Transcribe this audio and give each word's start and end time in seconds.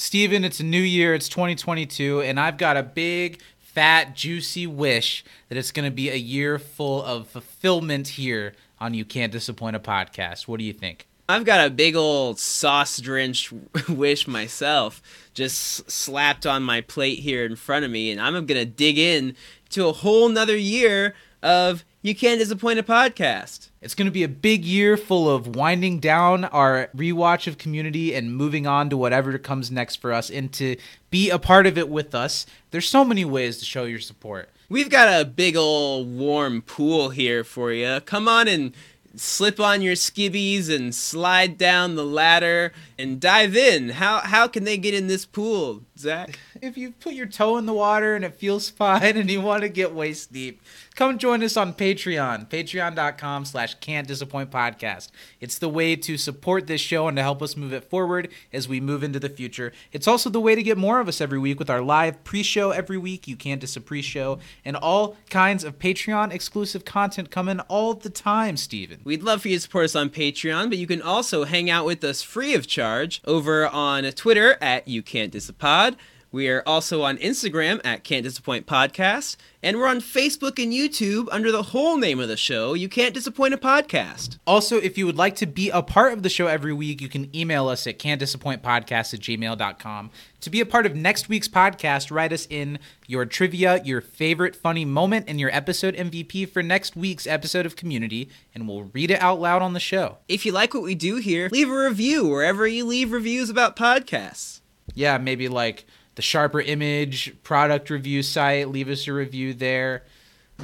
Steven, 0.00 0.46
it's 0.46 0.60
a 0.60 0.64
new 0.64 0.80
year, 0.80 1.12
it's 1.12 1.28
2022, 1.28 2.22
and 2.22 2.40
I've 2.40 2.56
got 2.56 2.78
a 2.78 2.82
big, 2.82 3.38
fat, 3.58 4.16
juicy 4.16 4.66
wish 4.66 5.22
that 5.50 5.58
it's 5.58 5.72
going 5.72 5.84
to 5.84 5.94
be 5.94 6.08
a 6.08 6.16
year 6.16 6.58
full 6.58 7.02
of 7.04 7.28
fulfillment 7.28 8.08
here 8.08 8.54
on 8.80 8.94
You 8.94 9.04
Can't 9.04 9.30
Disappoint 9.30 9.76
a 9.76 9.78
Podcast. 9.78 10.48
What 10.48 10.58
do 10.58 10.64
you 10.64 10.72
think? 10.72 11.06
I've 11.28 11.44
got 11.44 11.66
a 11.66 11.68
big 11.68 11.96
old 11.96 12.38
sauce 12.38 12.98
drenched 12.98 13.52
wish 13.90 14.26
myself, 14.26 15.02
just 15.34 15.90
slapped 15.90 16.46
on 16.46 16.62
my 16.62 16.80
plate 16.80 17.18
here 17.18 17.44
in 17.44 17.54
front 17.54 17.84
of 17.84 17.90
me, 17.90 18.10
and 18.10 18.22
I'm 18.22 18.46
gonna 18.46 18.64
dig 18.64 18.96
in 18.96 19.36
to 19.68 19.86
a 19.86 19.92
whole 19.92 20.30
nother 20.30 20.56
year 20.56 21.14
of 21.42 21.84
You 22.02 22.14
Can't 22.14 22.40
Disappoint 22.40 22.78
a 22.78 22.82
Podcast. 22.82 23.68
It's 23.82 23.94
going 23.94 24.06
to 24.06 24.10
be 24.10 24.22
a 24.22 24.28
big 24.28 24.64
year 24.64 24.96
full 24.96 25.28
of 25.28 25.54
winding 25.54 25.98
down 25.98 26.46
our 26.46 26.88
rewatch 26.96 27.46
of 27.46 27.58
Community 27.58 28.14
and 28.14 28.34
moving 28.34 28.66
on 28.66 28.88
to 28.88 28.96
whatever 28.96 29.36
comes 29.36 29.70
next 29.70 29.96
for 29.96 30.10
us 30.10 30.30
and 30.30 30.50
to 30.54 30.78
be 31.10 31.28
a 31.28 31.38
part 31.38 31.66
of 31.66 31.76
it 31.76 31.90
with 31.90 32.14
us. 32.14 32.46
There's 32.70 32.88
so 32.88 33.04
many 33.04 33.26
ways 33.26 33.58
to 33.58 33.66
show 33.66 33.84
your 33.84 33.98
support. 33.98 34.48
We've 34.70 34.88
got 34.88 35.20
a 35.20 35.26
big 35.26 35.56
old 35.56 36.08
warm 36.16 36.62
pool 36.62 37.10
here 37.10 37.44
for 37.44 37.70
you. 37.70 38.00
Come 38.00 38.28
on 38.28 38.48
and 38.48 38.72
slip 39.14 39.60
on 39.60 39.82
your 39.82 39.94
skibbies 39.94 40.74
and 40.74 40.94
slide 40.94 41.58
down 41.58 41.96
the 41.96 42.06
ladder 42.06 42.72
and 42.98 43.20
dive 43.20 43.54
in. 43.54 43.90
How 43.90 44.20
how 44.20 44.48
can 44.48 44.64
they 44.64 44.78
get 44.78 44.94
in 44.94 45.06
this 45.06 45.26
pool, 45.26 45.82
Zach? 46.00 46.38
If 46.60 46.76
you 46.76 46.92
put 46.92 47.14
your 47.14 47.26
toe 47.26 47.56
in 47.56 47.66
the 47.66 47.74
water 47.74 48.14
and 48.14 48.24
it 48.24 48.34
feels 48.34 48.68
fine 48.80 49.16
and 49.16 49.30
you 49.30 49.40
want 49.40 49.62
to 49.62 49.68
get 49.68 49.94
waist 49.94 50.32
deep, 50.32 50.62
come 50.94 51.18
join 51.18 51.42
us 51.42 51.56
on 51.56 51.74
Patreon, 51.74 52.48
patreon.com 52.48 53.44
slash 53.44 53.74
can't 53.74 54.08
disappoint 54.08 54.50
podcast. 54.50 55.08
It's 55.40 55.58
the 55.58 55.68
way 55.68 55.96
to 55.96 56.16
support 56.16 56.66
this 56.66 56.80
show 56.80 57.08
and 57.08 57.16
to 57.16 57.22
help 57.22 57.42
us 57.42 57.56
move 57.56 57.72
it 57.72 57.84
forward 57.84 58.28
as 58.52 58.68
we 58.68 58.80
move 58.80 59.02
into 59.02 59.20
the 59.20 59.28
future. 59.28 59.72
It's 59.92 60.08
also 60.08 60.30
the 60.30 60.40
way 60.40 60.54
to 60.54 60.62
get 60.62 60.78
more 60.78 61.00
of 61.00 61.08
us 61.08 61.20
every 61.20 61.38
week 61.38 61.58
with 61.58 61.70
our 61.70 61.82
live 61.82 62.22
pre-show 62.24 62.70
every 62.70 62.98
week, 62.98 63.28
You 63.28 63.36
Can't 63.36 63.60
Dis 63.60 63.76
a 63.76 63.80
Pre-Show, 63.80 64.38
and 64.64 64.76
all 64.76 65.16
kinds 65.28 65.64
of 65.64 65.78
Patreon 65.78 66.32
exclusive 66.32 66.84
content 66.84 67.30
coming 67.30 67.60
all 67.60 67.94
the 67.94 68.10
time, 68.10 68.56
Steven. 68.56 69.00
We'd 69.04 69.22
love 69.22 69.42
for 69.42 69.48
you 69.48 69.56
to 69.56 69.60
support 69.60 69.84
us 69.84 69.96
on 69.96 70.10
Patreon, 70.10 70.68
but 70.68 70.78
you 70.78 70.86
can 70.86 71.02
also 71.02 71.44
hang 71.44 71.70
out 71.70 71.84
with 71.84 72.02
us 72.04 72.22
free 72.22 72.54
of 72.54 72.66
charge 72.66 73.20
over 73.24 73.66
on 73.68 74.04
Twitter 74.12 74.56
at 74.60 74.86
You 74.88 75.02
Can't 75.02 75.32
Disapod. 75.32 75.89
We 76.32 76.48
are 76.48 76.62
also 76.64 77.02
on 77.02 77.18
Instagram 77.18 77.80
at 77.82 78.04
Can't 78.04 78.22
Disappoint 78.22 78.64
Podcast, 78.64 79.34
and 79.64 79.76
we're 79.76 79.88
on 79.88 79.98
Facebook 79.98 80.62
and 80.62 80.72
YouTube 80.72 81.26
under 81.32 81.50
the 81.50 81.64
whole 81.64 81.96
name 81.96 82.20
of 82.20 82.28
the 82.28 82.36
show, 82.36 82.72
You 82.72 82.88
Can't 82.88 83.12
Disappoint 83.12 83.52
a 83.52 83.56
Podcast. 83.56 84.38
Also, 84.46 84.76
if 84.76 84.96
you 84.96 85.06
would 85.06 85.16
like 85.16 85.34
to 85.36 85.46
be 85.46 85.70
a 85.70 85.82
part 85.82 86.12
of 86.12 86.22
the 86.22 86.28
show 86.28 86.46
every 86.46 86.72
week, 86.72 87.00
you 87.00 87.08
can 87.08 87.34
email 87.34 87.66
us 87.66 87.84
at 87.88 87.98
can'tdisappointpodcast 87.98 89.12
at 89.12 89.18
gmail.com. 89.18 90.10
To 90.42 90.50
be 90.50 90.60
a 90.60 90.66
part 90.66 90.86
of 90.86 90.94
next 90.94 91.28
week's 91.28 91.48
podcast, 91.48 92.12
write 92.12 92.32
us 92.32 92.46
in 92.48 92.78
your 93.08 93.26
trivia, 93.26 93.82
your 93.82 94.00
favorite 94.00 94.54
funny 94.54 94.84
moment, 94.84 95.24
and 95.26 95.40
your 95.40 95.50
episode 95.52 95.96
MVP 95.96 96.48
for 96.48 96.62
next 96.62 96.94
week's 96.94 97.26
episode 97.26 97.66
of 97.66 97.74
Community, 97.74 98.28
and 98.54 98.68
we'll 98.68 98.84
read 98.92 99.10
it 99.10 99.20
out 99.20 99.40
loud 99.40 99.62
on 99.62 99.72
the 99.72 99.80
show. 99.80 100.18
If 100.28 100.46
you 100.46 100.52
like 100.52 100.74
what 100.74 100.84
we 100.84 100.94
do 100.94 101.16
here, 101.16 101.48
leave 101.50 101.68
a 101.68 101.76
review 101.76 102.28
wherever 102.28 102.68
you 102.68 102.84
leave 102.84 103.10
reviews 103.10 103.50
about 103.50 103.74
podcasts. 103.74 104.60
Yeah, 104.94 105.18
maybe 105.18 105.48
like 105.48 105.86
the 106.14 106.22
Sharper 106.22 106.60
Image 106.60 107.34
product 107.42 107.90
review 107.90 108.22
site. 108.22 108.68
Leave 108.68 108.88
us 108.88 109.06
a 109.06 109.12
review 109.12 109.54
there. 109.54 110.02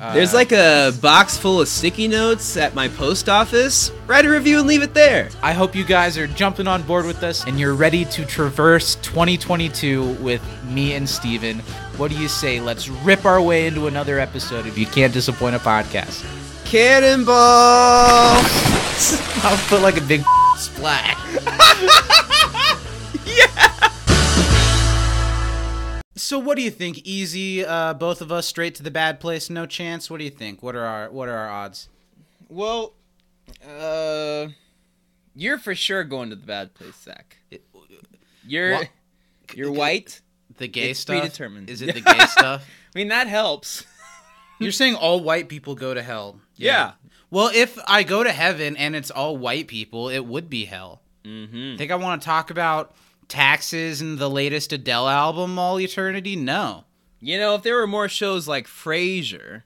Uh, 0.01 0.13
There's 0.13 0.35
like 0.35 0.53
a 0.53 0.93
box 1.01 1.39
full 1.39 1.61
of 1.63 1.69
sticky 1.69 2.07
notes 2.07 2.59
at 2.59 2.75
my 2.75 2.87
post 2.87 3.31
office. 3.31 3.91
Write 4.07 4.27
a 4.27 4.31
review 4.31 4.59
and 4.59 4.69
leave 4.69 4.83
it 4.83 4.93
there. 4.93 5.31
I 5.43 5.55
hope 5.55 5.75
you 5.75 5.85
guys 5.85 6.19
are 6.19 6.27
jumping 6.27 6.67
on 6.69 6.83
board 6.83 7.07
with 7.07 7.23
us 7.23 7.47
and 7.47 7.59
you're 7.59 7.75
ready 7.75 8.05
to 8.05 8.27
traverse 8.27 8.97
2022 8.97 10.13
with 10.21 10.43
me 10.67 10.93
and 10.93 11.09
Steven. 11.09 11.61
What 11.97 12.11
do 12.11 12.19
you 12.19 12.29
say? 12.29 12.61
Let's 12.61 12.89
rip 12.91 13.25
our 13.25 13.41
way 13.41 13.67
into 13.67 13.87
another 13.87 14.19
episode 14.19 14.67
If 14.67 14.77
You 14.77 14.85
Can't 14.85 15.15
Disappoint 15.15 15.57
a 15.57 15.61
Podcast. 15.61 16.27
Cannonball! 16.67 17.35
I'll 19.45 19.57
put 19.69 19.81
like 19.81 19.97
a 19.97 20.03
big 20.03 20.23
splat. 20.59 21.17
So 26.27 26.41
what 26.41 26.57
do 26.57 26.63
you 26.63 26.73
think? 26.73 26.99
Easy, 27.05 27.65
uh, 27.65 27.95
both 27.95 28.21
of 28.21 28.33
us 28.33 28.49
straight 28.49 28.75
to 28.75 28.83
the 28.83 28.91
bad 28.91 29.21
place, 29.21 29.49
no 29.49 29.65
chance. 29.65 30.11
What 30.11 30.19
do 30.19 30.25
you 30.25 30.31
think? 30.31 30.61
What 30.61 30.75
are 30.75 30.85
our 30.85 31.09
what 31.09 31.29
are 31.29 31.37
our 31.37 31.49
odds? 31.49 31.89
Well, 32.49 32.95
uh, 33.65 34.49
you're 35.37 35.57
for 35.57 35.77
sure 35.77 36.03
going 36.03 36.31
to 36.31 36.35
the 36.35 36.45
bad 36.45 36.75
place, 36.75 36.97
Zach. 36.97 37.37
You're 38.45 38.73
What? 38.73 38.89
you're 39.55 39.71
white. 39.71 40.21
The 40.59 40.67
gay 40.67 40.91
It's 40.91 40.99
stuff. 40.99 41.21
predetermined. 41.21 41.71
Is 41.71 41.81
it 41.81 41.95
the 41.95 42.01
gay 42.01 42.19
stuff? 42.27 42.67
I 42.93 42.99
mean 42.99 43.09
that 43.09 43.29
helps. 43.29 43.85
You're 44.59 44.73
saying 44.73 44.97
all 44.97 45.21
white 45.21 45.49
people 45.49 45.77
go 45.77 45.95
to 45.95 46.03
hell. 46.03 46.41
Yeah. 46.57 46.93
Well, 47.31 47.51
if 47.55 47.79
I 47.87 48.03
go 48.03 48.25
to 48.25 48.33
heaven 48.33 48.77
and 48.77 48.97
it's 48.97 49.11
all 49.13 49.37
white 49.37 49.69
people, 49.69 50.09
it 50.09 50.25
would 50.27 50.49
be 50.51 50.65
hell. 50.65 51.03
Mm-hmm. 51.25 51.77
Think 51.77 51.93
I 51.93 51.97
want 51.97 52.21
to 52.23 52.25
talk 52.27 52.51
about 52.51 52.97
taxes 53.29 54.01
and 54.01 54.19
the 54.19 54.31
latest 54.31 54.73
Adele 54.73 55.09
album 55.09 55.59
all 55.59 55.79
eternity? 55.81 56.37
No. 56.37 56.85
You 57.21 57.39
know, 57.39 57.55
if 57.55 57.63
there 57.63 57.77
were 57.77 57.87
more 57.87 58.09
shows 58.09 58.47
like 58.47 58.67
Frasier, 58.67 59.63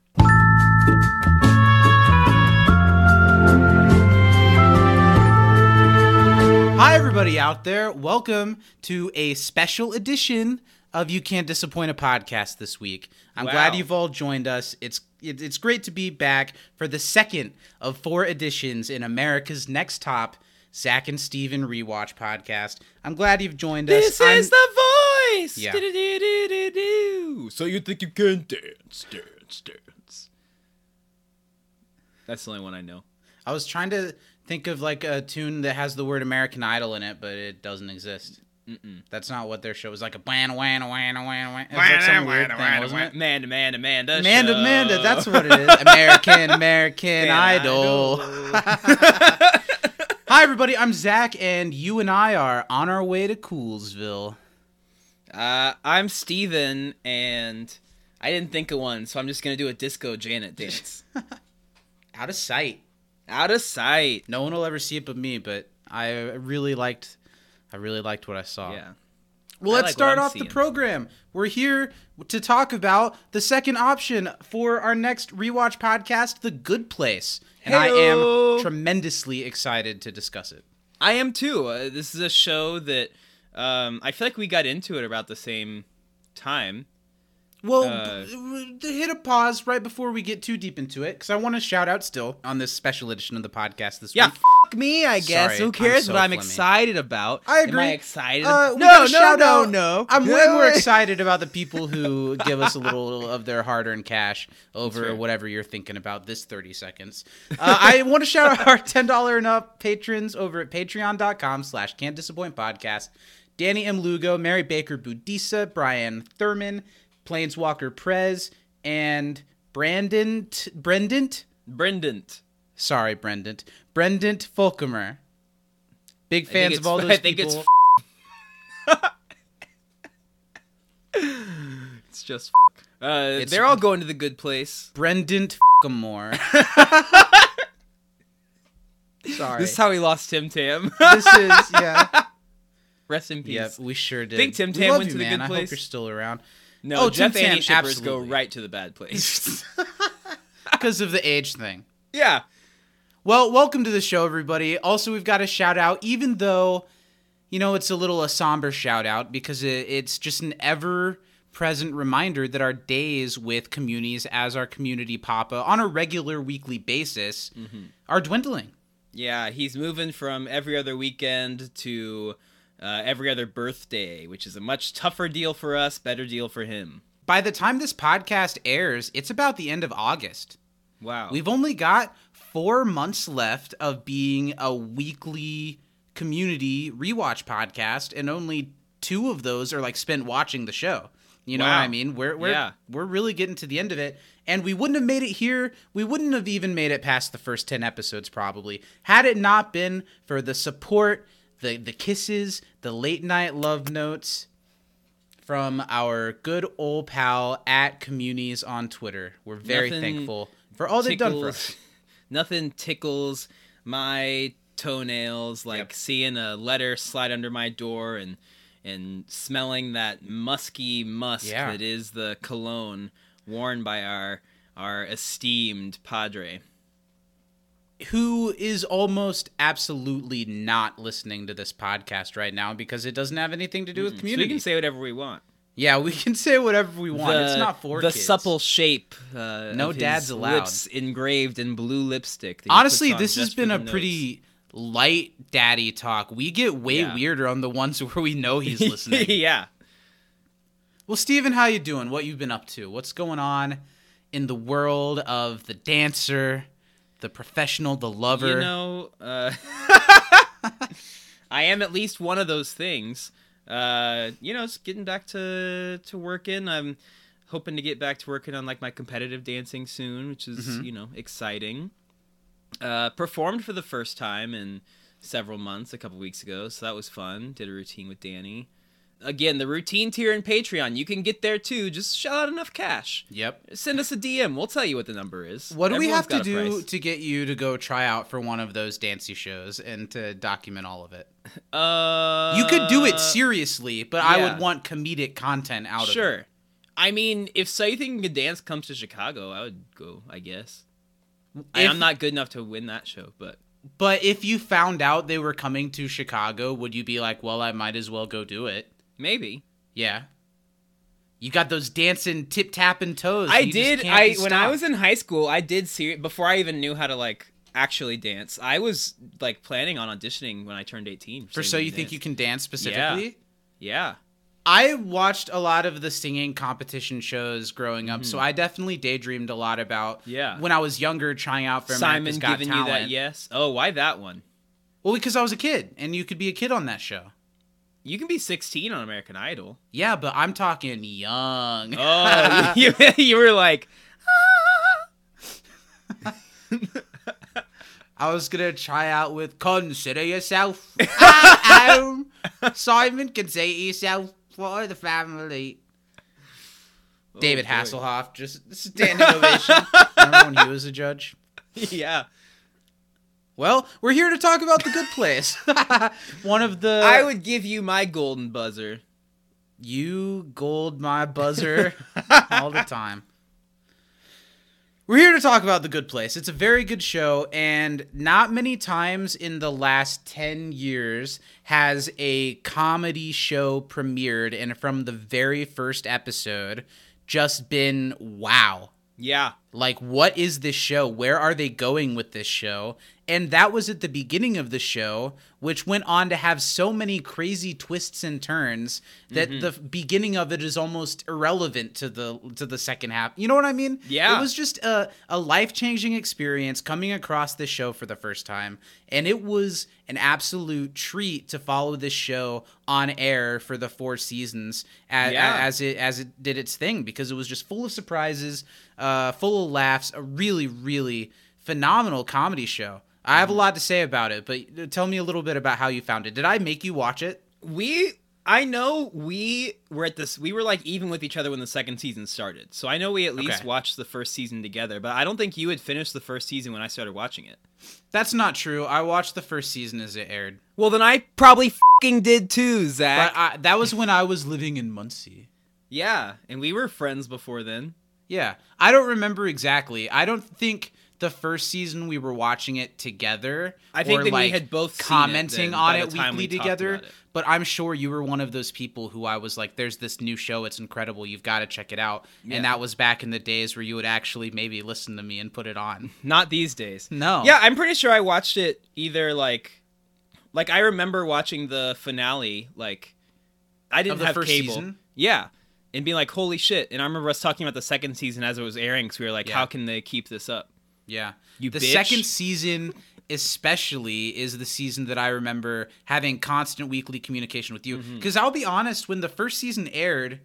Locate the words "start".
69.93-70.19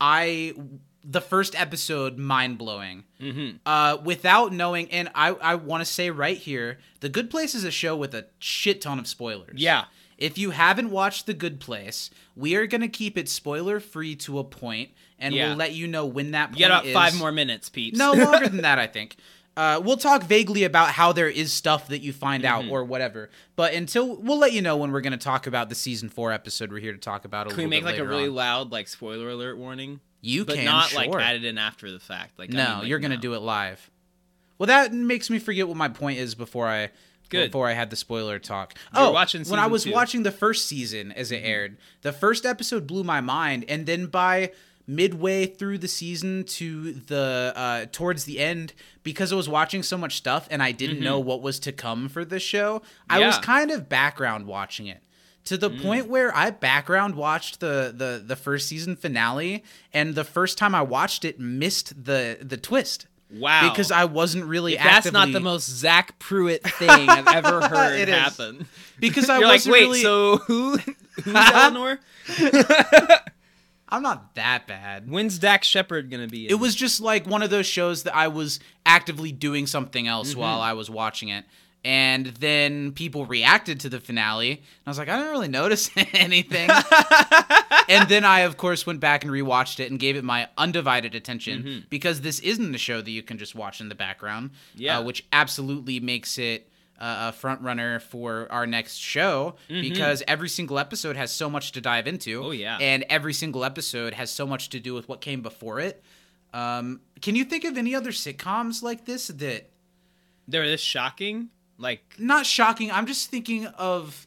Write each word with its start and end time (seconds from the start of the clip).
I 0.00 0.54
the 1.02 1.20
first 1.20 1.58
episode 1.58 2.18
mind 2.18 2.58
blowing. 2.58 3.04
Mm-hmm. 3.20 3.56
Uh, 3.64 3.96
without 4.04 4.52
knowing, 4.52 4.90
and 4.90 5.08
I, 5.14 5.28
I 5.30 5.54
want 5.54 5.80
to 5.82 5.90
say 5.90 6.10
right 6.10 6.36
here, 6.36 6.78
The 7.00 7.08
Good 7.08 7.30
Place 7.30 7.54
is 7.54 7.64
a 7.64 7.70
show 7.70 7.96
with 7.96 8.14
a 8.14 8.26
shit 8.38 8.82
ton 8.82 8.98
of 8.98 9.06
spoilers. 9.06 9.58
Yeah. 9.60 9.84
If 10.18 10.36
you 10.36 10.50
haven't 10.50 10.90
watched 10.90 11.24
The 11.24 11.32
Good 11.32 11.58
Place, 11.58 12.10
we 12.36 12.54
are 12.54 12.66
going 12.66 12.82
to 12.82 12.88
keep 12.88 13.16
it 13.16 13.30
spoiler 13.30 13.80
free 13.80 14.14
to 14.16 14.38
a 14.38 14.44
point, 14.44 14.90
and 15.18 15.34
Yeah. 15.34 15.48
we'll 15.48 15.56
let 15.56 15.72
you 15.72 15.86
know 15.86 16.04
when 16.04 16.32
that 16.32 16.48
point 16.50 16.60
You 16.60 16.68
got 16.68 16.80
about 16.82 16.86
is. 16.86 16.92
five 16.92 17.16
more 17.16 17.32
minutes, 17.32 17.70
peeps. 17.70 17.96
No, 17.96 18.12
longer 18.12 18.48
than 18.48 18.60
that, 18.62 18.78
I 18.78 18.86
think. 18.86 19.16
Uh, 19.60 19.78
we'll 19.78 19.98
talk 19.98 20.22
vaguely 20.22 20.64
about 20.64 20.88
how 20.88 21.12
there 21.12 21.28
is 21.28 21.52
stuff 21.52 21.88
that 21.88 22.00
you 22.00 22.14
find 22.14 22.46
out 22.46 22.62
Mm-hmm. 22.62 22.72
or 22.72 22.82
whatever. 22.82 23.28
But 23.56 23.74
until 23.74 24.16
we'll 24.16 24.38
let 24.38 24.54
you 24.54 24.62
know 24.62 24.78
when 24.78 24.90
we're 24.90 25.02
going 25.02 25.12
to 25.12 25.18
talk 25.18 25.46
about 25.46 25.68
the 25.68 25.74
season 25.74 26.08
four 26.08 26.32
episode. 26.32 26.72
We're 26.72 26.80
here 26.80 26.94
to 26.94 26.98
talk 26.98 27.26
about. 27.26 27.46
A 27.46 27.50
little 27.50 27.56
bit 27.56 27.62
can 27.64 27.70
we 27.70 27.76
make 27.76 27.84
like 27.84 27.98
a 27.98 28.06
really 28.06 28.28
on. 28.28 28.34
loud 28.34 28.72
like 28.72 28.88
spoiler 28.88 29.28
alert 29.28 29.58
warning? 29.58 30.00
You 30.22 30.46
but 30.46 30.56
can 30.56 30.64
not 30.64 30.88
sure. 30.88 31.00
like 31.00 31.14
added 31.14 31.44
in 31.44 31.58
after 31.58 31.90
the 31.90 32.00
fact. 32.00 32.38
Like 32.38 32.54
I 32.54 32.56
no, 32.56 32.64
mean, 32.64 32.78
like, 32.78 32.88
you're 32.88 33.00
gonna 33.00 33.16
no. 33.16 33.20
do 33.20 33.34
it 33.34 33.40
live. 33.40 33.90
Well, 34.56 34.68
that 34.68 34.94
makes 34.94 35.28
me 35.28 35.38
forget 35.38 35.68
what 35.68 35.76
my 35.76 35.88
point 35.90 36.18
is 36.18 36.34
before 36.34 36.66
I 36.66 36.88
Good. 37.28 37.50
before 37.50 37.68
I 37.68 37.74
had 37.74 37.90
the 37.90 37.96
spoiler 37.96 38.38
talk. 38.38 38.74
You're 38.94 39.08
oh, 39.08 39.12
watching 39.12 39.44
when 39.44 39.60
I 39.60 39.66
was 39.66 39.84
two. 39.84 39.90
Mm-hmm. 39.90 39.94
watching 39.94 40.22
the 40.22 40.32
first 40.32 40.68
season 40.68 41.12
as 41.12 41.30
it 41.30 41.42
aired, 41.44 41.76
the 42.00 42.12
first 42.12 42.46
episode 42.46 42.86
blew 42.86 43.04
my 43.04 43.20
mind, 43.20 43.66
and 43.68 43.84
then 43.84 44.06
by 44.06 44.52
midway 44.96 45.46
through 45.46 45.78
the 45.78 45.88
season 45.88 46.44
to 46.44 46.92
the 46.92 47.52
uh 47.54 47.86
towards 47.92 48.24
the 48.24 48.38
end 48.40 48.72
because 49.02 49.32
I 49.32 49.36
was 49.36 49.48
watching 49.48 49.82
so 49.82 49.96
much 49.96 50.16
stuff 50.16 50.48
and 50.50 50.62
I 50.62 50.72
didn't 50.72 51.00
know 51.00 51.18
what 51.20 51.42
was 51.42 51.58
to 51.60 51.72
come 51.72 52.08
for 52.08 52.24
this 52.24 52.42
show 52.42 52.82
I 53.08 53.20
was 53.20 53.36
Mm-hmm. 53.36 53.40
Yeah. 53.40 53.40
Mm. 53.40 53.42
kind 53.42 53.70
of 53.70 53.88
background 53.88 54.46
watching 54.46 54.86
it 54.88 55.02
to 55.44 55.56
the 55.56 55.70
point 55.70 56.08
where 56.08 56.34
I 56.36 56.50
background 56.50 57.14
watched 57.14 57.60
the, 57.60 57.94
the 57.96 58.22
the 58.26 58.36
first 58.36 58.68
season 58.68 58.96
finale 58.96 59.64
and 59.94 60.14
the 60.14 60.24
first 60.24 60.58
time 60.58 60.74
I 60.74 60.82
watched 60.82 61.24
it 61.24 61.38
missed 61.40 62.04
the 62.04 62.38
the 62.42 62.56
twist 62.56 63.06
Wow. 63.32 63.70
because 63.70 63.92
I 63.92 64.06
wasn't 64.06 64.46
really 64.46 64.74
If 64.74 64.82
that's 64.82 65.12
not 65.12 65.30
the 65.32 65.38
most 65.38 65.68
Zach 65.70 66.18
Pruitt 66.18 66.64
thing 66.64 66.90
I've 67.08 67.28
ever 67.28 67.60
heard 67.68 68.08
is. 68.08 68.14
happen. 68.14 68.66
because 68.98 69.30
I 69.30 69.38
You're 69.38 69.46
like, 69.46 69.54
wasn't 69.58 69.72
wait, 69.72 69.80
really 69.82 70.02
so 70.02 70.36
who? 70.38 70.78
Who's 71.22 71.34
Eleanor? 71.36 72.00
I'm 73.90 74.02
not 74.02 74.34
that 74.36 74.66
bad. 74.66 75.10
When's 75.10 75.38
Dax 75.38 75.66
Shepard 75.66 76.10
gonna 76.10 76.28
be? 76.28 76.46
In? 76.46 76.50
It 76.52 76.60
was 76.60 76.74
just 76.74 77.00
like 77.00 77.26
one 77.26 77.42
of 77.42 77.50
those 77.50 77.66
shows 77.66 78.04
that 78.04 78.14
I 78.14 78.28
was 78.28 78.60
actively 78.86 79.32
doing 79.32 79.66
something 79.66 80.06
else 80.06 80.30
Mm-hmm. 80.30 80.40
while 80.40 80.60
I 80.60 80.72
was 80.74 80.88
watching 80.90 81.28
it. 81.28 81.44
And 81.82 82.26
then 82.26 82.92
people 82.92 83.24
reacted 83.24 83.80
to 83.80 83.88
the 83.88 84.00
finale. 84.00 84.50
And 84.50 84.60
I 84.86 84.90
was 84.90 84.98
like, 84.98 85.08
I 85.08 85.16
didn't 85.16 85.32
really 85.32 85.48
notice 85.48 85.90
anything. 86.12 86.68
and 87.88 88.08
then 88.08 88.24
I, 88.24 88.40
of 88.40 88.56
course, 88.56 88.86
went 88.86 89.00
back 89.00 89.24
and 89.24 89.32
rewatched 89.32 89.80
it 89.80 89.90
and 89.90 89.98
gave 89.98 90.14
it 90.16 90.22
my 90.24 90.48
undivided 90.58 91.14
attention 91.14 91.62
Mm-hmm. 91.62 91.78
because 91.88 92.20
this 92.20 92.38
isn't 92.40 92.74
a 92.74 92.78
show 92.78 93.00
that 93.00 93.10
you 93.10 93.22
can 93.22 93.38
just 93.38 93.54
watch 93.54 93.80
in 93.80 93.88
the 93.88 93.94
background. 93.94 94.50
Yeah. 94.74 94.98
Uh, 94.98 95.02
which 95.04 95.24
absolutely 95.32 96.00
makes 96.00 96.38
it 96.38 96.69
uh, 97.00 97.30
a 97.30 97.32
front 97.32 97.62
runner 97.62 97.98
for 98.00 98.46
our 98.50 98.66
next 98.66 98.96
show 98.96 99.54
because 99.68 100.22
every 100.28 100.48
single 100.48 100.78
episode 100.78 101.16
has 101.16 101.32
so 101.32 101.48
much 101.48 101.72
to 101.72 101.80
dive 101.80 102.06
into. 102.06 102.38
Mm-hmm. 102.40 102.46
Oh, 102.46 102.50
yeah. 102.50 102.76
And 102.80 103.04
every 103.08 103.32
single 103.32 103.64
episode 103.64 104.12
has 104.14 104.30
so 104.30 104.46
much 104.46 104.68
to 104.70 104.80
do 104.80 104.92
with 104.94 105.08
what 105.08 105.20
came 105.20 105.40
before 105.40 105.80
it. 105.80 106.02
Um, 106.52 107.00
can 107.22 107.36
you 107.36 107.44
think 107.44 107.64
of 107.64 107.78
any 107.78 107.94
other 107.94 108.10
sitcoms 108.10 108.82
like 108.82 109.04
this 109.06 109.28
that 109.28 109.70
They're 110.48 110.66
this 110.68 110.80
shocking. 110.80 111.48
Like 111.78 112.02
not 112.18 112.44
shocking? 112.44 112.90
I'm 112.90 113.06
just 113.06 113.30
thinking 113.30 113.66
of 113.66 114.26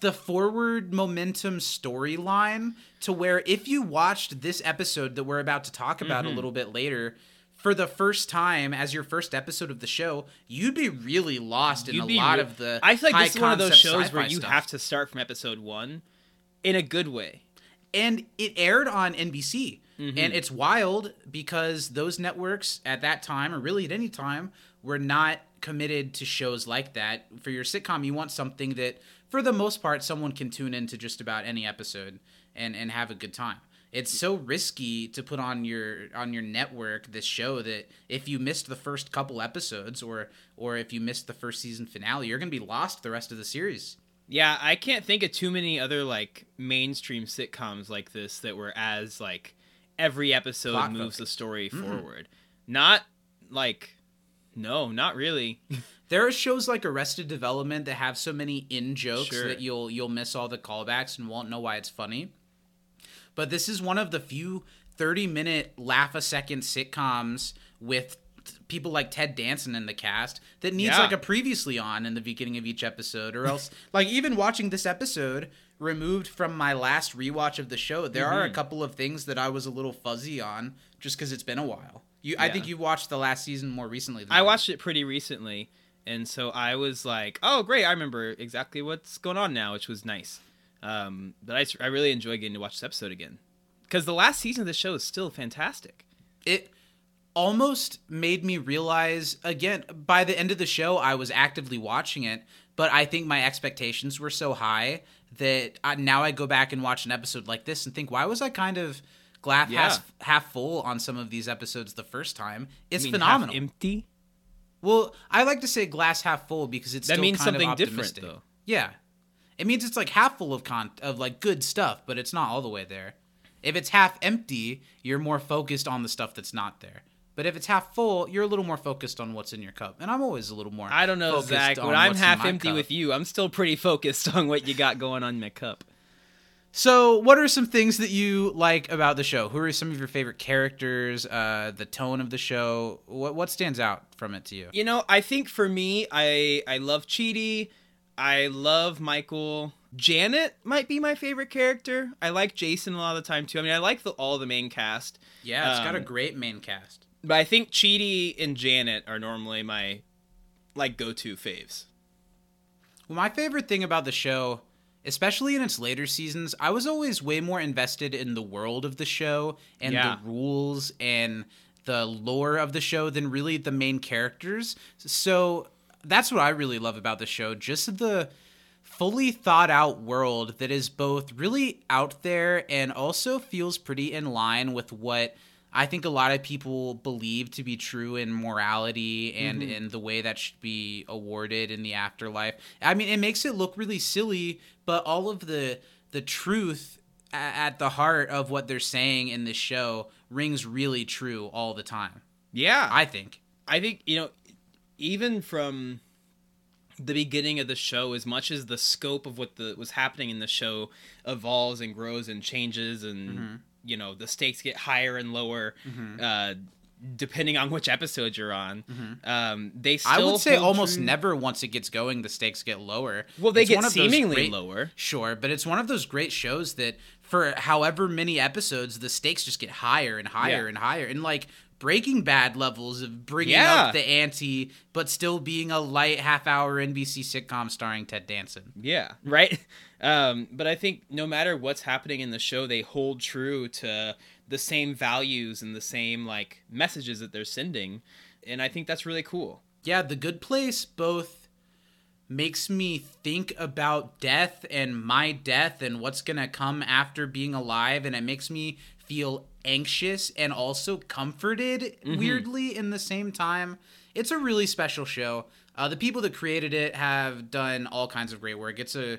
the 0.00 0.10
forward 0.12 0.92
momentum 0.92 1.58
storyline 1.58 2.74
to 3.02 3.12
where 3.12 3.42
if 3.46 3.68
you 3.68 3.82
watched 3.82 4.40
this 4.40 4.60
episode 4.64 5.14
that 5.14 5.24
we're 5.24 5.38
about 5.38 5.62
to 5.64 5.72
talk 5.72 6.00
about 6.00 6.24
Mm-hmm. 6.24 6.32
a 6.32 6.34
little 6.34 6.50
bit 6.52 6.72
later 6.72 7.16
for 7.62 7.74
the 7.74 7.86
first 7.86 8.28
time 8.28 8.74
as 8.74 8.92
your 8.92 9.04
first 9.04 9.34
episode 9.34 9.70
of 9.70 9.80
the 9.80 9.86
show, 9.86 10.26
you'd 10.48 10.74
be 10.74 10.88
really 10.88 11.38
lost 11.38 11.88
in 11.88 11.94
you'd 11.94 12.10
a 12.10 12.16
lot 12.16 12.38
re- 12.38 12.42
of 12.42 12.56
the 12.56 12.80
I 12.82 12.96
feel 12.96 13.10
like 13.12 13.26
this 13.26 13.36
is 13.36 13.40
one 13.40 13.52
of 13.52 13.58
those 13.58 13.76
shows 13.76 14.12
where 14.12 14.26
you 14.26 14.38
stuff. 14.38 14.50
have 14.50 14.66
to 14.68 14.78
start 14.78 15.10
from 15.10 15.20
episode 15.20 15.58
one, 15.60 16.02
in 16.64 16.76
a 16.76 16.82
good 16.82 17.08
way. 17.08 17.42
and 17.94 18.24
it 18.38 18.52
aired 18.56 18.88
on 18.88 19.14
NBC. 19.14 19.80
Mm-hmm. 19.98 20.18
And 20.18 20.32
it's 20.32 20.50
wild 20.50 21.12
because 21.30 21.90
those 21.90 22.18
networks 22.18 22.80
at 22.84 23.02
that 23.02 23.22
time, 23.22 23.54
or 23.54 23.60
really 23.60 23.84
at 23.84 23.92
any 23.92 24.08
time, 24.08 24.50
were 24.82 24.98
not 24.98 25.40
committed 25.60 26.14
to 26.14 26.24
shows 26.24 26.66
like 26.66 26.94
that. 26.94 27.26
For 27.40 27.50
your 27.50 27.62
sitcom, 27.62 28.04
you 28.04 28.14
want 28.14 28.30
something 28.30 28.70
that, 28.74 29.00
for 29.28 29.42
the 29.42 29.52
most 29.52 29.82
part, 29.82 30.02
someone 30.02 30.32
can 30.32 30.50
tune 30.50 30.74
into 30.74 30.96
just 30.96 31.20
about 31.20 31.44
any 31.44 31.66
episode 31.66 32.18
and, 32.56 32.74
and 32.74 32.90
have 32.90 33.10
a 33.10 33.14
good 33.14 33.32
time. 33.32 33.58
It's 33.92 34.10
so 34.10 34.34
risky 34.34 35.06
to 35.08 35.22
put 35.22 35.38
on 35.38 35.66
your 35.66 36.08
on 36.14 36.32
your 36.32 36.42
network 36.42 37.12
this 37.12 37.26
show 37.26 37.60
that 37.60 37.90
if 38.08 38.26
you 38.26 38.38
missed 38.38 38.66
the 38.68 38.76
first 38.76 39.12
couple 39.12 39.42
episodes 39.42 40.02
or 40.02 40.30
or 40.56 40.78
if 40.78 40.92
you 40.94 41.00
missed 41.00 41.26
the 41.26 41.34
first 41.34 41.60
season 41.60 41.84
finale, 41.84 42.26
you're 42.26 42.38
gonna 42.38 42.50
be 42.50 42.58
lost 42.58 43.02
the 43.02 43.10
rest 43.10 43.32
of 43.32 43.38
the 43.38 43.44
series. 43.44 43.98
Yeah, 44.28 44.56
I 44.62 44.76
can't 44.76 45.04
think 45.04 45.22
of 45.22 45.32
too 45.32 45.50
many 45.50 45.78
other 45.78 46.04
like 46.04 46.46
mainstream 46.56 47.24
sitcoms 47.24 47.90
like 47.90 48.12
this 48.12 48.38
that 48.38 48.56
were 48.56 48.72
as 48.74 49.20
like 49.20 49.54
every 49.98 50.32
episode 50.32 50.72
Plot 50.72 50.92
moves 50.92 51.18
the 51.18 51.26
story 51.26 51.68
mm-hmm. 51.68 51.82
forward. 51.82 52.28
Not 52.66 53.02
like 53.50 53.96
no, 54.56 54.90
not 54.90 55.16
really. 55.16 55.60
There 56.08 56.26
are 56.26 56.32
shows 56.32 56.68
like 56.68 56.84
Arrested 56.84 57.26
Development 57.26 57.86
that 57.86 57.94
have 57.94 58.18
so 58.18 58.34
many 58.34 58.66
in 58.68 58.96
jokes 58.96 59.28
Sure. 59.28 59.48
that 59.48 59.62
you'll 59.62 59.90
you'll 59.90 60.10
miss 60.10 60.36
all 60.36 60.46
the 60.46 60.58
callbacks 60.58 61.18
and 61.18 61.26
won't 61.26 61.48
know 61.48 61.60
why 61.60 61.76
it's 61.76 61.88
funny. 61.88 62.34
But 63.34 63.50
this 63.50 63.68
is 63.68 63.80
one 63.82 63.98
of 63.98 64.10
the 64.10 64.20
few 64.20 64.64
30 64.96 65.26
minute 65.26 65.72
laugh 65.76 66.14
a 66.14 66.20
second 66.20 66.62
sitcoms 66.62 67.54
with 67.80 68.16
people 68.68 68.90
like 68.90 69.10
Ted 69.10 69.34
Danson 69.34 69.74
in 69.74 69.86
the 69.86 69.94
cast 69.94 70.40
that 70.60 70.74
needs 70.74 70.90
Yeah. 70.90 70.98
like 71.00 71.12
a 71.12 71.18
previously 71.18 71.78
on 71.78 72.04
in 72.04 72.14
the 72.14 72.20
beginning 72.20 72.56
of 72.58 72.66
each 72.66 72.82
episode 72.82 73.36
or 73.36 73.46
else 73.46 73.70
like 73.92 74.08
even 74.08 74.34
watching 74.36 74.70
this 74.70 74.84
episode 74.84 75.48
removed 75.78 76.26
from 76.28 76.56
my 76.56 76.72
last 76.72 77.16
rewatch 77.16 77.58
of 77.58 77.68
the 77.68 77.76
show 77.76 78.08
there 78.08 78.26
are 78.26 78.42
a 78.42 78.46
Mm-hmm. 78.46 78.54
couple 78.54 78.82
of 78.82 78.94
things 78.96 79.26
that 79.26 79.38
I 79.38 79.48
was 79.48 79.64
a 79.66 79.70
little 79.70 79.92
fuzzy 79.92 80.40
on 80.40 80.74
just 81.00 81.18
cuz 81.18 81.30
it's 81.32 81.42
been 81.44 81.58
a 81.58 81.64
while. 81.66 82.02
You 82.20 82.36
I 82.38 82.48
think 82.50 82.66
you 82.68 82.76
watched 82.76 83.08
the 83.10 83.18
last 83.18 83.44
season 83.44 83.70
more 83.70 83.88
recently 83.88 84.24
than 84.24 84.32
I 84.32 84.42
watched 84.42 84.68
it 84.68 84.78
pretty 84.78 85.02
recently, 85.04 85.70
and 86.06 86.28
so 86.28 86.50
I 86.50 86.76
was 86.76 87.04
like, 87.04 87.38
"Oh, 87.42 87.64
great! 87.64 87.84
I 87.84 87.90
remember 87.90 88.30
exactly 88.38 88.80
what's 88.80 89.18
going 89.18 89.36
on 89.36 89.52
now," 89.52 89.72
which 89.72 89.88
was 89.88 90.04
nice. 90.04 90.38
Um, 90.82 91.34
but 91.42 91.74
I 91.80 91.86
really 91.86 92.10
enjoy 92.10 92.36
getting 92.38 92.54
to 92.54 92.60
watch 92.60 92.74
this 92.74 92.82
episode 92.82 93.12
again 93.12 93.38
because 93.82 94.04
the 94.04 94.14
last 94.14 94.40
season 94.40 94.62
of 94.62 94.66
the 94.66 94.72
show 94.72 94.94
is 94.94 95.04
still 95.04 95.30
fantastic. 95.30 96.04
it 96.44 96.70
almost 97.34 97.98
made 98.10 98.44
me 98.44 98.58
realize 98.58 99.36
again 99.42 99.84
by 100.06 100.22
the 100.22 100.38
end 100.38 100.50
of 100.50 100.58
the 100.58 100.66
show 100.66 100.98
i 100.98 101.14
was 101.14 101.30
actively 101.30 101.78
watching 101.78 102.24
it 102.24 102.42
but 102.76 102.92
i 102.92 103.06
think 103.06 103.26
my 103.26 103.42
expectations 103.42 104.20
were 104.20 104.28
so 104.28 104.52
high 104.52 105.00
that 105.38 105.78
I, 105.82 105.94
now 105.94 106.22
i 106.22 106.30
go 106.30 106.46
back 106.46 106.74
and 106.74 106.82
watch 106.82 107.06
an 107.06 107.10
episode 107.12 107.48
like 107.48 107.64
this 107.64 107.86
and 107.86 107.94
think 107.94 108.10
why 108.10 108.26
was 108.26 108.42
i 108.42 108.50
kind 108.50 108.76
of 108.76 109.00
glass 109.40 109.70
Yeah. 109.70 109.80
half, 109.88 110.12
half 110.20 110.52
full 110.52 110.82
on 110.82 111.00
some 111.00 111.16
of 111.16 111.30
these 111.30 111.48
episodes 111.48 111.94
the 111.94 112.04
first 112.04 112.36
time 112.36 112.68
it's 112.90 113.06
I 113.06 113.10
phenomenal 113.12 113.54
empty. 113.56 114.04
well 114.82 115.14
i 115.30 115.42
like 115.44 115.62
to 115.62 115.66
say 115.68 115.86
glass 115.86 116.20
half 116.20 116.48
full 116.48 116.68
because 116.68 116.94
it's 116.94 117.08
That 117.08 117.14
still 117.14 117.22
means 117.22 117.38
kind 117.38 117.56
of 117.56 117.62
something 117.62 117.76
different, 117.76 118.20
though. 118.20 118.42
yeah 118.66 118.90
it 119.62 119.66
means 119.68 119.84
it's 119.84 119.96
like 119.96 120.08
half 120.08 120.38
full 120.38 120.52
of 120.52 120.64
con 120.64 120.90
of 121.02 121.20
like 121.20 121.38
good 121.38 121.62
stuff, 121.62 122.02
but 122.04 122.18
it's 122.18 122.32
not 122.32 122.48
all 122.48 122.62
the 122.62 122.68
way 122.68 122.84
there. 122.84 123.14
If 123.62 123.76
it's 123.76 123.90
half 123.90 124.18
empty, 124.20 124.82
you're 125.04 125.20
more 125.20 125.38
focused 125.38 125.86
on 125.86 126.02
the 126.02 126.08
stuff 126.08 126.34
that's 126.34 126.52
not 126.52 126.80
there. 126.80 127.02
But 127.36 127.46
if 127.46 127.54
it's 127.54 127.66
half 127.66 127.94
full, 127.94 128.28
you're 128.28 128.42
a 128.42 128.48
little 128.48 128.64
more 128.64 128.76
focused 128.76 129.20
on 129.20 129.34
what's 129.34 129.52
in 129.52 129.62
your 129.62 129.70
cup. 129.70 129.98
And 130.00 130.10
I'm 130.10 130.20
always 130.20 130.50
a 130.50 130.56
little 130.56 130.72
more. 130.72 130.88
I 130.90 131.06
don't 131.06 131.20
know, 131.20 131.40
Zach. 131.42 131.76
When 131.76 131.94
I'm 131.94 132.16
half 132.16 132.44
empty 132.44 132.70
cup. 132.70 132.74
with 132.74 132.90
you, 132.90 133.12
I'm 133.12 133.24
still 133.24 133.48
pretty 133.48 133.76
focused 133.76 134.34
on 134.34 134.48
what 134.48 134.66
you 134.66 134.74
got 134.74 134.98
going 134.98 135.22
on 135.22 135.36
in 135.36 135.40
my 135.40 135.50
cup. 135.50 135.84
So, 136.72 137.18
what 137.18 137.38
are 137.38 137.46
some 137.46 137.66
things 137.66 137.98
that 137.98 138.10
you 138.10 138.50
like 138.56 138.90
about 138.90 139.16
the 139.16 139.22
show? 139.22 139.48
Who 139.48 139.58
are 139.58 139.70
some 139.70 139.92
of 139.92 139.98
your 140.00 140.08
favorite 140.08 140.38
characters? 140.40 141.24
Uh, 141.24 141.70
the 141.76 141.84
tone 141.84 142.20
of 142.20 142.30
the 142.30 142.38
show. 142.38 142.98
What 143.06 143.36
what 143.36 143.48
stands 143.48 143.78
out 143.78 144.06
from 144.16 144.34
it 144.34 144.46
to 144.46 144.56
you? 144.56 144.70
You 144.72 144.82
know, 144.82 145.04
I 145.08 145.20
think 145.20 145.48
for 145.48 145.68
me, 145.68 146.08
I 146.10 146.64
I 146.66 146.78
love 146.78 147.06
Chidi. 147.06 147.68
I 148.16 148.46
love 148.48 149.00
Michael. 149.00 149.72
Janet 149.94 150.56
might 150.64 150.88
be 150.88 150.98
my 151.00 151.14
favorite 151.14 151.50
character. 151.50 152.12
I 152.22 152.30
like 152.30 152.54
Jason 152.54 152.94
a 152.94 152.98
lot 152.98 153.16
of 153.16 153.22
the 153.22 153.26
time 153.28 153.46
too. 153.46 153.58
I 153.58 153.62
mean, 153.62 153.72
I 153.72 153.78
like 153.78 154.02
the, 154.02 154.10
all 154.12 154.38
the 154.38 154.46
main 154.46 154.70
cast, 154.70 155.18
Yeah, 155.42 155.70
it's 155.70 155.80
got 155.84 155.94
a 155.94 155.98
Um, 155.98 156.04
great 156.04 156.36
main 156.36 156.60
cast. 156.60 157.06
but 157.22 157.36
I 157.36 157.44
think 157.44 157.70
Chidi 157.70 158.34
and 158.42 158.56
Janet 158.56 159.04
are 159.06 159.18
normally 159.18 159.62
my 159.62 160.00
like 160.74 160.96
go-to 160.96 161.36
faves. 161.36 161.84
Well, 163.08 163.16
my 163.16 163.28
favorite 163.28 163.68
thing 163.68 163.84
about 163.84 164.06
the 164.06 164.12
show, 164.12 164.62
especially 165.04 165.54
in 165.54 165.60
its 165.62 165.78
later 165.78 166.06
seasons, 166.06 166.54
I 166.58 166.70
was 166.70 166.86
always 166.86 167.22
way 167.22 167.40
more 167.42 167.60
invested 167.60 168.14
in 168.14 168.32
the 168.34 168.40
world 168.42 168.84
of 168.86 168.96
the 168.96 169.04
show 169.04 169.58
and 169.80 169.92
Yeah. 169.92 170.16
the 170.16 170.30
rules 170.30 170.92
and 170.98 171.44
the 171.84 172.06
lore 172.06 172.56
of 172.56 172.72
the 172.72 172.80
show 172.80 173.10
than 173.10 173.30
really 173.30 173.56
the 173.58 173.72
main 173.72 173.98
characters. 173.98 174.76
So 174.96 175.68
that's 176.04 176.32
what 176.32 176.40
I 176.40 176.50
really 176.50 176.78
love 176.78 176.96
about 176.96 177.18
the 177.18 177.26
show. 177.26 177.54
Just 177.54 177.98
the 177.98 178.28
fully 178.82 179.30
thought 179.30 179.70
out 179.70 180.00
world 180.00 180.58
that 180.58 180.70
is 180.70 180.88
both 180.88 181.32
really 181.32 181.80
out 181.88 182.22
there 182.22 182.70
and 182.70 182.92
also 182.92 183.38
feels 183.38 183.78
pretty 183.78 184.12
in 184.12 184.26
line 184.26 184.72
with 184.72 184.92
what 184.92 185.34
I 185.72 185.86
think 185.86 186.04
a 186.04 186.10
lot 186.10 186.32
of 186.32 186.42
people 186.42 186.94
believe 186.94 187.50
to 187.52 187.64
be 187.64 187.76
true 187.76 188.16
in 188.16 188.32
morality 188.32 189.34
and 189.34 189.62
mm-hmm. 189.62 189.72
in 189.72 189.88
the 189.88 189.98
way 189.98 190.20
that 190.20 190.38
should 190.38 190.60
be 190.60 191.06
awarded 191.08 191.70
in 191.70 191.82
the 191.82 191.94
afterlife. 191.94 192.56
I 192.82 192.94
mean, 192.94 193.08
it 193.08 193.18
makes 193.18 193.44
it 193.46 193.54
look 193.54 193.74
really 193.76 193.98
silly, 193.98 194.60
but 194.84 195.04
all 195.04 195.30
of 195.30 195.40
the 195.40 195.78
the 196.10 196.20
truth 196.20 196.98
at 197.32 197.78
the 197.78 197.88
heart 197.88 198.28
of 198.28 198.50
what 198.50 198.68
they're 198.68 198.80
saying 198.80 199.28
in 199.28 199.44
this 199.44 199.56
show 199.56 200.08
rings 200.28 200.66
really 200.66 201.06
true 201.06 201.46
all 201.46 201.72
the 201.72 201.82
time. 201.82 202.20
Yeah, 202.52 202.86
I 202.92 203.06
think. 203.06 203.40
I 203.66 203.80
think 203.80 204.02
you 204.04 204.16
know, 204.16 204.30
even 205.02 205.42
from 205.42 206.00
the 206.98 207.14
beginning 207.14 207.58
of 207.58 207.66
the 207.66 207.74
show, 207.74 208.12
as 208.12 208.24
much 208.26 208.50
as 208.50 208.66
the 208.66 208.78
scope 208.78 209.26
of 209.26 209.36
what 209.38 209.56
the 209.56 209.74
was 209.76 209.92
happening 209.92 210.30
in 210.30 210.38
the 210.38 210.46
show 210.46 210.90
evolves 211.26 211.80
and 211.80 211.94
grows 211.94 212.28
and 212.28 212.42
changes, 212.42 213.02
and 213.02 213.30
Mm-hmm. 213.30 213.54
you 213.84 213.96
know 213.96 214.14
the 214.14 214.28
stakes 214.28 214.62
get 214.62 214.76
higher 214.76 215.16
and 215.16 215.32
lower, 215.32 215.74
uh, 216.20 216.54
depending 217.16 217.56
on 217.56 217.68
which 217.70 217.88
episode 217.88 218.36
you're 218.36 218.52
on. 218.52 218.84
Um, 219.24 219.72
they 219.74 219.96
still 219.96 220.12
Mm-hmm. 220.12 220.20
I 220.22 220.24
would 220.32 220.40
say 220.40 220.56
almost 220.56 220.94
true- 220.96 221.04
never 221.04 221.34
once 221.34 221.62
it 221.64 221.68
gets 221.68 221.88
going, 221.90 222.22
the 222.22 222.28
stakes 222.28 222.62
get 222.62 222.78
lower. 222.78 223.26
Well, 223.38 223.52
they 223.52 223.62
It's 223.62 223.70
get 223.70 223.76
one 223.76 223.84
of 223.86 223.92
seemingly 223.92 224.34
great- 224.36 224.52
lower. 224.52 224.92
Sure, 224.94 225.34
but 225.34 225.50
it's 225.50 225.66
one 225.66 225.78
of 225.80 225.88
those 225.88 226.06
great 226.06 226.30
shows 226.30 226.74
that 226.74 226.96
for 227.22 227.54
however 227.56 228.06
many 228.06 228.38
episodes, 228.38 228.98
the 229.00 229.08
stakes 229.08 229.44
just 229.44 229.58
get 229.58 229.70
higher 229.70 230.18
and 230.18 230.28
higher 230.28 230.62
Yeah. 230.64 230.68
and 230.68 230.78
higher, 230.78 231.06
and 231.06 231.22
like 231.24 231.48
Breaking 231.82 232.22
Bad 232.22 232.54
levels 232.56 233.02
of 233.02 233.26
bringing 233.26 233.54
Yeah. 233.54 233.86
up 233.86 233.92
the 233.92 234.08
ante, 234.08 234.70
but 234.92 235.10
still 235.10 235.40
being 235.40 235.72
a 235.72 235.80
light 235.80 236.20
half-hour 236.20 236.76
NBC 236.76 237.22
sitcom 237.24 237.68
starring 237.72 238.06
Ted 238.06 238.24
Danson. 238.28 238.72
Yeah, 238.80 239.12
right. 239.24 239.58
Um, 240.04 240.48
but 240.50 240.66
I 240.66 240.74
think 240.74 241.02
no 241.10 241.28
matter 241.28 241.56
what's 241.56 241.82
happening 241.82 242.18
in 242.18 242.30
the 242.30 242.38
show, 242.40 242.66
they 242.66 242.80
hold 242.80 243.20
true 243.20 243.68
to 243.68 244.16
the 244.48 244.58
same 244.58 244.96
values 244.96 245.62
and 245.62 245.76
the 245.76 245.80
same 245.80 246.26
like 246.26 246.64
messages 246.68 247.20
that 247.20 247.30
they're 247.30 247.44
sending, 247.44 248.02
and 248.44 248.60
I 248.60 248.66
think 248.66 248.88
that's 248.88 249.06
really 249.06 249.22
cool. 249.22 249.62
Yeah, 249.84 250.02
The 250.02 250.16
Good 250.16 250.40
Place 250.40 250.84
both 250.84 251.46
makes 252.28 252.68
me 252.68 252.98
think 252.98 253.52
about 253.58 254.18
death 254.18 254.66
and 254.72 255.00
my 255.04 255.30
death 255.30 255.80
and 255.82 256.00
what's 256.00 256.20
going 256.22 256.36
to 256.38 256.48
come 256.48 256.82
after 256.82 257.28
being 257.28 257.54
alive 257.54 258.04
and 258.04 258.16
it 258.16 258.24
makes 258.24 258.50
me 258.50 258.78
feel 259.12 259.44
anxious 259.66 260.30
and 260.38 260.52
also 260.54 260.96
comforted 260.96 261.96
weirdly 262.04 262.74
in 262.74 262.88
the 262.88 262.98
same 262.98 263.30
time. 263.30 263.78
It's 264.14 264.30
a 264.30 264.38
really 264.38 264.66
special 264.66 265.04
show. 265.04 265.44
Uh, 265.76 265.88
the 265.88 265.98
people 265.98 266.22
that 266.22 266.32
created 266.32 266.72
it 266.72 266.94
have 266.96 267.50
done 267.50 267.86
all 267.86 268.08
kinds 268.08 268.32
of 268.32 268.40
great 268.40 268.58
work. 268.58 268.78
It's 268.78 268.96
a 268.96 269.18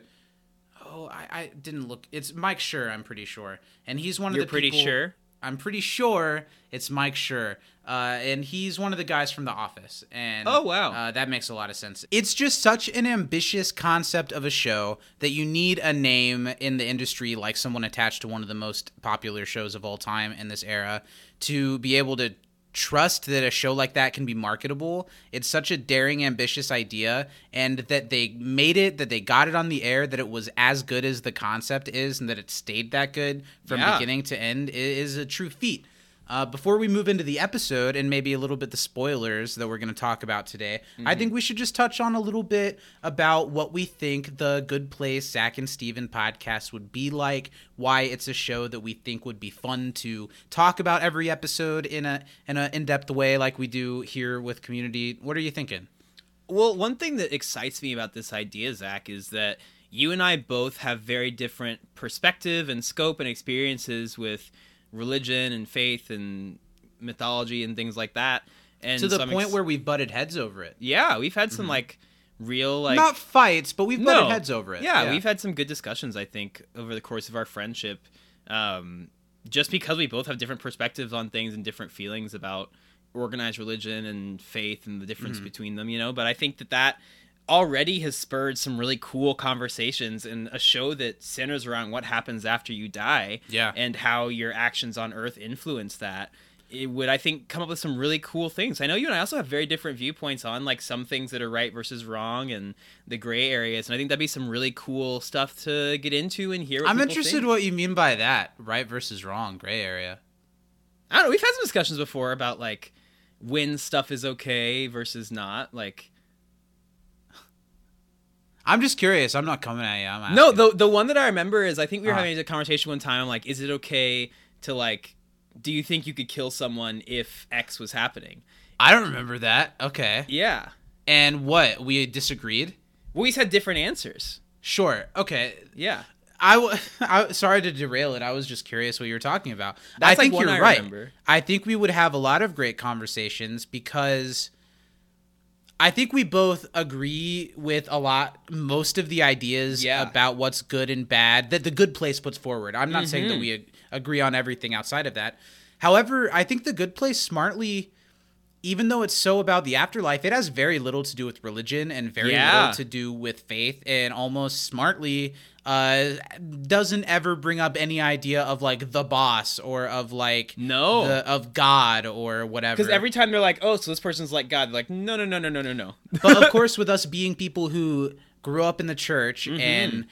oh, 0.84 1.10
I, 1.12 1.28
I 1.32 1.52
didn't 1.62 1.88
look. 1.88 2.08
It's 2.12 2.34
Mike 2.34 2.58
Schur 2.60 2.92
I'm 2.92 3.04
pretty 3.04 3.26
sure, 3.26 3.60
and 3.86 4.00
he's 4.00 4.20
one 4.20 4.32
of 4.32 4.36
You're 4.36 4.46
the 4.46 4.50
pretty 4.50 4.72
people- 4.72 4.84
sure? 4.84 5.16
I'm 5.44 5.58
pretty 5.58 5.82
sure 5.82 6.46
it's 6.72 6.90
Mike 6.90 7.16
Schur, 7.16 7.58
uh, 7.88 7.92
and 8.22 8.44
he's 8.46 8.80
one 8.80 8.94
of 8.94 8.98
the 8.98 9.04
guys 9.04 9.32
from 9.32 9.46
The 9.46 9.52
Office. 9.52 10.04
And 10.12 10.48
Oh, 10.48 10.62
wow. 10.64 10.92
uh, 10.94 11.12
that 11.12 11.30
makes 11.30 11.50
a 11.50 11.54
lot 11.54 11.70
of 11.70 11.76
sense. 11.76 12.06
It's 12.12 12.34
just 12.34 12.62
such 12.62 12.88
an 12.90 13.06
ambitious 13.06 13.72
concept 13.72 14.32
of 14.32 14.46
a 14.46 14.50
show 14.50 14.98
that 15.20 15.30
you 15.30 15.46
need 15.46 15.80
a 15.80 15.92
name 15.94 16.48
in 16.60 16.78
the 16.78 16.88
industry, 16.88 17.36
like 17.36 17.58
someone 17.58 17.84
attached 17.84 18.22
to 18.22 18.28
one 18.28 18.42
of 18.42 18.48
the 18.48 18.54
most 18.56 18.92
popular 19.02 19.46
shows 19.46 19.76
of 19.76 19.84
all 19.86 19.98
time 19.98 20.32
in 20.32 20.48
this 20.48 20.64
era, 20.64 21.04
to 21.42 21.78
be 21.80 21.96
able 21.98 22.16
to 22.16 22.34
trust 22.74 23.28
that 23.28 23.44
a 23.44 23.52
show 23.52 23.72
like 23.74 23.94
that 23.94 24.14
can 24.14 24.26
be 24.26 24.34
marketable. 24.34 25.08
It's 25.32 25.48
such 25.48 25.72
a 25.72 25.78
daring, 25.78 26.26
ambitious 26.26 26.72
idea, 26.72 27.28
and 27.54 27.80
that 27.80 28.10
they 28.10 28.30
made 28.40 28.78
it, 28.78 28.98
that 28.98 29.10
they 29.10 29.22
got 29.22 29.48
it 29.48 29.56
on 29.56 29.70
the 29.70 29.84
air, 29.84 30.06
that 30.08 30.20
it 30.20 30.30
was 30.30 30.50
as 30.58 30.84
good 30.84 31.06
as 31.06 31.22
the 31.22 31.32
concept 31.32 31.88
is, 31.90 32.20
and 32.20 32.30
that 32.30 32.40
it 32.40 32.50
stayed 32.50 32.92
that 32.92 33.14
good 33.14 33.44
from 33.66 33.80
Yeah. 33.80 33.98
beginning 33.98 34.24
to 34.24 34.40
end 34.40 34.70
is 34.70 35.16
a 35.18 35.26
true 35.26 35.50
feat. 35.50 35.86
Uh, 36.34 36.48
before 36.48 36.80
we 36.80 36.88
move 36.88 37.08
into 37.08 37.24
the 37.24 37.38
episode 37.38 37.96
and 37.96 38.10
maybe 38.10 38.34
a 38.34 38.40
little 38.40 38.58
bit 38.58 38.72
the 38.72 38.78
spoilers 38.78 39.54
that 39.54 39.68
we're 39.68 39.78
going 39.78 39.88
to 39.88 39.94
talk 39.94 40.24
about 40.24 40.48
today, 40.48 40.82
I 41.06 41.14
think 41.14 41.32
we 41.32 41.42
should 41.42 41.58
just 41.58 41.76
touch 41.76 42.02
on 42.02 42.16
a 42.16 42.20
little 42.20 42.42
bit 42.42 42.80
about 43.04 43.52
what 43.52 43.72
we 43.72 43.86
think 43.86 44.40
the 44.40 44.66
Good 44.66 44.90
Place 44.90 45.30
Zach 45.30 45.60
and 45.60 45.70
Steven 45.70 46.08
podcast 46.08 46.74
would 46.74 46.92
be 46.92 47.12
like, 47.12 47.52
why 47.76 48.02
it's 48.02 48.28
a 48.28 48.34
show 48.34 48.68
that 48.68 48.80
we 48.80 48.96
think 48.96 49.28
would 49.28 49.40
be 49.40 49.52
fun 49.52 49.92
to 49.94 50.28
talk 50.50 50.80
about 50.80 51.04
every 51.04 51.30
episode 51.30 51.86
in 51.86 52.04
a 52.04 52.24
in 52.48 52.58
an 52.58 52.74
in 52.74 52.86
depth 52.86 53.12
way, 53.12 53.38
like 53.38 53.60
we 53.60 53.68
do 53.68 54.02
here 54.02 54.42
with 54.42 54.64
Community. 54.64 55.20
What 55.22 55.38
are 55.38 55.42
you 55.42 55.52
thinking? 55.52 55.88
Well, 56.50 56.76
one 56.76 56.96
thing 56.96 57.18
that 57.18 57.32
excites 57.32 57.84
me 57.84 57.94
about 57.94 58.16
this 58.16 58.34
idea, 58.34 58.74
Zach, 58.74 59.08
is 59.08 59.30
that 59.30 59.60
you 59.92 60.12
and 60.12 60.24
I 60.24 60.38
both 60.38 60.78
have 60.78 61.02
very 61.02 61.30
different 61.30 61.94
perspective 61.94 62.70
and 62.70 62.84
scope 62.84 63.20
and 63.20 63.30
experiences 63.30 64.18
with 64.18 64.50
religion 64.94 65.52
and 65.52 65.68
faith 65.68 66.10
and 66.10 66.58
mythology 67.02 67.64
and 67.64 67.76
things 67.76 67.98
like 67.98 68.14
that. 68.14 68.44
And 68.82 69.00
to 69.02 69.08
the 69.10 69.18
so 69.18 69.26
point 69.28 69.46
ex- 69.46 69.52
where 69.52 69.64
we've 69.64 69.84
butted 69.84 70.12
heads 70.12 70.38
over 70.38 70.64
it. 70.64 70.76
yeah, 70.80 71.18
we've 71.18 71.36
had 71.36 71.52
some 71.52 71.68
like 71.68 72.00
real 72.40 72.82
like 72.82 72.96
Not 72.96 73.18
fights, 73.18 73.74
but 73.74 73.86
we've 73.86 74.04
butted 74.04 74.24
No. 74.24 74.30
heads 74.30 74.50
over 74.52 74.76
it. 74.76 74.84
Yeah, 74.84 75.10
we've 75.10 75.24
had 75.24 75.40
some 75.40 75.54
good 75.54 75.68
discussions, 75.68 76.16
I 76.16 76.26
think, 76.26 76.62
over 76.76 76.94
the 76.94 77.02
course 77.02 77.28
of 77.30 77.36
our 77.36 77.46
friendship. 77.46 78.00
Um, 78.48 79.10
just 79.50 79.72
because 79.72 79.98
we 79.98 80.08
both 80.08 80.28
have 80.28 80.38
different 80.38 80.62
perspectives 80.62 81.12
on 81.14 81.30
things 81.30 81.54
and 81.54 81.64
different 81.64 81.92
feelings 81.92 82.34
about 82.34 82.72
organized 83.14 83.60
religion 83.60 84.06
and 84.06 84.42
faith 84.42 84.86
and 84.88 85.02
the 85.02 85.06
difference 85.06 85.38
Mm-hmm. 85.38 85.44
between 85.46 85.76
them, 85.76 85.90
you 85.90 86.00
know. 86.00 86.12
But 86.14 86.28
I 86.28 86.34
think 86.34 86.58
that 86.58 86.70
that 86.72 86.98
already 87.50 88.00
has 88.00 88.16
spurred 88.16 88.58
some 88.58 88.78
really 88.78 88.98
cool 89.00 89.36
conversations 89.36 90.26
and 90.26 90.48
a 90.54 90.60
show 90.60 90.94
that 90.94 91.22
centers 91.22 91.66
around 91.66 91.92
what 91.92 92.06
happens 92.06 92.46
after 92.46 92.72
you 92.72 92.88
die 92.88 93.42
Yeah. 93.50 93.74
and 93.76 93.98
how 93.98 94.30
your 94.30 94.54
actions 94.54 94.98
on 94.98 95.12
earth 95.14 95.38
influence 95.38 95.98
that 95.98 96.32
it 96.70 96.90
would 96.90 97.10
i 97.10 97.18
think 97.18 97.50
come 97.50 97.62
up 97.62 97.68
with 97.70 97.78
some 97.80 97.98
really 97.98 98.18
cool 98.18 98.50
things 98.50 98.80
i 98.82 98.88
know 98.88 98.96
you 98.96 99.06
and 99.06 99.14
i 99.14 99.20
also 99.20 99.36
have 99.36 99.46
very 99.46 99.66
different 99.66 99.98
viewpoints 99.98 100.44
on 100.46 100.64
like 100.64 100.82
some 100.82 101.04
things 101.06 101.30
that 101.32 101.42
are 101.42 101.50
right 101.50 101.74
versus 101.74 102.06
wrong 102.06 102.50
and 102.52 102.74
the 103.06 103.18
gray 103.18 103.50
areas 103.52 103.88
and 103.88 103.94
i 103.94 103.98
think 103.98 104.08
that'd 104.10 104.18
be 104.18 104.26
some 104.26 104.48
really 104.50 104.72
cool 104.72 105.20
stuff 105.20 105.56
to 105.62 105.98
get 106.00 106.14
into 106.14 106.52
and 106.54 106.64
hear 106.64 106.82
I'm 106.88 107.00
interested 107.02 107.40
think. 107.40 107.46
what 107.48 107.62
you 107.62 107.72
mean 107.74 107.94
by 107.94 108.16
that, 108.16 108.54
right 108.58 108.88
versus 108.88 109.24
wrong, 109.26 109.58
gray 109.58 109.82
area. 109.82 110.20
i 111.12 111.18
don't 111.18 111.26
know 111.26 111.30
we've 111.30 111.42
had 111.42 111.52
some 111.56 111.64
discussions 111.66 112.00
before 112.00 112.32
about 112.32 112.58
like 112.60 112.94
when 113.42 113.78
stuff 113.78 114.10
is 114.12 114.24
okay 114.24 114.88
versus 114.88 115.30
not 115.30 115.74
like 115.74 116.10
I'm 118.66 118.82
just 118.82 118.98
curious. 118.98 119.36
I'm 119.36 119.46
not 119.46 119.62
coming 119.62 119.86
at 119.86 120.00
you. 120.02 120.08
I'm 120.08 120.36
no 120.36 120.52
the 120.52 120.72
the 120.76 120.88
one 120.88 121.08
that 121.08 121.18
i 121.18 121.26
remember 121.26 121.64
is 121.66 121.78
i 121.80 121.86
think 121.86 122.02
we 122.02 122.08
were 122.08 122.14
Ah. 122.14 122.18
having 122.18 122.38
a 122.40 122.44
conversation 122.44 122.90
one 122.90 123.00
time 123.00 123.28
like 123.28 123.46
is 123.46 123.60
it 123.60 123.70
okay 123.70 124.32
to 124.62 124.74
like 124.74 125.16
do 125.62 125.72
you 125.72 125.84
think 125.84 126.08
you 126.08 126.14
could 126.14 126.28
kill 126.30 126.50
someone 126.50 127.04
if 127.08 127.46
x 127.52 127.80
was 127.80 127.92
happening 127.92 128.42
I 128.80 128.92
don't 128.92 129.04
remember 129.04 129.38
that. 129.40 129.76
Okay. 129.80 130.26
yeah 130.28 130.70
And 131.08 131.46
what? 131.46 131.80
We 131.80 132.06
disagreed? 132.06 132.76
we 133.14 133.20
always 133.20 133.36
had 133.36 133.50
different 133.50 133.80
answers 133.80 134.40
Sure. 134.62 135.06
Okay. 135.16 135.56
yeah 135.76 136.04
I, 136.40 136.56
w- 136.56 136.78
I 137.00 137.32
sorry 137.32 137.62
to 137.62 137.72
derail 137.72 138.16
it. 138.16 138.22
I 138.22 138.32
was 138.32 138.46
just 138.48 138.66
curious 138.66 139.00
what 139.00 139.06
you 139.08 139.14
were 139.14 139.20
talking 139.20 139.52
about. 139.54 139.78
That's, 140.00 140.06
I 140.06 140.10
like, 140.10 140.18
think 140.18 140.34
one 140.34 140.48
you're 140.48 140.56
I 140.56 140.60
right. 140.60 140.78
remember. 140.78 141.12
I 141.28 141.40
think 141.40 141.66
we 141.66 141.76
would 141.76 141.92
have 141.92 142.14
a 142.14 142.18
lot 142.18 142.42
of 142.42 142.54
great 142.56 142.78
conversations 142.78 143.66
because 143.66 144.50
I 145.84 145.92
think 145.92 146.14
we 146.14 146.24
both 146.24 146.66
agree 146.74 147.52
with 147.58 147.90
a 147.92 148.00
lot, 148.00 148.38
most 148.50 148.98
of 148.98 149.10
the 149.10 149.22
ideas 149.22 149.84
Yeah. 149.84 150.02
about 150.02 150.38
what's 150.38 150.62
good 150.62 150.90
and 150.90 151.06
bad 151.06 151.50
that 151.50 151.66
the 151.66 151.72
good 151.72 151.94
place 151.94 152.22
puts 152.22 152.38
forward. 152.38 152.74
I'm 152.74 152.90
not 152.90 153.10
saying 153.10 153.28
that 153.28 153.34
mm-hmm. 153.34 153.42
we 153.42 153.52
ag- 153.52 153.68
agree 153.92 154.22
on 154.22 154.34
everything 154.34 154.74
outside 154.74 155.06
of 155.08 155.14
that. 155.16 155.38
However, 155.80 156.30
I 156.32 156.46
think 156.46 156.64
the 156.64 156.72
good 156.72 156.96
place 156.96 157.20
smartly, 157.20 157.92
even 158.64 158.88
though 158.88 159.02
it's 159.04 159.14
so 159.14 159.40
about 159.40 159.66
the 159.66 159.76
afterlife, 159.76 160.24
it 160.26 160.32
has 160.34 160.48
very 160.48 160.80
little 160.80 161.04
to 161.04 161.16
do 161.16 161.26
with 161.26 161.44
religion 161.44 161.92
and 161.92 162.12
very 162.14 162.32
Yeah. 162.32 162.60
little 162.70 162.76
to 162.76 162.86
do 162.86 163.12
with 163.12 163.42
faith, 163.42 163.84
and 163.86 164.14
almost 164.14 164.64
smartly 164.64 165.34
uh, 165.66 166.16
doesn't 166.68 167.06
ever 167.06 167.36
bring 167.38 167.60
up 167.60 167.78
any 167.80 168.02
idea 168.02 168.42
of 168.44 168.62
like 168.62 168.92
the 168.92 169.04
boss 169.04 169.60
or 169.60 169.88
of 169.88 170.12
like 170.12 170.56
No. 170.58 171.08
the, 171.08 171.26
of 171.28 171.54
God 171.54 172.06
or 172.06 172.46
whatever. 172.46 172.76
Because 172.78 172.92
every 172.92 173.10
time 173.12 173.32
they're 173.32 173.40
like, 173.40 173.60
"Oh, 173.62 173.76
so 173.78 173.92
this 173.92 174.00
person's 174.02 174.32
like 174.34 174.50
God," 174.50 174.68
they're 174.70 174.74
like, 174.74 174.90
"No, 174.90 175.16
no, 175.16 175.24
no, 175.26 175.40
no, 175.40 175.48
no, 175.50 175.62
no, 175.62 175.72
no." 175.74 175.96
but 176.22 176.42
of 176.44 176.50
course, 176.52 176.78
with 176.78 176.90
us 176.90 177.06
being 177.06 177.34
people 177.36 177.70
who 177.70 178.12
grew 178.42 178.64
up 178.64 178.82
in 178.82 178.88
the 178.88 178.96
church 178.96 179.48
Mm-hmm. 179.48 179.60
and 179.62 180.06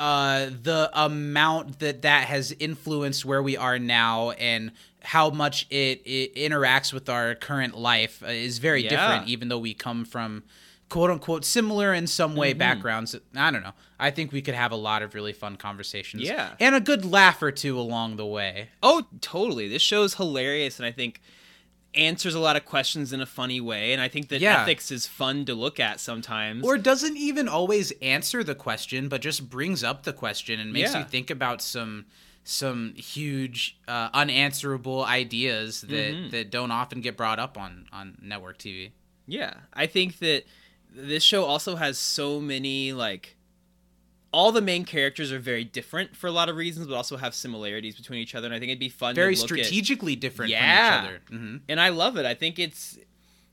uh, 0.00 0.46
the 0.62 0.90
amount 0.94 1.78
that 1.78 2.02
that 2.02 2.24
has 2.26 2.52
influenced 2.58 3.24
where 3.24 3.42
we 3.42 3.56
are 3.56 3.78
now 3.78 4.30
and 4.32 4.72
how 5.02 5.30
much 5.30 5.66
it, 5.70 6.02
it 6.04 6.34
interacts 6.34 6.92
with 6.92 7.08
our 7.08 7.34
current 7.34 7.76
life 7.78 8.22
uh, 8.22 8.28
is 8.28 8.58
very 8.58 8.82
Yeah. 8.82 8.90
different, 8.90 9.28
even 9.28 9.48
though 9.48 9.58
we 9.58 9.74
come 9.74 10.04
from 10.04 10.42
quote 10.88 11.10
unquote 11.10 11.44
similar 11.44 11.94
in 11.94 12.06
some 12.06 12.34
way 12.34 12.50
Mm-hmm. 12.50 12.58
backgrounds. 12.58 13.14
I 13.36 13.50
don't 13.50 13.62
know. 13.62 13.74
I 13.98 14.10
think 14.10 14.32
we 14.32 14.42
could 14.42 14.54
have 14.54 14.72
a 14.72 14.76
lot 14.76 15.02
of 15.02 15.14
really 15.14 15.32
fun 15.32 15.56
conversations. 15.56 16.22
Yeah. 16.24 16.50
And 16.58 16.74
a 16.74 16.80
good 16.80 17.04
laugh 17.04 17.40
or 17.42 17.52
two 17.52 17.78
along 17.78 18.16
the 18.16 18.26
way. 18.26 18.70
Oh, 18.82 19.04
totally. 19.20 19.68
This 19.68 19.82
show's 19.82 20.14
hilarious, 20.14 20.78
and 20.78 20.86
I 20.86 20.92
think 20.92 21.20
answers 21.94 22.34
a 22.34 22.38
lot 22.40 22.56
of 22.56 22.64
questions 22.64 23.12
in 23.12 23.20
a 23.20 23.26
funny 23.26 23.60
way. 23.60 23.92
And 23.92 24.00
I 24.00 24.08
think 24.08 24.28
that 24.28 24.40
Yeah. 24.40 24.62
ethics 24.62 24.90
is 24.90 25.06
fun 25.06 25.44
to 25.46 25.54
look 25.54 25.80
at 25.80 25.98
sometimes. 26.00 26.64
or 26.64 26.78
doesn't 26.78 27.16
even 27.16 27.48
always 27.48 27.90
answer 28.00 28.44
the 28.44 28.54
question 28.54 29.08
but 29.08 29.20
just 29.20 29.50
brings 29.50 29.82
up 29.82 30.04
the 30.04 30.12
question 30.12 30.60
and 30.60 30.72
makes 30.72 30.92
Yeah. 30.92 31.00
you 31.00 31.04
think 31.04 31.30
about 31.30 31.60
some 31.62 32.06
some 32.42 32.94
huge 32.94 33.76
uh, 33.86 34.08
unanswerable 34.14 35.04
ideas 35.04 35.82
that 35.82 35.90
Mm-hmm. 36.14 36.30
that 36.30 36.50
don't 36.50 36.70
often 36.70 37.00
get 37.00 37.16
brought 37.16 37.38
up 37.38 37.58
on 37.58 37.86
on 37.92 38.16
network 38.22 38.58
TV. 38.58 38.92
Yeah, 39.26 39.54
I 39.74 39.86
think 39.86 40.18
that 40.20 40.44
this 40.92 41.22
show 41.22 41.44
also 41.44 41.76
has 41.76 41.98
so 41.98 42.40
many 42.40 42.92
like 42.92 43.36
all 44.32 44.52
the 44.52 44.60
main 44.60 44.84
characters 44.84 45.32
are 45.32 45.38
very 45.40 45.64
different 45.64 46.16
for 46.16 46.26
a 46.28 46.30
lot 46.32 46.48
of 46.48 46.56
reasons, 46.56 46.86
but 46.86 46.94
also 46.94 47.16
have 47.16 47.34
similarities 47.34 47.96
between 47.96 48.20
each 48.20 48.34
other. 48.34 48.46
And 48.46 48.54
I 48.54 48.58
think 48.60 48.70
it'd 48.70 48.78
be 48.78 48.88
fun 48.88 49.14
Very 49.14 49.34
to 49.34 49.40
look 49.42 49.50
at. 49.50 49.56
strategically 49.64 50.14
different 50.16 50.50
Yeah. 50.52 51.00
from 51.00 51.04
each 51.04 51.08
other. 51.10 51.20
hmm 51.30 51.56
And 51.68 51.80
I 51.80 51.88
love 51.88 52.16
it. 52.16 52.24
I 52.26 52.34
think 52.34 52.58
it's 52.58 52.98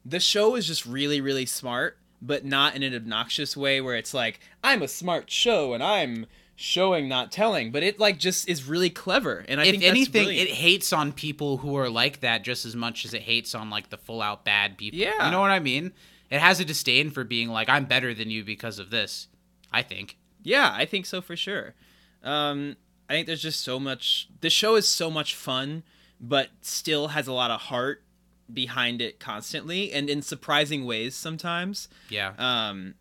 the 0.06 0.20
show 0.20 0.56
is 0.56 0.68
just 0.68 0.86
really, 0.86 1.20
really 1.20 1.46
smart, 1.48 1.98
but 2.22 2.46
not 2.46 2.76
in 2.76 2.84
an 2.84 2.94
obnoxious 2.96 3.58
way 3.58 3.82
where 3.82 3.96
it's 3.96 4.14
like 4.14 4.40
I'm 4.64 4.82
a 4.84 4.88
smart 4.88 5.30
show 5.32 5.74
and 5.74 5.82
I'm 5.84 6.28
showing, 6.56 7.08
not 7.08 7.32
telling. 7.32 7.72
But 7.72 7.84
it 7.84 8.00
like 8.00 8.18
just 8.20 8.48
is 8.48 8.64
really 8.66 8.90
clever. 8.92 9.46
And 9.48 9.60
I 9.60 9.66
If 9.66 9.72
think 9.72 9.82
that's 9.84 9.90
anything, 9.92 10.30
it 10.30 10.50
hates 10.50 10.94
on 10.94 11.12
people 11.12 11.58
who 11.58 11.76
are 11.76 11.90
like 11.90 12.20
that 12.22 12.44
just 12.44 12.66
as 12.66 12.76
much 12.76 13.04
as 13.04 13.14
it 13.16 13.24
hates 13.24 13.54
on 13.56 13.70
like 13.72 13.90
the 13.90 13.98
full 13.98 14.22
out 14.22 14.46
bad 14.46 14.78
people. 14.78 15.00
Yeah. 15.00 15.26
You 15.26 15.32
know 15.32 15.40
what 15.42 15.52
I 15.52 15.60
mean? 15.60 15.92
It 16.30 16.40
has 16.40 16.60
a 16.60 16.66
disdain 16.66 17.10
for 17.10 17.24
being 17.24 17.50
like, 17.50 17.68
I'm 17.70 17.86
better 17.86 18.14
than 18.14 18.30
you 18.30 18.44
because 18.44 18.78
of 18.80 18.90
this. 18.92 19.28
I 19.74 19.82
think. 19.82 20.18
Yeah, 20.48 20.72
I 20.74 20.86
think 20.86 21.06
so 21.06 21.22
for 21.22 21.36
sure. 21.36 21.76
Um, 22.24 22.78
I 23.10 23.14
think 23.14 23.28
there's 23.28 23.42
just 23.42 23.62
so 23.62 23.80
much. 23.80 24.30
The 24.40 24.50
show 24.50 24.76
is 24.76 24.88
so 24.88 25.12
much 25.12 25.36
fun, 25.36 25.84
but 26.22 26.50
still 26.62 27.10
has 27.10 27.28
a 27.28 27.34
lot 27.34 27.52
of 27.52 27.62
heart 27.62 28.04
behind 28.52 29.02
it 29.02 29.20
constantly, 29.20 29.92
and 29.92 30.10
in 30.10 30.22
surprising 30.22 30.86
ways 30.86 31.16
sometimes. 31.16 31.90
Yeah. 32.10 32.32
Um, 32.38 32.96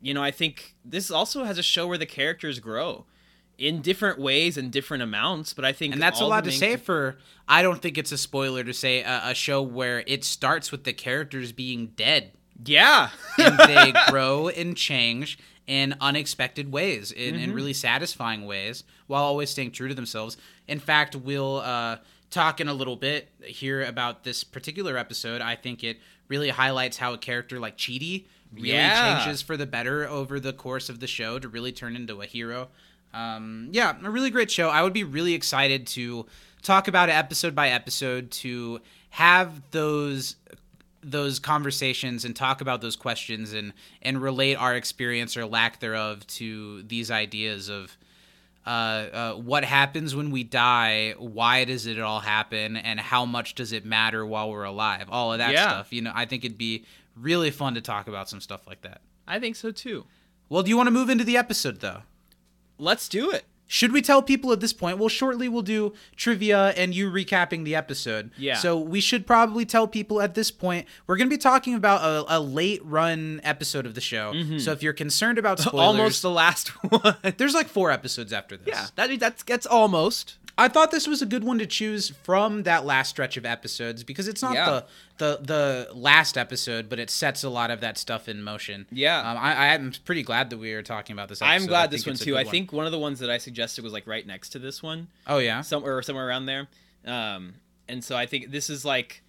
you 0.00 0.12
know, 0.12 0.22
I 0.22 0.32
think 0.32 0.74
this 0.84 1.08
also 1.08 1.44
has 1.44 1.56
a 1.56 1.62
show 1.62 1.86
where 1.86 1.98
the 1.98 2.06
characters 2.06 2.58
grow 2.58 3.06
in 3.58 3.80
different 3.80 4.18
ways 4.18 4.56
and 4.56 4.72
different 4.72 5.02
amounts. 5.04 5.52
But 5.52 5.64
I 5.64 5.72
think, 5.72 5.92
And 5.92 6.02
that's 6.02 6.20
a 6.20 6.26
lot 6.26 6.44
to 6.44 6.52
say 6.52 6.76
for. 6.76 7.16
I 7.46 7.62
don't 7.62 7.80
think 7.80 7.96
it's 7.96 8.12
a 8.12 8.18
spoiler 8.18 8.64
to 8.64 8.74
say 8.74 9.02
a, 9.02 9.20
a 9.26 9.34
show 9.34 9.62
where 9.62 10.02
it 10.06 10.24
starts 10.24 10.72
with 10.72 10.82
the 10.82 10.92
characters 10.92 11.52
being 11.52 11.92
dead 11.96 12.32
Yeah, 12.64 13.10
and 13.38 13.58
they 13.58 13.92
grow 14.10 14.48
and 14.48 14.76
change 14.76 15.38
in 15.66 15.94
unexpected 16.00 16.72
ways, 16.72 17.12
in, 17.12 17.34
Mm-hmm. 17.34 17.44
in 17.44 17.52
really 17.52 17.72
satisfying 17.74 18.46
ways, 18.46 18.84
while 19.06 19.22
always 19.22 19.50
staying 19.50 19.72
true 19.72 19.88
to 19.88 19.94
themselves. 19.94 20.36
In 20.66 20.78
fact, 20.80 21.14
we'll 21.14 21.56
uh, 21.58 21.98
talk 22.30 22.60
in 22.60 22.68
a 22.68 22.74
little 22.74 22.96
bit 22.96 23.28
here 23.44 23.84
about 23.84 24.24
this 24.24 24.44
particular 24.44 24.96
episode. 24.96 25.40
I 25.40 25.56
think 25.56 25.84
it 25.84 25.98
really 26.28 26.48
highlights 26.48 26.96
how 26.96 27.12
a 27.12 27.18
character 27.18 27.58
like 27.60 27.76
Chidi 27.76 28.24
really 28.52 28.70
Yeah. 28.70 29.18
changes 29.24 29.42
for 29.42 29.56
the 29.58 29.66
better 29.66 30.08
over 30.08 30.40
the 30.40 30.52
course 30.54 30.88
of 30.88 31.00
the 31.00 31.06
show 31.06 31.38
to 31.38 31.48
really 31.48 31.72
turn 31.72 31.94
into 31.96 32.20
a 32.22 32.26
hero. 32.26 32.68
Um, 33.14 33.68
yeah, 33.72 33.94
a 34.02 34.10
really 34.10 34.30
great 34.30 34.50
show. 34.50 34.68
I 34.68 34.82
would 34.82 34.92
be 34.94 35.04
really 35.04 35.34
excited 35.34 35.86
to 35.88 36.26
talk 36.62 36.88
about 36.88 37.08
it 37.08 37.12
episode 37.12 37.54
by 37.54 37.68
episode 37.70 38.30
to 38.30 38.80
have 39.10 39.62
those 39.70 40.36
those 41.02 41.38
conversations 41.38 42.24
and 42.24 42.34
talk 42.34 42.60
about 42.60 42.80
those 42.80 42.96
questions 42.96 43.52
and 43.52 43.72
and 44.02 44.20
relate 44.20 44.56
our 44.56 44.74
experience 44.74 45.36
or 45.36 45.46
lack 45.46 45.80
thereof 45.80 46.26
to 46.26 46.82
these 46.82 47.10
ideas 47.10 47.68
of 47.68 47.96
uh, 48.66 48.70
uh, 48.70 49.32
what 49.34 49.64
happens 49.64 50.14
when 50.14 50.30
we 50.30 50.44
die, 50.44 51.14
why 51.16 51.64
does 51.64 51.86
it 51.86 51.98
all 51.98 52.20
happen, 52.20 52.76
and 52.76 53.00
how 53.00 53.24
much 53.24 53.54
does 53.54 53.72
it 53.72 53.84
matter 53.86 54.26
while 54.26 54.50
we're 54.50 54.64
alive? 54.64 55.06
All 55.10 55.32
of 55.32 55.38
that 55.38 55.52
Yeah. 55.52 55.68
stuff. 55.68 55.92
You 55.92 56.02
know, 56.02 56.12
I 56.14 56.26
think 56.26 56.44
it'd 56.44 56.58
be 56.58 56.84
really 57.16 57.50
fun 57.50 57.74
to 57.76 57.80
talk 57.80 58.08
about 58.08 58.28
some 58.28 58.40
stuff 58.42 58.66
like 58.66 58.82
that. 58.82 59.00
I 59.26 59.38
think 59.38 59.56
so 59.56 59.70
too. 59.70 60.04
Well, 60.50 60.62
do 60.62 60.68
you 60.68 60.76
want 60.76 60.88
to 60.88 60.90
move 60.90 61.08
into 61.08 61.24
the 61.24 61.36
episode 61.36 61.80
though? 61.80 62.02
Let's 62.78 63.08
do 63.08 63.30
it. 63.30 63.44
Should 63.70 63.92
we 63.92 64.00
tell 64.02 64.22
people 64.22 64.50
at 64.52 64.60
this 64.60 64.72
point? 64.72 64.98
Well, 64.98 65.10
shortly 65.10 65.48
we'll 65.48 65.62
do 65.62 65.92
trivia 66.16 66.68
and 66.70 66.94
you 66.94 67.10
recapping 67.10 67.64
the 67.64 67.74
episode. 67.76 68.30
Yeah. 68.38 68.54
So 68.56 68.78
we 68.78 69.00
should 69.00 69.26
probably 69.26 69.64
tell 69.66 69.86
people 69.86 70.20
at 70.22 70.34
this 70.34 70.50
point 70.50 70.86
we're 71.06 71.16
going 71.18 71.28
to 71.28 71.34
be 71.34 71.38
talking 71.38 71.74
about 71.74 72.00
a, 72.02 72.38
a 72.38 72.40
late 72.40 72.80
run 72.84 73.40
episode 73.44 73.84
of 73.86 73.94
the 73.94 74.00
show. 74.00 74.32
So 74.58 74.72
if 74.72 74.82
you're 74.82 74.92
concerned 74.94 75.38
about 75.38 75.58
spoilers, 75.60 75.78
Mm-hmm. 75.78 76.00
Almost 76.00 76.22
the 76.22 76.30
last 76.30 76.68
one. 76.90 77.16
there's 77.36 77.54
like 77.54 77.68
four 77.68 77.90
episodes 77.90 78.32
after 78.32 78.56
this. 78.56 78.68
yeah, 78.74 78.86
that 78.96 79.20
that's 79.20 79.42
that's 79.42 79.66
almost. 79.66 80.36
I 80.58 80.66
thought 80.68 80.90
this 80.90 81.06
was 81.06 81.22
a 81.22 81.26
good 81.26 81.44
one 81.44 81.58
to 81.60 81.66
choose 81.66 82.10
from 82.24 82.64
that 82.64 82.84
last 82.84 83.10
stretch 83.10 83.36
of 83.36 83.46
episodes 83.46 84.02
because 84.02 84.26
it's 84.26 84.42
not 84.42 84.54
Yeah. 84.54 84.80
the, 85.18 85.38
the 85.38 85.38
the 85.88 85.94
last 85.94 86.36
episode, 86.36 86.88
but 86.88 86.98
it 86.98 87.10
sets 87.10 87.44
a 87.44 87.48
lot 87.48 87.70
of 87.70 87.80
that 87.80 87.96
stuff 87.96 88.28
in 88.28 88.42
motion. 88.42 88.86
Yeah. 88.90 89.18
um, 89.30 89.38
I, 89.38 89.68
I'm 89.74 89.92
pretty 90.04 90.22
glad 90.24 90.50
that 90.50 90.58
we 90.58 90.72
are 90.72 90.82
talking 90.82 91.14
about 91.14 91.28
this. 91.28 91.40
Episode. 91.40 91.54
I'm 91.54 91.66
glad 91.66 91.90
this 91.92 92.04
one 92.06 92.16
too. 92.16 92.36
I 92.36 92.42
think 92.44 92.72
one 92.72 92.86
of 92.86 92.92
the 92.92 92.98
ones 92.98 93.20
that 93.20 93.30
I 93.30 93.38
suggested 93.38 93.84
was 93.84 93.92
like 93.92 94.06
right 94.08 94.26
next 94.26 94.48
to 94.50 94.58
this 94.58 94.82
one, 94.82 95.06
Oh 95.28 95.38
yeah. 95.38 95.60
somewhere 95.62 95.96
or 95.96 96.02
somewhere 96.02 96.26
around 96.26 96.46
there. 96.46 96.66
Um, 97.06 97.54
and 97.88 98.02
so 98.02 98.16
I 98.16 98.26
think 98.26 98.50
this 98.50 98.68
is 98.68 98.84
like 98.84 99.22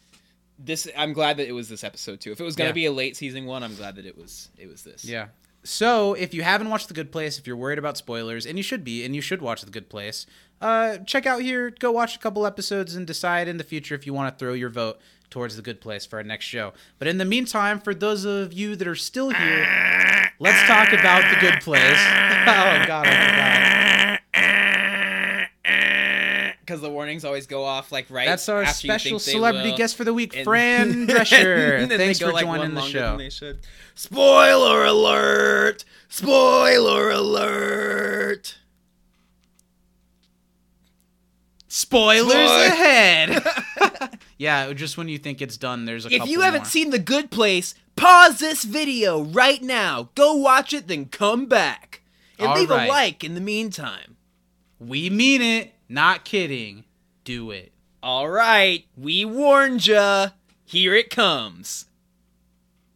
this. 0.58 0.88
I'm 0.98 1.14
glad 1.14 1.38
that 1.38 1.48
it 1.48 1.54
was 1.54 1.70
this 1.70 1.84
episode 1.84 2.20
too. 2.22 2.32
If 2.32 2.40
it 2.42 2.44
was 2.44 2.56
gonna 2.56 2.70
Yeah. 2.72 2.74
be 2.74 2.86
a 2.88 2.92
late 2.92 3.16
season 3.16 3.46
one, 3.46 3.64
I'm 3.64 3.76
glad 3.76 3.96
that 3.98 4.06
it 4.06 4.18
was 4.18 4.50
it 4.58 4.68
was 4.68 4.82
this. 4.84 5.06
Yeah. 5.06 5.28
So, 5.70 6.16
if 6.16 6.34
you 6.34 6.42
haven't 6.42 6.72
watched 6.72 6.88
The 6.88 6.96
Good 6.96 7.12
Place, 7.12 7.38
if 7.38 7.46
you're 7.46 7.56
worried 7.56 7.78
about 7.78 7.96
spoilers, 7.96 8.48
and 8.48 8.58
you 8.58 8.64
should 8.64 8.84
be, 8.84 9.06
and 9.06 9.16
you 9.16 9.22
should 9.22 9.40
watch 9.40 9.62
The 9.62 9.70
Good 9.70 9.88
Place, 9.88 10.26
uh, 10.62 10.98
check 11.06 11.28
out 11.28 11.44
here, 11.44 11.70
go 11.70 11.92
watch 11.92 12.16
a 12.16 12.20
couple 12.20 12.48
episodes, 12.48 12.96
and 12.96 13.06
decide 13.06 13.48
in 13.48 13.58
the 13.58 13.64
future 13.64 13.94
if 13.94 14.08
you 14.08 14.12
want 14.12 14.34
to 14.34 14.40
throw 14.40 14.54
your 14.54 14.72
vote 14.72 15.00
towards 15.30 15.58
The 15.58 15.62
Good 15.62 15.80
Place 15.80 16.08
for 16.08 16.18
our 16.18 16.24
next 16.24 16.46
show. 16.46 16.74
But 16.98 17.08
in 17.08 17.20
the 17.20 17.24
meantime, 17.24 17.80
for 17.80 17.94
those 17.94 18.26
of 18.26 18.52
you 18.52 18.76
that 18.78 18.88
are 18.88 18.96
still 18.96 19.30
here, 19.30 20.32
let's 20.40 20.68
talk 20.68 20.92
about 20.92 21.22
The 21.30 21.40
Good 21.40 21.62
Place. 21.62 21.84
oh, 22.48 22.84
God. 22.88 24.20
Because 26.70 26.82
the 26.82 26.90
warnings 26.92 27.26
always 27.26 27.48
go 27.48 27.64
off 27.64 27.92
like 27.92 28.06
right. 28.12 28.28
That's 28.28 28.48
our 28.48 28.62
after 28.62 28.86
you 28.86 28.92
think 28.94 29.00
special 29.02 29.18
celebrity 29.18 29.76
guest 29.76 29.96
for 29.98 30.04
the 30.04 30.14
week, 30.14 30.36
And- 30.36 30.44
Fran 30.44 31.08
Drescher. 31.08 31.88
Thanks 31.98 32.20
for 32.20 32.32
like, 32.32 32.46
joining 32.46 32.76
the 32.76 32.84
show. 32.84 33.10
than 33.10 33.18
they 33.18 33.32
should. 33.32 33.62
Spoiler 33.96 34.86
alert! 34.86 35.84
Spoiler 36.10 37.10
alert! 37.10 38.60
Spoilers 41.68 42.32
Spoil- 42.34 42.68
ahead. 42.68 43.44
yeah, 44.38 44.72
just 44.74 44.96
when 44.96 45.08
you 45.10 45.18
think 45.18 45.42
it's 45.42 45.58
done, 45.58 45.86
there's 45.86 46.06
a 46.06 46.14
If 46.14 46.28
you 46.28 46.42
haven't 46.42 46.62
more. 46.62 46.66
seen 46.66 46.92
The 46.92 47.00
Good 47.00 47.32
Place, 47.32 47.74
pause 47.96 48.38
this 48.38 48.64
video 48.64 49.24
right 49.24 49.64
now. 49.64 50.10
Go 50.14 50.36
watch 50.36 50.72
it, 50.74 50.88
then 50.88 51.06
come 51.06 51.48
back. 51.48 52.02
And 52.38 52.50
All 52.50 52.56
leave 52.56 52.70
right. 52.70 52.86
a 52.86 52.90
like 52.90 53.24
in 53.24 53.34
the 53.34 53.42
meantime. 53.42 54.18
We 54.80 55.10
mean 55.10 55.42
it, 55.42 55.74
not 55.90 56.24
kidding. 56.24 56.86
Do 57.24 57.52
it. 57.52 57.74
All 58.02 58.30
right, 58.30 58.86
we 58.96 59.26
warned 59.26 59.86
ya. 59.86 60.30
Here 60.64 60.94
it 60.96 61.10
comes. 61.10 61.86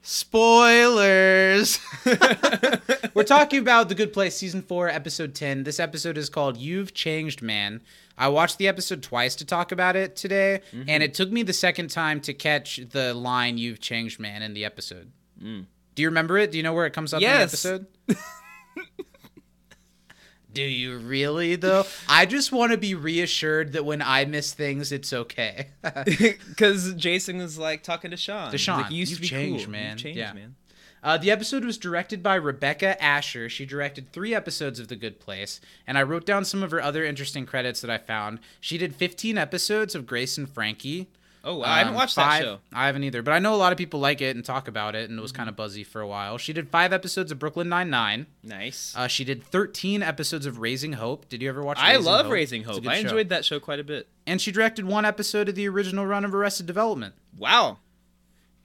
Spoilers. 0.01 1.79
We're 3.13 3.23
talking 3.23 3.59
about 3.59 3.89
The 3.89 3.95
Good 3.95 4.13
Place 4.13 4.35
season 4.35 4.61
4 4.61 4.89
episode 4.89 5.33
10. 5.35 5.63
This 5.63 5.79
episode 5.79 6.17
is 6.17 6.29
called 6.29 6.57
You've 6.57 6.93
Changed 6.93 7.41
Man. 7.41 7.81
I 8.17 8.27
watched 8.27 8.57
the 8.57 8.67
episode 8.67 9.01
twice 9.01 9.35
to 9.37 9.45
talk 9.45 9.71
about 9.71 9.95
it 9.95 10.15
today, 10.15 10.61
and 10.87 11.01
it 11.01 11.13
took 11.15 11.31
me 11.31 11.41
the 11.41 11.53
second 11.53 11.89
time 11.89 12.21
to 12.21 12.33
catch 12.33 12.79
the 12.91 13.13
line 13.13 13.57
You've 13.57 13.79
Changed 13.79 14.19
Man 14.19 14.41
in 14.43 14.53
the 14.53 14.65
episode. 14.65 15.11
Mm. 15.41 15.65
Do 15.95 16.01
you 16.03 16.09
remember 16.09 16.37
it? 16.37 16.51
Do 16.51 16.57
you 16.57 16.63
know 16.63 16.73
where 16.73 16.85
it 16.85 16.93
comes 16.93 17.13
up 17.13 17.21
Yes. 17.21 17.65
in 17.65 17.71
the 18.07 18.15
episode? 18.15 18.17
Do 20.53 20.61
you 20.63 20.97
really 20.97 21.55
though? 21.55 21.85
I 22.07 22.25
just 22.25 22.51
want 22.51 22.71
to 22.71 22.77
be 22.77 22.95
reassured 22.95 23.73
that 23.73 23.85
when 23.85 24.01
I 24.01 24.25
miss 24.25 24.53
things, 24.53 24.91
it's 24.91 25.11
okay. 25.13 25.67
Because 26.05 26.93
Jason 26.93 27.37
was 27.37 27.57
like 27.57 27.83
talking 27.83 28.11
to 28.11 28.17
Shawn. 28.17 28.51
To 28.51 28.57
Shawn, 28.57 28.83
like, 28.83 28.91
you 28.91 28.97
used 28.97 29.11
"You've 29.11 29.19
to 29.19 29.21
be 29.23 29.27
changed, 29.29 29.65
cool. 29.65 29.71
man." 29.71 29.91
You've 29.91 29.99
changed, 30.03 30.17
Yeah. 30.19 30.33
man. 30.33 30.55
Uh, 31.01 31.17
the 31.17 31.31
episode 31.31 31.65
was 31.65 31.77
directed 31.77 32.23
by 32.23 32.35
Rebecca 32.35 33.01
Asher. 33.03 33.49
She 33.49 33.65
directed 33.65 34.13
three 34.13 34.33
episodes 34.33 34.79
of 34.79 34.87
The 34.87 34.95
Good 34.95 35.19
Place, 35.19 35.59
and 35.85 35.97
I 35.97 36.03
wrote 36.03 36.25
down 36.25 36.45
some 36.45 36.63
of 36.63 36.71
her 36.71 36.81
other 36.81 37.03
interesting 37.03 37.45
credits 37.45 37.81
that 37.81 37.89
I 37.91 37.97
found. 37.97 38.39
She 38.61 38.77
did 38.77 38.95
15 38.95 39.37
episodes 39.37 39.95
of 39.95 40.05
Grace 40.07 40.37
and 40.37 40.49
Frankie. 40.49 41.09
Oh, 41.45 41.57
wow. 41.57 41.65
I 41.65 41.79
haven't 41.79 41.93
Um, 41.93 41.95
watched 41.97 42.15
five- 42.15 42.41
that 42.41 42.45
show. 42.47 42.59
I 42.71 42.85
haven't 42.85 43.03
either, 43.03 43.21
but 43.21 43.31
I 43.33 43.39
know 43.39 43.53
a 43.53 43.57
lot 43.57 43.71
of 43.73 43.77
people 43.77 43.99
like 43.99 44.21
it 44.21 44.35
and 44.35 44.45
talk 44.45 44.67
about 44.69 44.95
it, 44.95 45.09
and 45.09 45.19
it 45.19 45.21
was 45.21 45.33
kind 45.33 45.49
of 45.49 45.55
buzzy 45.57 45.83
for 45.83 45.99
a 45.99 46.07
while. 46.07 46.37
She 46.37 46.53
did 46.53 46.69
five 46.69 46.93
episodes 46.93 47.31
of 47.33 47.39
Brooklyn 47.39 47.67
Nine 47.67 47.89
Nine. 47.89 48.27
Nice. 48.43 48.93
Uh, 48.95 49.07
she 49.07 49.25
did 49.25 49.43
13 49.43 50.01
episodes 50.01 50.45
of 50.45 50.59
Raising 50.59 50.93
Hope. 50.93 51.27
Did 51.27 51.41
you 51.41 51.49
ever 51.49 51.61
watch? 51.61 51.77
I 51.81 51.97
love 51.97 52.25
Hope? 52.27 52.33
Raising 52.33 52.63
Hope. 52.63 52.87
I 52.87 52.95
show. 52.95 53.01
enjoyed 53.01 53.29
that 53.29 53.43
show 53.43 53.59
quite 53.59 53.79
a 53.79 53.83
bit. 53.83 54.07
And 54.25 54.39
she 54.41 54.51
directed 54.53 54.85
one 54.85 55.03
episode 55.03 55.49
of 55.49 55.55
the 55.55 55.67
original 55.67 56.05
run 56.05 56.23
of 56.23 56.33
Arrested 56.33 56.65
Development. 56.65 57.13
Wow. 57.37 57.79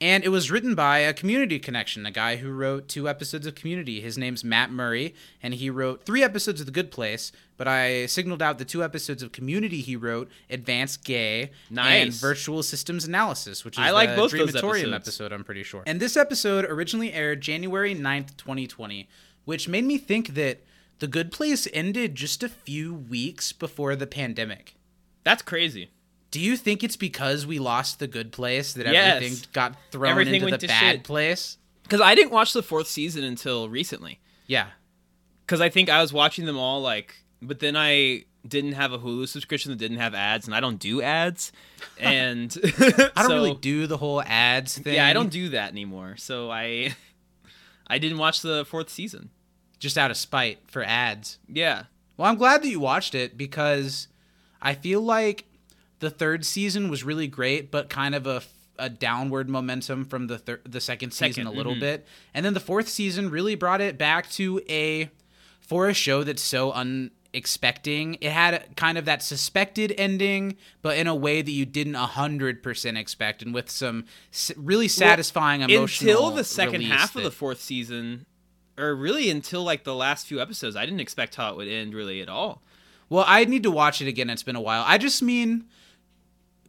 And 0.01 0.23
it 0.23 0.29
was 0.29 0.49
written 0.49 0.75
by 0.75 0.99
a 0.99 1.13
Community 1.13 1.59
Connection, 1.59 2.05
a 2.05 2.11
guy 2.11 2.37
who 2.37 2.51
wrote 2.51 2.87
two 2.87 3.09
episodes 3.09 3.45
of 3.45 3.55
Community. 3.55 3.99
His 3.99 4.17
name's 4.17 4.45
Matt 4.45 4.71
Murray, 4.71 5.13
and 5.43 5.53
he 5.53 5.69
wrote 5.69 6.05
three 6.05 6.23
episodes 6.23 6.61
of 6.61 6.65
The 6.65 6.71
Good 6.71 6.89
Place. 6.89 7.33
But 7.57 7.67
I 7.67 8.05
signaled 8.05 8.41
out 8.41 8.59
the 8.59 8.65
two 8.65 8.81
episodes 8.81 9.21
of 9.21 9.33
Community 9.33 9.81
he 9.81 9.97
wrote, 9.97 10.29
Advanced 10.49 11.03
Gay 11.03 11.51
and 11.75 12.13
Virtual 12.13 12.63
Systems 12.63 13.03
Analysis, 13.03 13.65
which 13.65 13.77
is 13.77 13.83
I 13.83 13.91
like 13.91 14.11
the 14.11 14.15
both 14.15 14.31
Dreamatorium 14.31 14.95
episode, 14.95 15.33
I'm 15.33 15.43
pretty 15.43 15.63
sure. 15.63 15.83
And 15.85 15.99
this 15.99 16.15
episode 16.15 16.63
originally 16.63 17.11
aired 17.11 17.41
January 17.41 17.93
9th, 17.93 18.37
2020, 18.37 19.09
which 19.43 19.67
made 19.67 19.83
me 19.83 19.97
think 19.97 20.35
that 20.35 20.63
The 20.99 21.07
Good 21.07 21.33
Place 21.33 21.67
ended 21.73 22.15
just 22.15 22.41
a 22.41 22.47
few 22.47 22.93
weeks 22.93 23.51
before 23.51 23.97
the 23.97 24.07
pandemic. 24.07 24.75
That's 25.25 25.41
crazy. 25.41 25.89
Do 26.31 26.39
you 26.39 26.55
think 26.57 26.83
it's 26.83 26.95
because 26.95 27.45
we 27.47 27.57
lost 27.59 27.99
the 27.99 28.07
good 28.07 28.31
place 28.31 28.73
that 28.73 28.85
Yes. 28.85 29.15
everything 29.15 29.37
got 29.53 29.75
thrown 29.91 30.11
Everything 30.11 30.41
into 30.43 30.57
the 30.57 30.67
bad 30.67 30.79
shit. 30.97 31.03
place? 31.03 31.57
Because 31.83 32.01
I 32.01 32.13
didn't 32.13 32.31
watch 32.31 32.53
the 32.53 32.61
fourth 32.61 32.87
season 32.87 33.23
until 33.23 33.67
recently. 33.69 34.19
Yeah. 34.45 34.67
Because 35.45 35.59
I 35.61 35.69
think 35.69 35.89
I 35.89 36.01
was 36.01 36.13
watching 36.13 36.45
them 36.45 36.57
all, 36.57 36.81
like, 36.81 37.15
but 37.41 37.59
then 37.59 37.75
I 37.75 38.25
didn't 38.47 38.73
have 38.73 38.93
a 38.93 38.99
Hulu 38.99 39.27
subscription 39.27 39.71
that 39.71 39.77
didn't 39.77 39.97
have 39.97 40.13
ads, 40.13 40.45
and 40.45 40.53
I 40.55 40.59
don't 40.59 40.77
do 40.79 41.01
ads. 41.01 41.51
And 41.99 42.55
I 43.15 43.23
don't 43.23 43.29
really 43.31 43.55
do 43.55 43.87
the 43.87 43.97
whole 43.97 44.21
ads 44.21 44.77
thing. 44.77 44.95
Yeah, 44.95 45.07
I 45.07 45.13
don't 45.13 45.29
do 45.31 45.49
that 45.49 45.71
anymore. 45.71 46.15
So 46.17 46.49
I, 46.51 46.95
I 47.87 47.97
didn't 47.97 48.17
watch 48.19 48.41
the 48.41 48.65
fourth 48.65 48.89
season. 48.89 49.29
just 49.79 49.97
out 49.97 50.11
of 50.11 50.17
spite 50.17 50.59
for 50.67 50.83
ads. 50.83 51.39
Yeah. 51.47 51.83
Well, 52.17 52.29
I'm 52.29 52.37
glad 52.37 52.61
that 52.61 52.67
you 52.69 52.79
watched 52.79 53.15
it 53.15 53.37
because 53.37 54.07
I 54.61 54.73
feel 54.75 55.01
like 55.01 55.45
the 55.99 56.09
third 56.09 56.45
season 56.45 56.89
was 56.89 57.03
really 57.03 57.27
great, 57.27 57.71
but 57.71 57.89
kind 57.89 58.15
of 58.15 58.25
a, 58.27 58.41
a 58.77 58.89
downward 58.89 59.49
momentum 59.49 60.05
from 60.05 60.27
the 60.27 60.37
thir- 60.37 60.61
the 60.63 60.81
second 60.81 61.11
season 61.11 61.45
Second, 61.45 61.47
a 61.47 61.51
little 61.51 61.75
mhm. 61.75 61.81
bit, 61.81 62.07
and 62.33 62.45
then 62.45 62.53
the 62.53 62.59
fourth 62.59 62.87
season 62.87 63.29
really 63.29 63.55
brought 63.55 63.81
it 63.81 63.97
back 63.97 64.29
to 64.31 64.61
a 64.69 65.09
for 65.59 65.87
a 65.87 65.93
show 65.93 66.23
that's 66.23 66.41
so 66.41 66.71
unexpecting. 66.71 68.17
It 68.21 68.31
had 68.31 68.75
kind 68.75 68.97
of 68.97 69.05
that 69.05 69.21
suspected 69.21 69.93
ending, 69.97 70.55
but 70.81 70.97
in 70.97 71.07
a 71.07 71.15
way 71.15 71.41
that 71.41 71.51
you 71.51 71.65
didn't 71.65 71.95
hundred 71.95 72.63
percent 72.63 72.97
expect, 72.97 73.41
and 73.41 73.53
with 73.53 73.69
some 73.69 74.05
s- 74.31 74.51
really 74.57 74.87
satisfying 74.87 75.61
emotional. 75.61 76.11
until 76.11 76.31
the 76.31 76.43
second 76.43 76.81
half 76.81 77.15
of 77.15 77.23
the 77.23 77.31
fourth 77.31 77.61
season, 77.61 78.25
or 78.77 78.95
really 78.95 79.29
until 79.29 79.63
like 79.63 79.83
the 79.83 79.95
last 79.95 80.25
few 80.27 80.41
episodes, 80.41 80.75
I 80.75 80.85
didn't 80.85 81.01
expect 81.01 81.35
how 81.35 81.51
it 81.51 81.57
would 81.57 81.67
end 81.67 81.93
really 81.93 82.21
at 82.21 82.29
all. 82.29 82.61
Well, 83.09 83.25
I 83.27 83.45
need 83.45 83.63
to 83.63 83.71
watch 83.71 84.01
it 84.01 84.07
again. 84.07 84.29
It's 84.29 84.43
been 84.43 84.55
a 84.55 84.61
while. 84.61 84.83
I 84.87 84.97
just 84.97 85.21
mean 85.21 85.65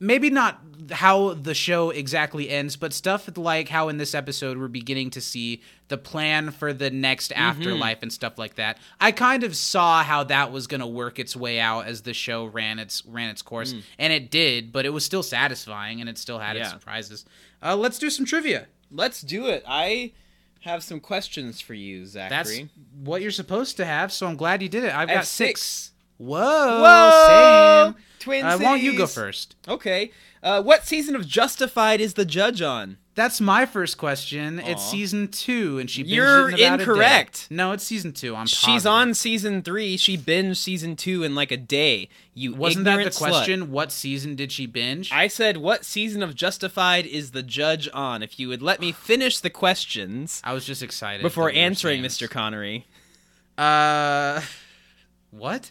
maybe 0.01 0.31
not 0.31 0.59
how 0.91 1.35
the 1.35 1.55
show 1.55 1.91
exactly 1.91 2.49
ends, 2.49 2.75
but 2.75 2.93
stuff 2.93 3.29
like 3.37 3.69
how 3.69 3.89
in 3.89 3.99
this 3.99 4.15
episode 4.15 4.59
we're 4.59 4.67
beginning 4.67 5.11
to 5.11 5.21
see 5.21 5.61
the 5.89 5.99
plan 5.99 6.51
for 6.51 6.73
the 6.73 6.91
next 6.91 7.33
afterlife 7.37 8.03
and 8.03 8.13
stuff 8.13 8.39
like 8.39 8.55
that. 8.55 8.79
I 8.99 9.13
kind 9.13 9.45
of 9.45 9.55
saw 9.55 10.03
how 10.03 10.25
that 10.25 10.51
was 10.51 10.67
going 10.67 10.81
to 10.81 10.87
work 10.87 11.19
its 11.19 11.37
way 11.37 11.61
out 11.61 11.87
as 11.87 12.03
the 12.03 12.15
show 12.15 12.47
ran 12.47 12.79
its 12.79 13.05
ran 13.07 13.29
its 13.29 13.43
course, 13.43 13.75
and 13.99 14.13
it 14.13 14.31
did, 14.31 14.73
but 14.73 14.87
it 14.87 14.91
was 14.91 15.05
still 15.05 15.23
satisfying 15.23 16.01
and 16.01 16.09
it 16.09 16.19
still 16.19 16.39
had 16.39 16.57
its 16.57 16.71
surprises. 16.71 17.25
Uh, 17.63 17.77
let's 17.77 17.99
do 17.99 18.11
some 18.11 18.25
trivia. 18.25 18.67
Let's 18.91 19.21
do 19.21 19.47
it. 19.47 19.63
I 19.69 20.13
have 20.61 20.83
some 20.83 21.01
questions 21.01 21.61
for 21.61 21.75
you, 21.75 22.07
Zachary. 22.07 22.29
That's 22.31 22.63
what 23.03 23.23
you're 23.23 23.31
supposed 23.31 23.77
to 23.77 23.85
have, 23.85 24.13
so 24.13 24.27
I'm 24.27 24.37
glad 24.37 24.63
you 24.63 24.69
did 24.69 24.85
it. 24.85 24.95
I've 24.95 25.09
got 25.09 25.27
six. 25.27 25.61
six. 25.61 25.93
Whoa, 26.19 26.83
Whoa! 26.83 27.95
same. 27.95 28.05
Twin 28.21 28.45
Uh, 28.47 28.57
why 28.59 28.65
don't 28.77 28.83
you 28.83 28.97
go 28.97 29.07
first? 29.09 29.57
Okay. 29.67 30.13
Uh, 30.43 30.63
what 30.63 30.87
season 30.87 31.17
of 31.17 31.27
Justified 31.27 32.01
is 32.01 32.15
the 32.15 32.25
judge 32.25 32.63
on? 32.63 32.97
That's 33.17 33.41
my 33.41 33.67
first 33.67 33.99
question. 33.99 34.59
It's 34.61 34.83
season 34.83 35.29
two, 35.29 35.79
and 35.79 35.91
she 35.91 36.03
binged 36.05 36.09
You're 36.09 36.51
it 36.51 36.61
in 36.61 36.67
about 36.67 36.75
a 36.81 36.85
day. 36.85 36.91
incorrect. 36.93 37.49
No, 37.51 37.73
it's 37.73 37.85
season 37.85 38.13
two. 38.13 38.35
I'm 38.37 38.47
She's 38.47 38.61
positive. 38.85 38.87
on 38.93 39.15
season 39.15 39.63
three. 39.63 39.97
She 39.99 40.17
binged 40.17 40.57
season 40.57 40.97
two 40.97 41.23
in 41.25 41.35
like 41.35 41.51
a 41.51 41.59
day. 41.59 42.09
You 42.33 42.55
Wasn't 42.55 42.85
that 42.85 42.93
the 42.97 43.01
ignorant 43.01 43.15
slut. 43.17 43.29
question? 43.31 43.71
What 43.73 43.93
season 43.93 44.37
did 44.37 44.53
she 44.53 44.65
binge? 44.67 45.13
I 45.13 45.29
said, 45.29 45.59
what 45.59 45.85
season 45.85 46.23
of 46.23 46.35
Justified 46.35 47.05
is 47.05 47.33
the 47.33 47.43
judge 47.43 47.89
on? 47.93 48.23
If 48.23 48.39
you 48.41 48.49
would 48.49 48.63
let 48.63 48.81
me 48.81 48.93
finish 49.11 49.39
the 49.41 49.51
questions 49.51 50.41
I 50.45 50.55
was 50.55 50.65
just 50.65 50.83
excited 50.83 51.23
before 51.23 51.49
that 51.49 51.55
we 51.55 51.61
were 51.61 51.65
answering, 51.67 52.03
Mr. 52.03 52.31
Connery. 52.31 52.87
Uh, 53.59 54.41
what? 55.31 55.71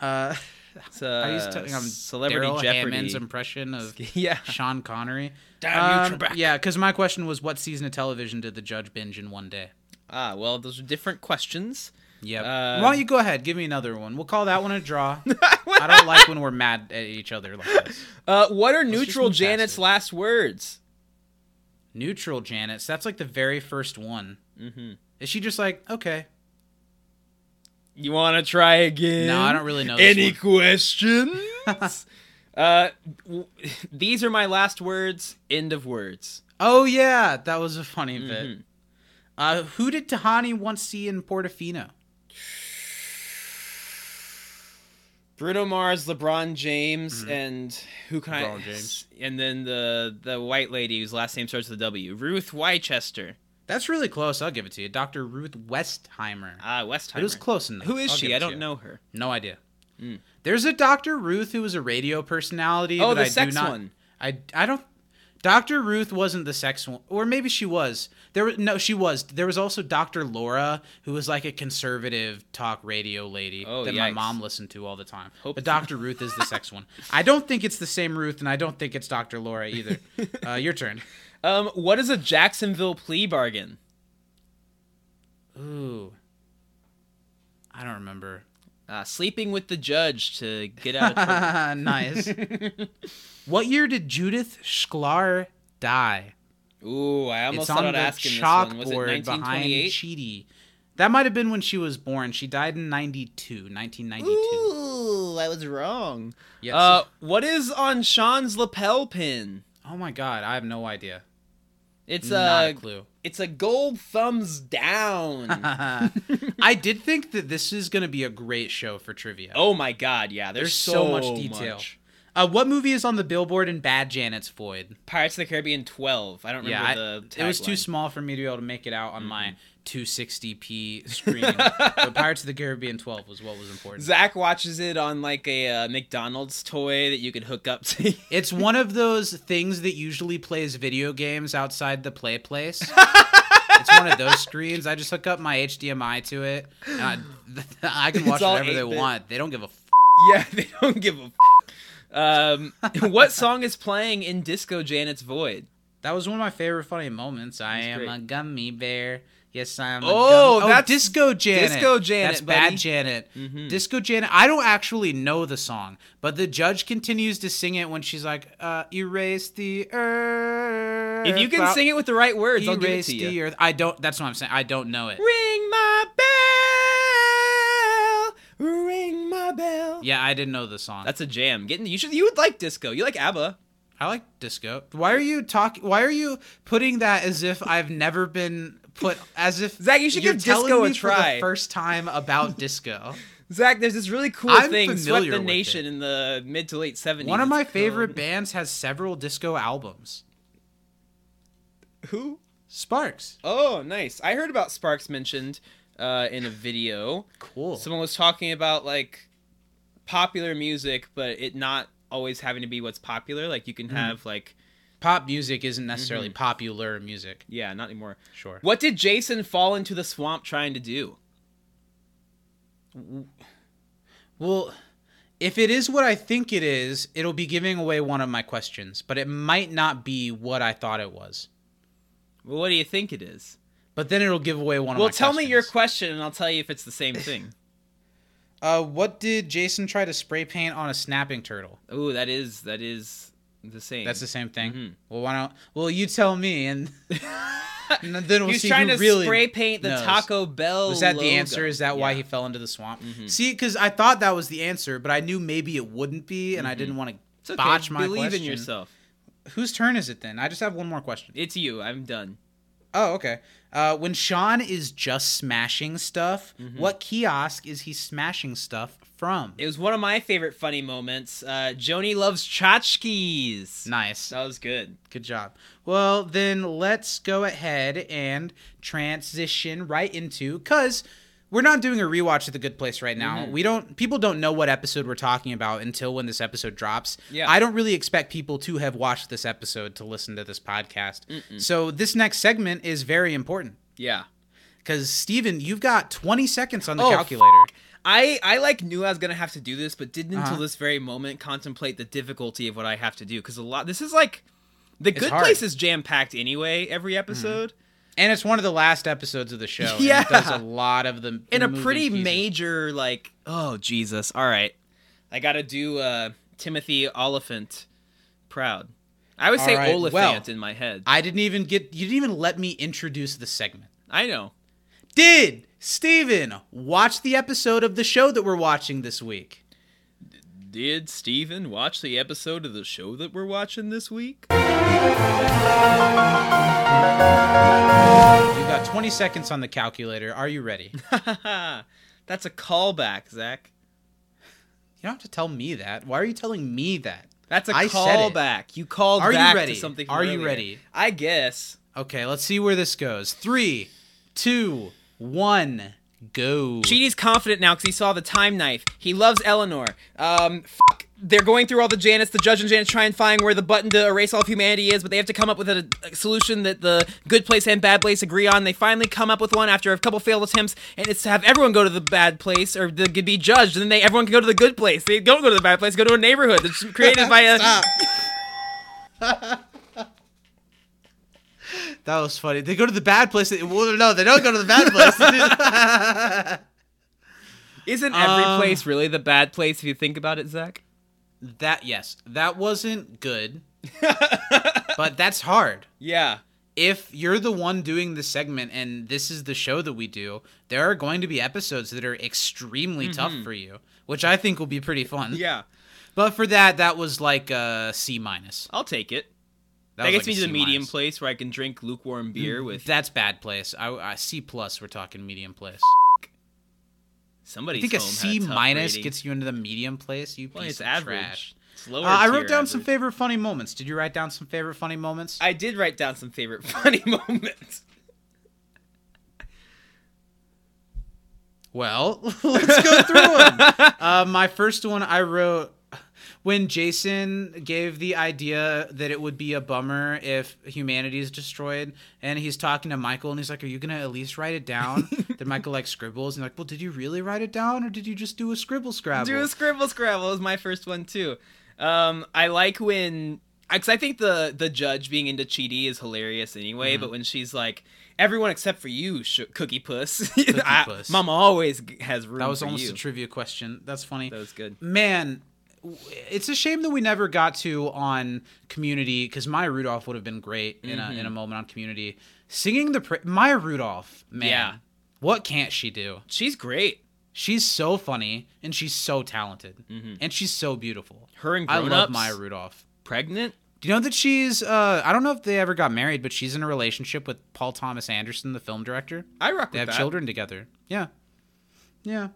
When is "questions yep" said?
11.20-12.44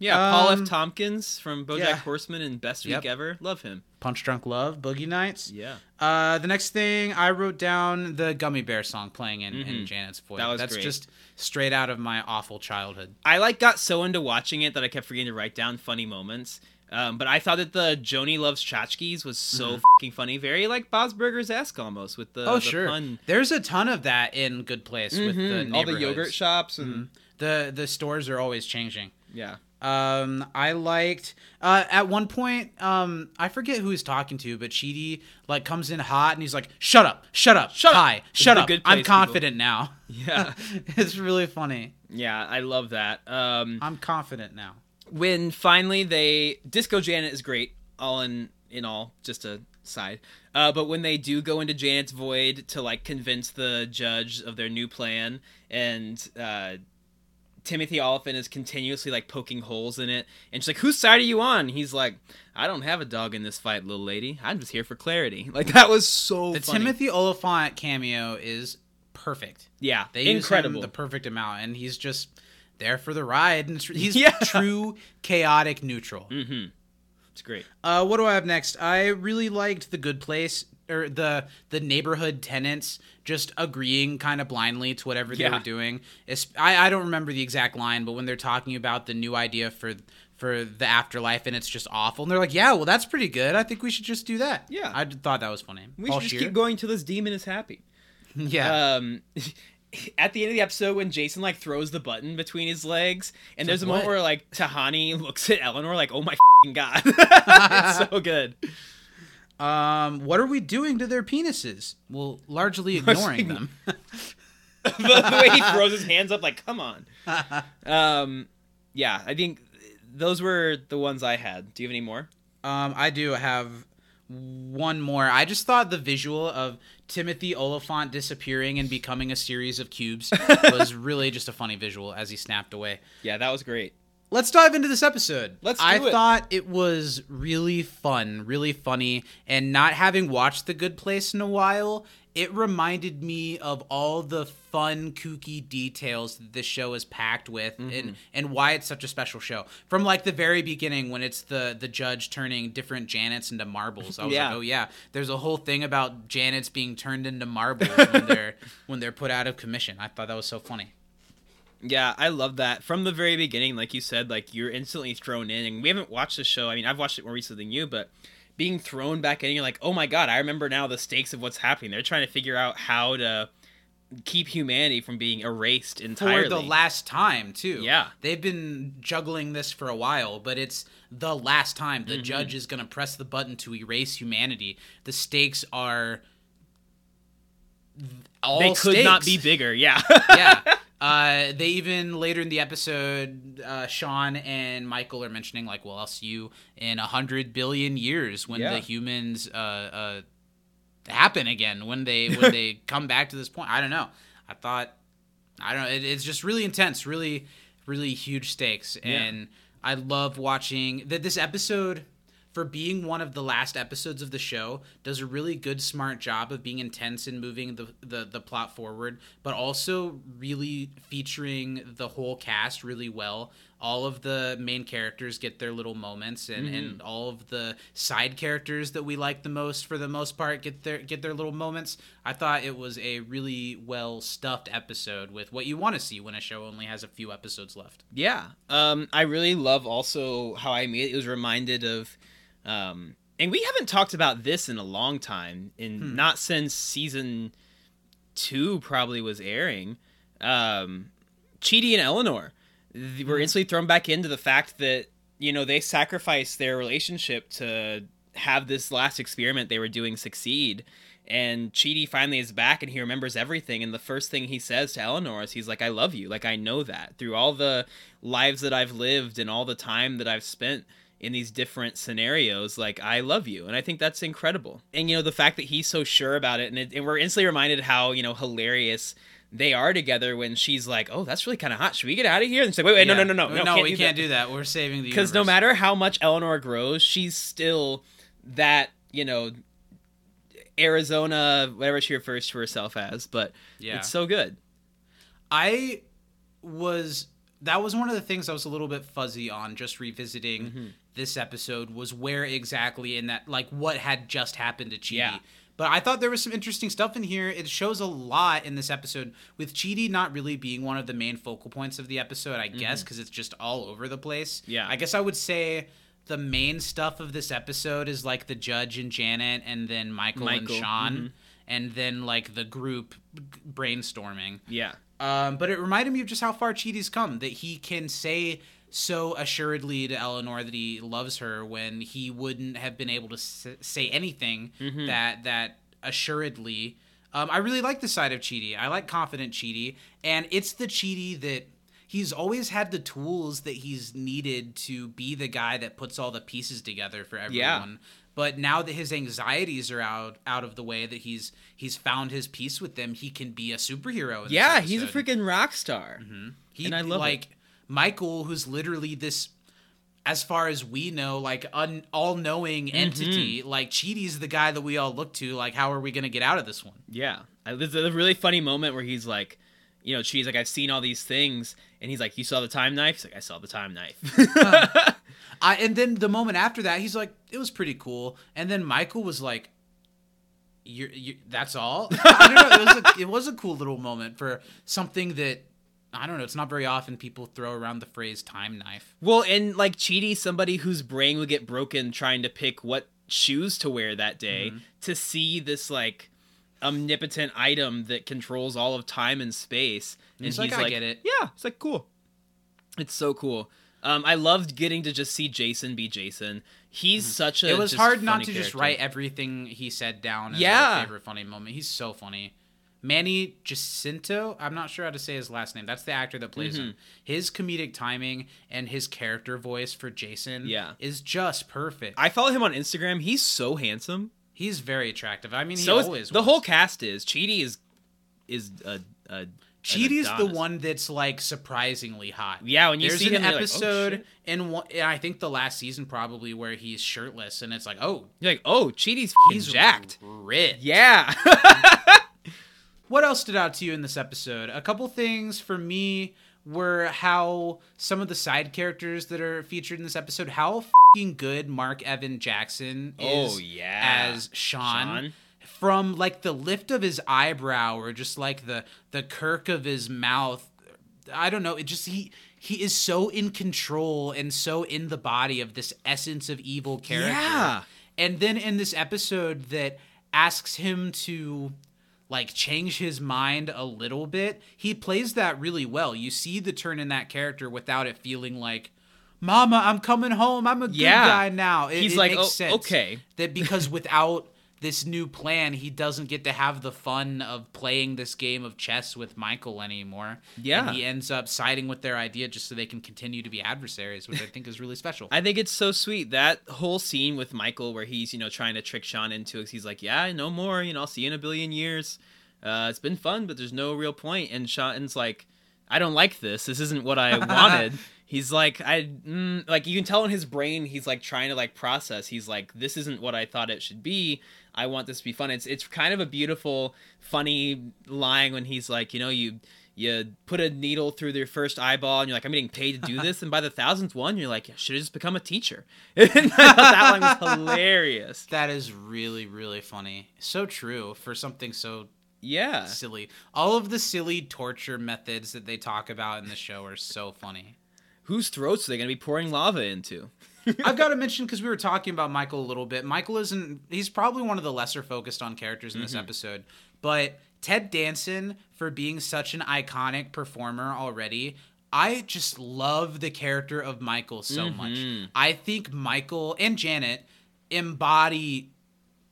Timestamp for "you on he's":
61.24-61.92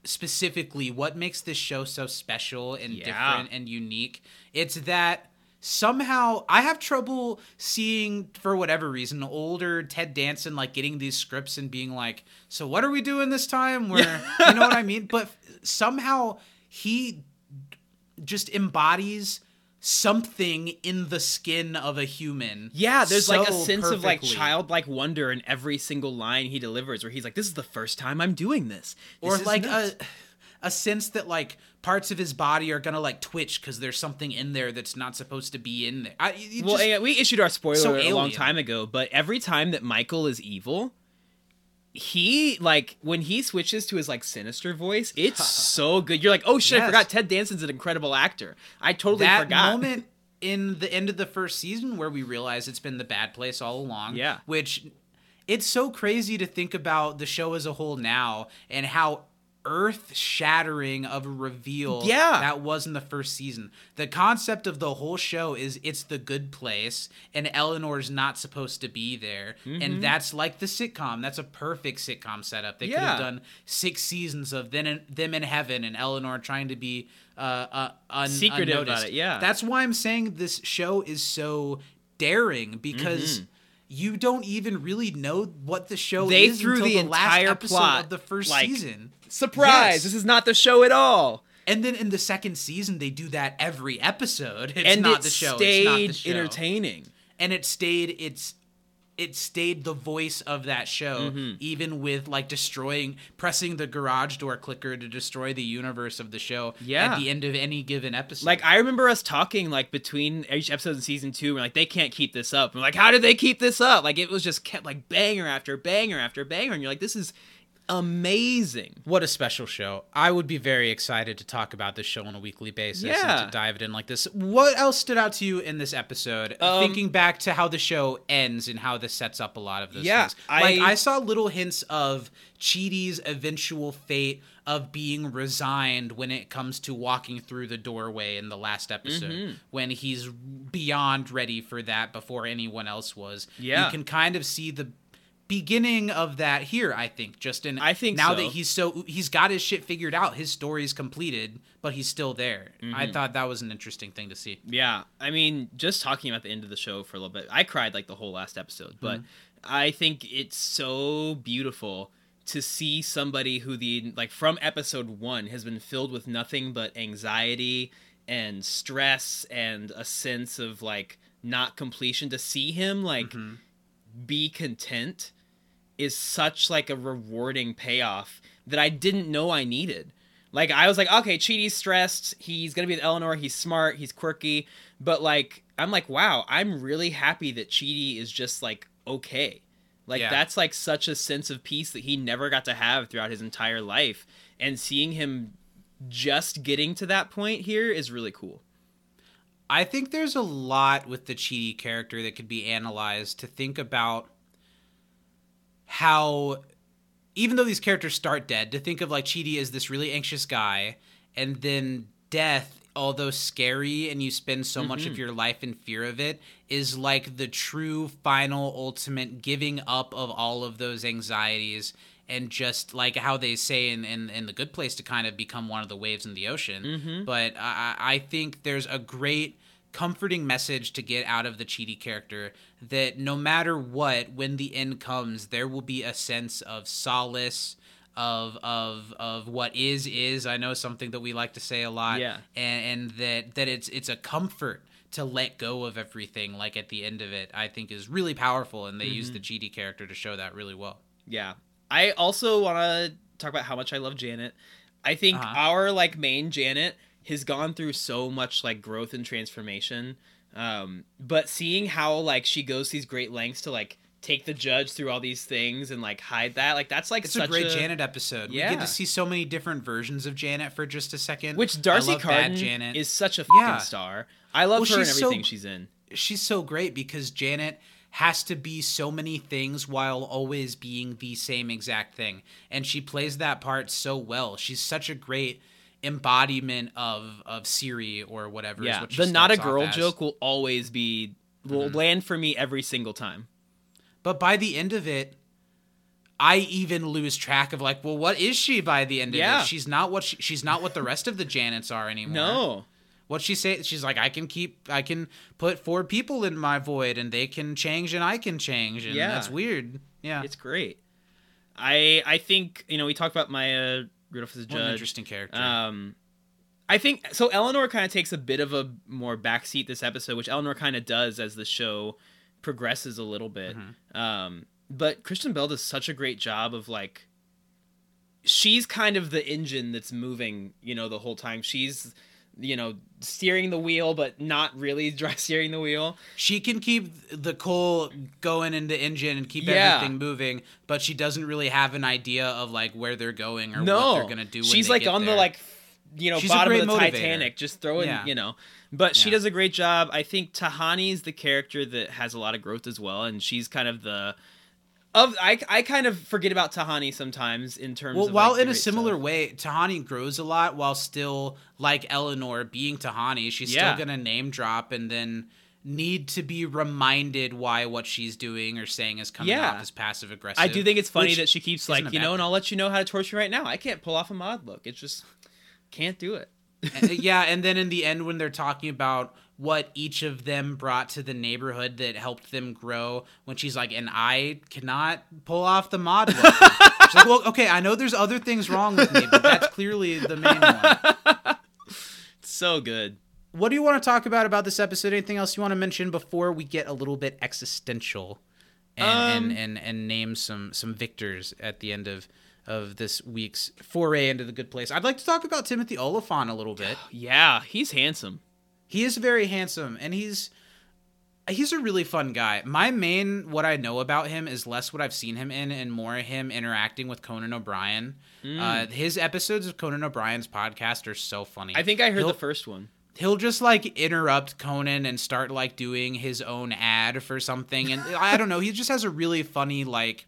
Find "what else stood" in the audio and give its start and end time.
124.33-125.19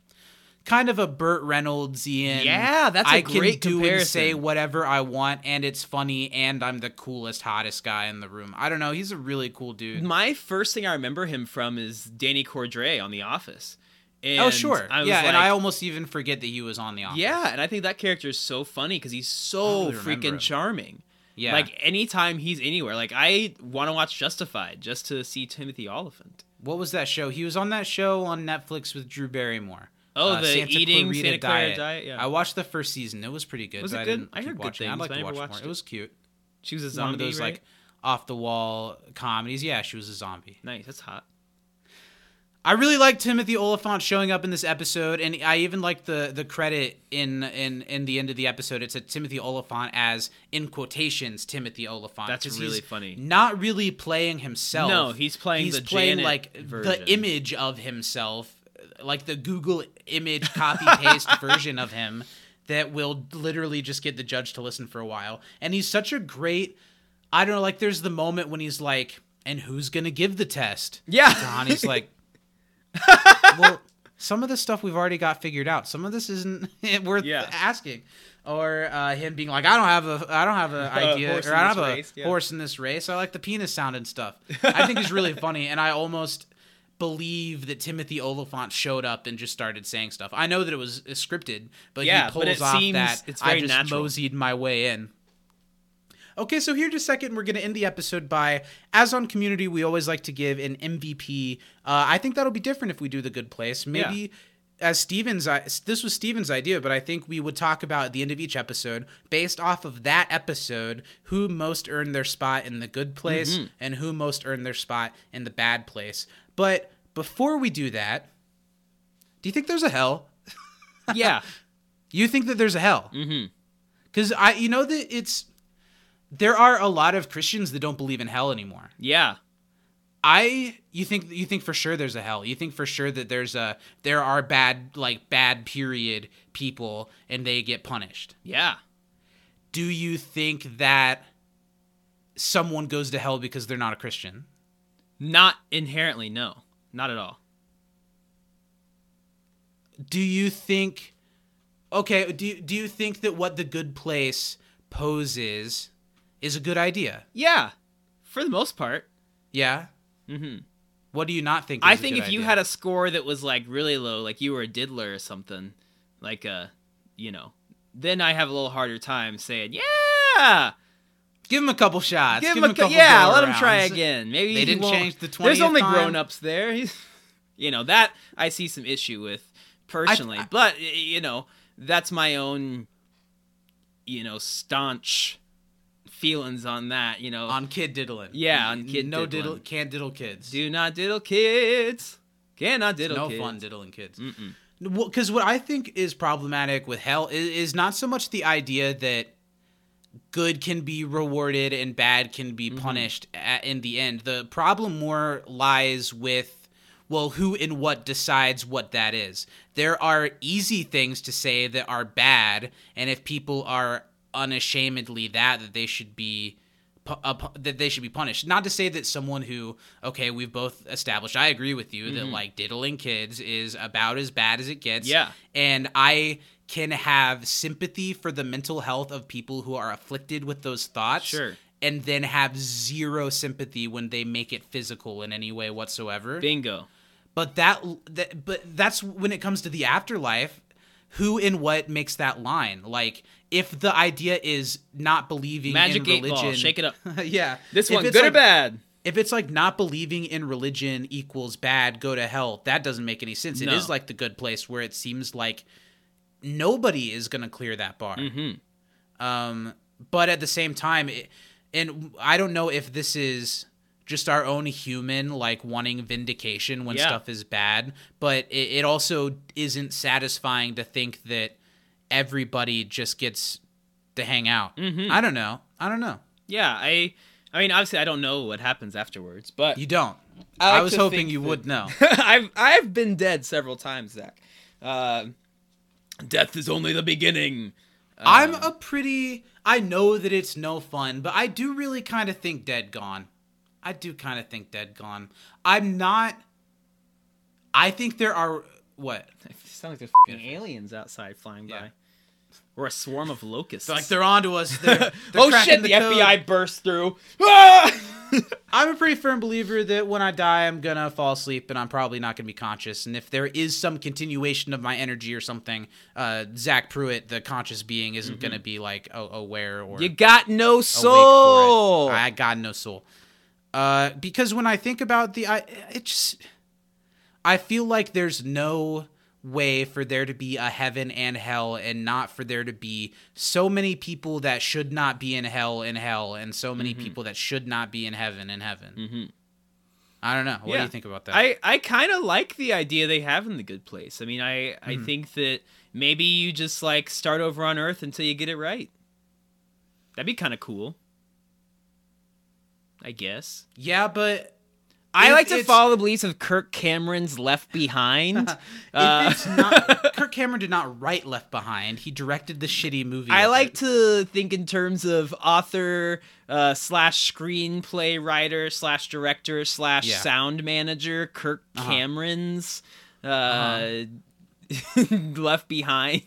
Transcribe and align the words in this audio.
kind 0.68 0.90
of 0.90 0.98
a 0.98 1.06
Burt 1.06 1.42
Reynolds-ian 1.42 2.44
Yeah, 2.44 2.90
that's 2.90 3.08
a 3.08 3.14
I 3.14 3.22
can 3.22 3.38
great 3.38 3.60
do 3.60 3.84
and 3.84 4.06
say 4.06 4.34
whatever 4.34 4.86
I 4.86 5.00
want 5.00 5.40
and 5.44 5.64
it's 5.64 5.82
funny 5.82 6.30
and 6.30 6.62
I'm 6.62 6.78
the 6.78 6.90
coolest 6.90 7.42
hottest 7.42 7.82
guy 7.82 8.06
in 8.06 8.20
the 8.20 8.28
room. 8.28 8.54
I 8.56 8.68
don't 8.68 8.78
know, 8.78 8.92
he's 8.92 9.10
a 9.10 9.16
really 9.16 9.48
cool 9.48 9.72
dude. 9.72 10.02
My 10.02 10.34
first 10.34 10.74
thing 10.74 10.86
I 10.86 10.92
remember 10.92 11.26
him 11.26 11.46
from 11.46 11.78
is 11.78 12.04
Danny 12.04 12.44
Cordray 12.44 13.02
on 13.02 13.10
The 13.10 13.22
Office. 13.22 13.78
Oh, 14.22 14.28
and 14.28 14.40
oh 14.40 14.50
sure. 14.50 14.86
I 14.90 15.00
was 15.00 15.08
yeah, 15.08 15.22
and 15.24 15.36
I 15.36 15.48
almost 15.48 15.82
even 15.82 16.04
forget 16.04 16.40
that 16.40 16.46
he 16.46 16.60
was 16.60 16.78
on 16.78 16.96
the 16.96 17.04
office. 17.04 17.18
Yeah, 17.18 17.50
and 17.52 17.60
I 17.60 17.66
think 17.68 17.84
that 17.84 17.98
character 17.98 18.28
is 18.28 18.38
so 18.38 18.64
funny 18.64 18.96
because 18.96 19.12
he's 19.12 19.28
so 19.28 19.62
oh, 19.62 19.90
really 19.90 19.92
him. 19.92 20.00
freaking 20.00 20.38
charming. 20.40 21.02
Yeah. 21.36 21.52
Like 21.52 21.78
anytime 21.78 22.38
he's 22.38 22.60
anywhere, 22.60 22.96
like 22.96 23.12
I 23.14 23.54
want 23.62 23.88
to 23.88 23.92
watch 23.92 24.18
Justified 24.18 24.80
just 24.80 25.06
to 25.06 25.22
see 25.22 25.46
Timothy 25.46 25.88
Olyphant. 25.88 26.42
what 26.60 26.78
was 26.78 26.90
that 26.90 27.06
show? 27.06 27.28
He 27.28 27.44
was 27.44 27.56
on 27.56 27.70
that 27.70 27.86
show 27.86 28.24
on 28.24 28.44
Netflix 28.44 28.92
with 28.92 29.08
Drew 29.08 29.28
Barrymore. 29.28 29.90
Oh, 30.18 30.32
Uh, 30.32 30.40
the 30.40 30.46
Santa 30.48 30.72
eating 30.72 31.06
Clarita 31.06 31.20
Santa 31.28 31.38
Clara 31.38 31.76
diet. 31.76 32.04
Yeah, 32.06 32.22
I 32.22 32.26
watched 32.26 32.54
the 32.56 32.64
first 32.64 32.92
season. 32.92 33.22
It 33.24 33.32
was 33.32 33.44
pretty 33.44 33.66
good. 33.68 33.82
Was 33.82 33.92
but 33.92 33.98
it 33.98 34.00
I 34.00 34.04
good? 34.04 34.10
didn't 34.10 34.28
I 34.32 34.36
heard 34.42 34.56
good 34.56 34.58
watching. 34.64 34.86
things, 34.88 34.92
I'd 34.94 34.98
like 35.10 35.18
to 35.18 35.24
watch 35.24 35.34
watched 35.36 35.50
more. 35.52 35.60
It 35.60 35.64
it. 35.64 35.68
was 35.68 35.82
cute. 35.82 36.12
she 36.62 36.74
was 36.74 36.84
a 36.84 36.86
One 36.88 36.92
zombie. 36.92 37.14
of 37.14 37.18
those 37.20 37.40
right? 37.40 37.52
like 37.54 37.62
off 38.04 38.26
the 38.26 38.36
wall 38.36 38.96
comedies. 39.14 39.62
Yeah, 39.64 39.82
she 39.82 39.96
was 39.96 40.08
a 40.08 40.14
zombie. 40.14 40.58
nice. 40.62 40.86
That's 40.86 41.00
hot. 41.00 41.24
I 42.64 42.72
really 42.72 42.98
liked 42.98 43.20
Timothy 43.22 43.56
Olyphant 43.56 44.02
showing 44.02 44.30
up 44.30 44.44
in 44.44 44.50
this 44.50 44.64
episode, 44.64 45.20
and 45.20 45.38
I 45.42 45.58
even 45.58 45.80
liked 45.80 46.04
the 46.04 46.32
the 46.34 46.44
credit 46.44 46.98
in 47.10 47.42
in 47.44 47.82
in 47.82 48.04
the 48.04 48.18
end 48.18 48.28
of 48.30 48.36
the 48.36 48.46
episode. 48.46 48.82
It 48.82 48.92
said 48.92 49.08
Timothy 49.08 49.40
Olyphant 49.40 49.92
as 49.94 50.28
in 50.52 50.68
quotations 50.68 51.46
Timothy 51.46 51.88
Olyphant. 51.88 52.28
That's 52.28 52.58
really 52.60 52.80
funny. 52.82 53.14
Not 53.16 53.58
really 53.58 53.90
playing 53.90 54.40
himself. 54.40 54.90
No, 54.90 55.12
he's 55.12 55.36
playing 55.36 55.66
he's 55.66 55.76
the 55.76 55.82
playing 55.82 56.18
Janet 56.18 56.24
like 56.24 56.56
version. 56.58 56.92
the 57.04 57.10
image 57.10 57.54
of 57.54 57.78
himself, 57.78 58.54
like 59.02 59.26
the 59.26 59.36
Google 59.36 59.82
image 60.06 60.52
copy 60.54 60.84
paste 61.02 61.28
version 61.40 61.78
of 61.78 61.92
him 61.92 62.24
that 62.66 62.92
will 62.92 63.24
literally 63.32 63.80
just 63.82 64.02
get 64.02 64.16
the 64.16 64.22
judge 64.22 64.52
to 64.54 64.60
listen 64.62 64.86
for 64.86 65.00
a 65.00 65.06
while. 65.06 65.40
And 65.60 65.72
he's 65.74 65.88
such 65.88 66.12
a 66.12 66.18
great. 66.18 66.78
I 67.32 67.44
don't 67.44 67.54
know. 67.56 67.60
Like, 67.60 67.78
there's 67.78 68.02
the 68.02 68.10
moment 68.10 68.48
when 68.48 68.60
he's 68.60 68.80
like, 68.80 69.20
"And 69.44 69.60
who's 69.60 69.88
gonna 69.90 70.10
give 70.10 70.36
the 70.36 70.44
test?" 70.46 71.00
Yeah. 71.06 71.32
Donnie's 71.34 71.84
like, 71.84 72.10
well, 73.58 73.80
some 74.16 74.42
of 74.42 74.48
this 74.48 74.60
stuff 74.60 74.82
we've 74.82 74.96
already 74.96 75.18
got 75.18 75.42
figured 75.42 75.68
out. 75.68 75.86
Some 75.88 76.04
of 76.04 76.12
this 76.12 76.28
isn't 76.30 76.68
worth 77.04 77.24
Yeah. 77.24 77.48
asking. 77.52 78.02
Or 78.44 78.88
uh, 78.90 79.14
him 79.14 79.34
being 79.34 79.48
like, 79.50 79.66
I 79.66 79.76
don't 79.76 79.84
have 79.88 80.06
a, 80.06 80.26
I 80.34 80.44
don't 80.46 80.54
have 80.54 80.72
an 80.72 80.90
idea, 80.90 81.34
or 81.36 81.54
I 81.54 81.68
don't 81.68 81.76
have 81.76 81.96
race, 81.96 82.12
a 82.16 82.20
yeah. 82.20 82.26
horse 82.26 82.50
in 82.50 82.56
this 82.56 82.78
race. 82.78 83.10
I 83.10 83.16
like 83.16 83.32
the 83.32 83.38
penis 83.38 83.74
sound 83.74 83.94
and 83.94 84.06
stuff. 84.08 84.36
I 84.62 84.86
think 84.86 84.98
he's 85.00 85.12
really 85.12 85.34
funny, 85.34 85.68
and 85.68 85.78
I 85.78 85.90
almost 85.90 86.46
believe 86.98 87.66
that 87.66 87.80
Timothy 87.80 88.20
Olyphant 88.20 88.72
showed 88.72 89.04
up 89.04 89.26
and 89.26 89.38
just 89.38 89.52
started 89.52 89.86
saying 89.86 90.10
stuff. 90.10 90.30
I 90.32 90.46
know 90.46 90.64
that 90.64 90.72
it 90.72 90.76
was 90.76 91.00
uh, 91.06 91.10
scripted, 91.10 91.68
but 91.94 92.04
Yeah, 92.06 92.22
he 92.22 92.26
but 92.26 92.32
pulls 92.44 92.46
it 92.46 92.62
off 92.62 92.78
seems- 92.80 92.94
that 92.94 93.22
it's 93.26 93.42
I 93.42 93.60
just 93.60 93.68
natural. 93.72 94.00
moseyed 94.02 94.32
my 94.34 94.54
way 94.54 94.86
in. 94.86 95.10
Okay, 96.36 96.60
so 96.60 96.72
here 96.74 96.88
just 96.88 97.02
a 97.02 97.06
second, 97.06 97.34
we're 97.34 97.42
going 97.42 97.56
to 97.56 97.64
end 97.64 97.74
the 97.74 97.84
episode 97.84 98.28
by, 98.28 98.62
as 98.92 99.12
on 99.12 99.26
Community, 99.26 99.66
we 99.66 99.82
always 99.82 100.06
like 100.06 100.20
to 100.22 100.32
give 100.32 100.60
an 100.60 100.76
MVP. 100.76 101.58
Uh, 101.84 102.04
I 102.06 102.18
think 102.18 102.36
that'll 102.36 102.52
be 102.52 102.60
different 102.60 102.92
if 102.92 103.00
we 103.00 103.08
do 103.08 103.20
the 103.20 103.30
Good 103.30 103.50
Place. 103.50 103.86
Maybe 103.88 104.30
as 104.80 105.00
Steven's 105.00 105.48
i- 105.48 105.66
this 105.86 106.04
was 106.04 106.14
Steven's 106.14 106.48
idea, 106.52 106.80
but 106.80 106.92
I 106.92 107.00
think 107.00 107.26
we 107.26 107.40
would 107.40 107.56
talk 107.56 107.82
about 107.82 108.04
at 108.06 108.12
the 108.12 108.22
end 108.22 108.30
of 108.30 108.38
each 108.38 108.54
episode, 108.54 109.06
based 109.30 109.58
off 109.58 109.84
of 109.84 110.04
that 110.04 110.28
episode, 110.30 111.02
who 111.24 111.48
most 111.48 111.88
earned 111.88 112.14
their 112.14 112.22
spot 112.22 112.64
in 112.64 112.78
the 112.78 112.86
good 112.86 113.16
place 113.16 113.58
and 113.80 113.96
who 113.96 114.12
most 114.12 114.46
earned 114.46 114.64
their 114.64 114.74
spot 114.74 115.12
in 115.32 115.42
the 115.42 115.50
bad 115.50 115.88
place. 115.88 116.28
But 116.58 116.90
before 117.14 117.56
we 117.58 117.70
do 117.70 117.88
that, 117.90 118.30
do 119.42 119.48
you 119.48 119.52
think 119.52 119.68
there's 119.68 119.84
a 119.84 119.88
hell? 119.88 120.26
Yeah. 121.14 121.40
You 122.10 122.28
think 122.28 122.46
that 122.48 122.58
there's 122.58 122.74
a 122.74 122.80
hell? 122.80 123.10
mm-hmm. 123.14 123.46
Because 124.04 124.30
I, 124.32 124.52
you 124.54 124.68
know 124.68 124.84
that 124.84 125.16
it's 125.16 125.46
there 126.30 126.54
are 126.54 126.78
a 126.78 126.88
lot 126.88 127.14
of 127.14 127.30
Christians 127.30 127.72
that 127.72 127.78
don't 127.78 127.96
believe 127.96 128.20
in 128.20 128.26
hell 128.26 128.50
anymore. 128.50 128.90
Yeah. 128.98 129.36
I 130.22 130.76
you 130.92 131.06
think 131.06 131.30
you 131.30 131.46
think 131.46 131.62
for 131.62 131.72
sure 131.72 131.96
there's 131.96 132.16
a 132.16 132.20
hell. 132.20 132.44
You 132.44 132.54
think 132.54 132.74
for 132.74 132.84
sure 132.84 133.10
that 133.10 133.30
there's 133.30 133.54
a 133.54 133.78
there 134.02 134.22
are 134.22 134.42
bad 134.42 134.96
like 134.96 135.30
bad 135.30 135.64
period 135.64 136.28
people 136.52 137.08
and 137.28 137.46
they 137.46 137.62
get 137.62 137.84
punished. 137.84 138.34
Yeah. 138.42 138.74
Do 139.72 139.84
you 139.84 140.18
think 140.18 140.76
that 140.76 141.22
someone 142.36 142.86
goes 142.86 143.10
to 143.12 143.18
hell 143.18 143.38
because 143.38 143.66
they're 143.66 143.78
not 143.78 143.94
a 143.94 143.96
Christian? 143.96 144.44
Not 145.18 145.56
inherently, 145.70 146.28
no. 146.28 146.62
Not 146.92 147.10
at 147.10 147.18
all. 147.18 147.40
Do 150.10 150.20
you 150.20 150.48
think 150.48 151.14
okay, 151.92 152.30
do 152.32 152.46
you, 152.46 152.60
do 152.60 152.74
you 152.74 152.88
think 152.88 153.20
that 153.22 153.36
what 153.36 153.56
the 153.56 153.64
good 153.64 153.94
place 153.94 154.58
poses 154.90 155.90
is 156.40 156.56
a 156.56 156.60
good 156.60 156.78
idea? 156.78 157.24
Yeah. 157.32 157.70
For 158.22 158.44
the 158.44 158.50
most 158.50 158.76
part. 158.76 159.08
Yeah? 159.52 159.86
Mm-hmm. 160.28 160.58
What 161.12 161.26
do 161.26 161.32
you 161.32 161.42
not 161.42 161.66
think? 161.66 161.84
I 161.84 161.96
think 161.96 162.16
if 162.18 162.30
you 162.30 162.40
idea? 162.40 162.46
had 162.46 162.58
a 162.58 162.64
score 162.64 163.10
that 163.10 163.24
was 163.24 163.42
like 163.42 163.64
really 163.66 163.96
low, 163.96 164.20
like 164.20 164.40
you 164.40 164.52
were 164.52 164.62
a 164.62 164.66
diddler 164.66 165.14
or 165.14 165.18
something, 165.18 165.72
like 166.20 166.44
uh, 166.44 166.66
you 167.16 167.32
know, 167.32 167.52
then 167.94 168.20
I 168.20 168.34
have 168.34 168.48
a 168.48 168.52
little 168.52 168.70
harder 168.70 168.98
time 168.98 169.38
saying, 169.38 169.72
yeah, 169.72 170.72
give 171.48 171.62
him 171.62 171.68
a 171.68 171.74
couple 171.74 172.00
shots, 172.00 172.40
give 172.42 172.54
give 172.54 172.64
him 172.64 172.70
a, 172.70 172.74
cou- 172.74 172.82
couple 172.82 172.96
yeah, 172.96 173.26
let 173.26 173.44
him 173.44 173.54
try 173.54 173.76
again. 173.82 174.30
Maybe 174.30 174.54
They 174.54 174.60
he 174.60 174.66
didn't 174.66 174.82
won't- 174.82 174.94
change 174.96 175.16
the 175.16 175.28
twenty. 175.28 175.48
There's 175.48 175.60
only 175.60 175.80
time. 175.80 175.92
grown-ups 175.94 176.38
there. 176.38 176.72
He's, 176.72 176.94
you 177.56 177.70
know 177.70 177.82
that 177.84 178.12
I 178.36 178.48
see 178.50 178.68
some 178.68 178.84
issue 178.86 179.20
with 179.22 179.50
personally, 179.86 180.38
I- 180.38 180.46
but 180.50 180.80
you 180.80 181.20
know 181.20 181.46
that's 181.76 182.10
my 182.12 182.36
own, 182.36 182.86
you 184.06 184.24
know, 184.24 184.38
staunch 184.38 185.38
feelings 186.10 186.66
on 186.66 186.88
that. 186.88 187.20
You 187.20 187.30
know, 187.30 187.46
on 187.46 187.68
kid 187.68 187.92
diddling. 187.94 188.30
Yeah, 188.32 188.68
on 188.70 188.84
kid 188.84 189.06
no 189.06 189.26
diddling. 189.26 189.42
diddle 189.42 189.58
can't 189.64 189.90
diddle 189.90 190.10
kids. 190.10 190.50
do 190.50 190.68
not 190.70 190.94
diddle 190.94 191.20
kids, 191.20 192.18
cannot 192.56 192.90
It's 192.90 192.98
diddle 192.98 193.16
no 193.16 193.28
kids. 193.28 193.40
fun 193.40 193.58
diddling 193.58 193.90
kids. 193.90 194.20
Because 194.80 195.32
what 195.32 195.44
I 195.44 195.58
think 195.58 195.92
is 195.96 196.14
problematic 196.14 196.86
with 196.86 197.00
hell 197.00 197.26
is, 197.26 197.48
is 197.48 197.74
not 197.74 197.96
so 197.96 198.06
much 198.06 198.30
the 198.30 198.44
idea 198.44 198.94
that 198.94 199.26
good 200.30 200.60
can 200.60 200.82
be 200.82 201.04
rewarded 201.04 201.72
and 201.72 201.94
bad 201.94 202.32
can 202.32 202.54
be 202.54 202.70
Mm-hmm. 202.70 202.78
punished 202.78 203.26
at, 203.34 203.64
in 203.64 203.80
the 203.80 203.98
end. 204.00 204.20
The 204.20 204.46
problem 204.50 204.98
more 204.98 205.42
lies 205.46 206.12
with 206.14 206.54
well, 207.10 207.30
who 207.30 207.54
and 207.54 207.78
what 207.80 208.04
decides 208.04 208.66
what 208.66 208.92
that 208.92 209.14
is. 209.14 209.46
There 209.74 210.00
are 210.02 210.30
easy 210.42 210.82
things 210.82 211.22
to 211.22 211.32
say 211.32 211.66
that 211.66 211.88
are 211.88 212.04
bad, 212.04 212.70
and 212.94 213.08
if 213.08 213.24
people 213.24 213.64
are 213.66 214.04
unashamedly 214.34 215.28
that, 215.28 215.60
that 215.60 215.72
they 215.72 215.86
should 215.86 216.14
be 216.14 216.58
uh, 217.06 217.34
that 217.58 217.78
they 217.78 217.88
should 217.88 218.02
be 218.02 218.10
punished. 218.10 218.46
Not 218.46 218.64
to 218.64 218.70
say 218.70 218.90
that 218.90 219.06
someone 219.06 219.40
who, 219.40 219.78
okay, 220.04 220.30
we've 220.30 220.52
both 220.52 220.86
established, 220.86 221.36
I 221.36 221.48
agree 221.48 221.72
with 221.72 221.94
you 221.94 222.12
that 222.16 222.26
like 222.26 222.56
diddling 222.56 222.98
kids 222.98 223.40
is 223.40 223.74
about 223.80 224.18
as 224.18 224.30
bad 224.30 224.60
as 224.60 224.68
it 224.68 224.76
gets. 224.82 225.08
Mm-hmm. 225.08 225.12
Yeah. 225.14 225.30
And 225.54 225.88
I 225.94 226.40
can 226.68 226.90
have 226.90 227.48
sympathy 227.48 228.12
for 228.12 228.30
the 228.30 228.44
mental 228.44 228.80
health 228.80 229.10
of 229.10 229.26
people 229.26 229.62
who 229.62 229.74
are 229.74 229.90
afflicted 229.92 230.44
with 230.44 230.62
those 230.62 230.86
thoughts. 230.86 231.24
Sure. 231.24 231.56
And 231.80 232.02
then 232.02 232.24
have 232.24 232.56
zero 232.58 233.30
sympathy 233.30 233.86
when 233.86 234.08
they 234.10 234.24
make 234.24 234.52
it 234.52 234.64
physical 234.64 235.22
in 235.22 235.32
any 235.32 235.50
way 235.52 235.70
whatsoever. 235.70 236.40
Bingo. 236.40 236.88
But 237.34 237.54
that, 237.54 237.82
that 238.10 238.44
but 238.44 238.62
that's 238.76 239.02
when 239.02 239.30
it 239.30 239.38
comes 239.38 239.62
to 239.62 239.68
the 239.68 239.84
afterlife, 239.84 240.60
who 241.10 241.38
and 241.38 241.60
what 241.60 241.88
makes 241.88 242.16
that 242.16 242.42
line? 242.42 242.82
Like 242.84 243.22
if 243.50 243.78
the 243.78 243.96
idea 243.96 244.40
is 244.42 244.80
not 244.92 245.28
believing 245.28 245.72
Magic 245.72 246.06
in 246.06 246.22
religion, 246.22 246.34
ball. 246.46 246.52
Shake 246.52 246.78
it 246.80 246.84
up. 246.84 246.96
yeah. 247.24 247.58
This 247.72 247.90
one, 247.90 248.02
good 248.02 248.16
or 248.16 248.30
bad? 248.32 248.80
If 249.04 249.16
it's 249.16 249.30
like 249.32 249.48
not 249.48 249.76
believing 249.76 250.24
in 250.24 250.48
religion 250.48 251.06
equals 251.10 251.56
bad, 251.56 252.00
go 252.00 252.14
to 252.14 252.26
hell, 252.26 252.60
that 252.64 252.82
doesn't 252.82 253.04
make 253.04 253.22
any 253.22 253.34
sense. 253.34 253.60
It 253.60 253.66
No. 253.66 253.74
is 253.74 253.88
like 253.88 254.08
the 254.08 254.12
good 254.14 254.36
place 254.36 254.68
where 254.68 254.82
it 254.82 254.92
seems 254.92 255.34
like 255.34 255.64
nobody 256.42 257.12
is 257.12 257.28
going 257.28 257.42
to 257.42 257.48
clear 257.48 257.76
that 257.76 257.98
bar. 257.98 258.16
Mm-hmm. 258.16 259.24
Um, 259.24 259.74
but 260.10 260.28
at 260.28 260.40
the 260.40 260.46
same 260.46 260.74
time, 260.74 261.08
it, 261.08 261.28
and 261.74 262.12
I 262.20 262.36
don't 262.36 262.52
know 262.52 262.68
if 262.68 262.92
this 262.92 263.16
is 263.16 263.66
just 264.06 264.28
our 264.28 264.44
own 264.44 264.64
human 264.66 265.30
like 265.30 265.62
wanting 265.64 266.02
vindication 266.02 266.84
when 266.84 266.96
Yeah. 266.96 267.08
stuff 267.08 267.28
is 267.28 267.44
bad, 267.44 267.92
but 268.20 268.46
it, 268.50 268.70
it 268.78 268.84
also 268.84 269.36
isn't 269.54 269.92
satisfying 269.92 270.74
to 270.76 270.84
think 270.84 271.22
that 271.24 271.56
everybody 272.10 272.84
just 272.84 273.18
gets 273.18 273.60
to 274.14 274.24
hang 274.24 274.48
out. 274.48 274.76
Mhm. 274.76 275.10
I 275.10 275.20
don't 275.20 275.34
know. 275.34 275.60
I 275.78 275.88
don't 275.88 276.00
know. 276.00 276.20
Yeah, 276.46 276.70
I. 276.80 277.14
I 277.52 277.60
mean, 277.60 277.70
obviously, 277.72 277.98
I 277.98 278.04
don't 278.04 278.20
know 278.20 278.42
what 278.42 278.60
happens 278.60 278.94
afterwards, 278.94 279.50
but 279.50 279.78
You 279.78 279.86
don't. 279.86 280.16
I 280.60 280.78
I, 280.78 280.80
was 280.82 280.94
hoping 280.94 281.28
you 281.28 281.40
that- 281.40 281.48
would 281.48 281.66
know. 281.66 281.88
I've 282.00 282.50
I've 282.56 282.92
been 282.94 283.16
dead 283.16 283.44
several 283.46 283.76
times, 283.76 284.12
Zach. 284.12 284.40
Uh, 284.82 285.26
death 286.26 286.56
is 286.56 286.68
only 286.68 286.92
the 286.92 287.02
beginning. 287.02 287.72
I'm 288.18 288.54
Um, 288.54 288.62
a 288.62 288.72
pretty. 288.72 289.44
I 289.64 289.80
know 289.80 290.18
that 290.18 290.32
it's 290.32 290.56
no 290.56 290.80
fun, 290.80 291.20
but 291.20 291.34
I 291.34 291.46
do 291.46 291.74
really 291.74 292.02
kind 292.02 292.28
of 292.28 292.38
think 292.38 292.64
Dead 292.64 292.90
Gone. 292.90 293.28
I 293.82 293.92
do 293.92 294.12
kind 294.14 294.40
of 294.40 294.48
think 294.48 294.70
Dead 294.70 294.94
Gone. 294.96 295.30
I'm 295.64 295.96
not. 295.96 296.36
I 297.72 297.90
think 297.90 298.18
there 298.18 298.34
are 298.34 298.64
what 298.96 299.28
It 299.48 299.56
sounds 299.64 299.92
like 299.92 299.98
there's 300.00 300.10
fucking 300.26 300.44
Yeah. 300.44 300.56
aliens 300.58 300.92
outside 300.92 301.36
flying 301.36 301.68
Yeah. 301.68 301.80
by, 301.80 301.90
or 302.76 302.86
a 302.86 302.90
swarm 302.90 303.30
of 303.30 303.42
locusts. 303.44 303.88
like 303.88 304.08
they're 304.08 304.22
onto 304.22 304.54
us. 304.54 304.76
They're, 304.78 304.96
they're 304.98 305.12
oh 305.36 305.50
shit! 305.62 305.82
The, 305.82 305.90
code. 305.90 306.14
FBI 306.16 306.44
burst 306.46 306.82
through. 306.82 307.16
I'm 308.72 308.90
a 308.90 308.94
pretty 308.94 309.14
firm 309.14 309.40
believer 309.40 309.82
that 309.84 310.06
when 310.06 310.22
I 310.22 310.30
die, 310.30 310.66
I'm 310.66 310.80
gonna 310.80 311.10
fall 311.10 311.32
asleep 311.32 311.70
and 311.70 311.78
I'm 311.78 311.88
probably 311.88 312.20
not 312.20 312.36
gonna 312.36 312.46
be 312.46 312.52
conscious. 312.52 313.06
And 313.06 313.16
if 313.16 313.30
there 313.30 313.46
is 313.46 313.76
some 313.76 313.98
continuation 313.98 314.72
of 314.72 314.80
my 314.80 314.96
energy 314.96 315.34
or 315.34 315.40
something, 315.40 315.88
uh, 316.16 316.44
Zach 316.56 316.90
Pruitt, 316.90 317.28
the 317.28 317.40
conscious 317.40 317.82
being, 317.82 318.14
isn't 318.14 318.40
gonna 318.40 318.58
be 318.58 318.78
like 318.78 319.08
oh, 319.12 319.28
aware 319.28 319.82
or 319.82 320.00
you 320.00 320.08
got 320.08 320.48
no 320.48 320.80
soul. 320.80 322.08
I 322.08 322.30
got 322.30 322.58
no 322.58 322.72
soul. 322.72 323.04
Uh, 323.72 324.10
because 324.10 324.54
when 324.54 324.66
I 324.66 324.76
think 324.76 325.00
about 325.00 325.34
the, 325.34 325.46
I 325.46 325.58
it 325.90 326.04
just, 326.04 326.42
I 327.44 327.56
feel 327.56 327.84
like 327.84 328.12
there's 328.12 328.44
no 328.44 329.06
way 329.44 329.84
for 329.84 330.04
there 330.04 330.26
to 330.26 330.34
be 330.34 330.56
a 330.56 330.68
heaven 330.68 331.10
and 331.10 331.36
hell, 331.36 331.76
and 331.76 332.04
not 332.04 332.30
for 332.30 332.42
there 332.44 332.64
to 332.64 332.72
be 332.72 333.14
so 333.34 333.68
many 333.68 333.94
people 333.94 334.40
that 334.40 334.60
should 334.62 334.92
not 334.92 335.20
be 335.20 335.34
in 335.34 335.44
hell 335.44 335.82
in 335.82 335.96
hell, 335.96 336.34
and 336.34 336.54
so 336.54 336.74
many 336.74 336.92
Mm-hmm. 336.92 337.02
people 337.04 337.22
that 337.24 337.36
should 337.36 337.66
not 337.68 337.92
be 337.92 338.04
in 338.06 338.14
heaven 338.14 338.50
in 338.50 338.60
heaven. 338.60 338.94
Mhm. 338.96 339.30
I 340.20 340.34
don't 340.34 340.44
know. 340.44 340.58
What 340.64 340.76
do 340.78 340.82
you 340.82 340.88
think 340.88 341.04
about 341.04 341.26
that? 341.26 341.36
I, 341.36 341.56
I 341.62 341.78
kind 341.78 342.10
of 342.10 342.24
like 342.24 342.56
the 342.56 342.72
idea 342.72 343.06
they 343.06 343.20
have 343.20 343.46
in 343.46 343.56
the 343.56 343.62
good 343.62 343.84
place. 343.84 344.20
I 344.20 344.24
mean, 344.24 344.40
I, 344.40 344.76
I 344.82 344.94
Hmm. 344.94 345.04
think 345.04 345.32
that 345.34 345.60
maybe 345.92 346.24
you 346.24 346.50
just 346.52 346.82
like 346.82 347.08
start 347.08 347.40
over 347.40 347.64
on 347.64 347.78
Earth 347.78 348.02
until 348.02 348.26
you 348.26 348.34
get 348.34 348.48
it 348.48 348.56
right. 348.56 348.90
That'd 350.16 350.26
be 350.26 350.34
kind 350.34 350.52
of 350.52 350.58
cool. 350.58 350.96
I 353.00 353.12
guess. 353.12 353.66
yeah, 353.76 354.08
but 354.08 354.57
I 355.14 355.32
like 355.32 355.48
to 355.48 355.64
follow 355.64 355.90
the 355.90 355.96
beliefs 355.96 356.22
of 356.22 356.38
Kirk 356.38 356.70
Cameron's 356.70 357.38
Left 357.38 357.72
Behind. 357.72 358.56
Uh, 358.94 359.32
not, 359.56 360.12
Kirk 360.16 360.32
Cameron 360.32 360.58
did 360.60 360.70
not 360.70 361.00
write 361.00 361.24
Left 361.24 361.50
Behind. 361.50 361.98
He 362.00 362.10
directed 362.10 362.58
the 362.58 362.66
shitty 362.66 363.04
movie. 363.04 363.30
I 363.30 363.46
like 363.46 363.68
it. 363.68 363.74
to 363.76 364.24
think 364.24 364.52
in 364.52 364.66
terms 364.66 365.04
of 365.04 365.32
author 365.44 366.20
uh, 366.48 366.74
slash 366.74 367.32
screenplay 367.32 368.22
writer 368.22 368.70
slash 368.70 369.08
director 369.08 369.64
slash 369.64 370.06
Yeah. 370.06 370.16
sound 370.16 370.64
manager 370.64 371.26
Kirk 371.28 371.62
Uh-huh. 371.76 371.88
Cameron's 371.88 372.82
uh, 373.22 374.04
Left 375.10 375.68
Behind. 375.68 376.22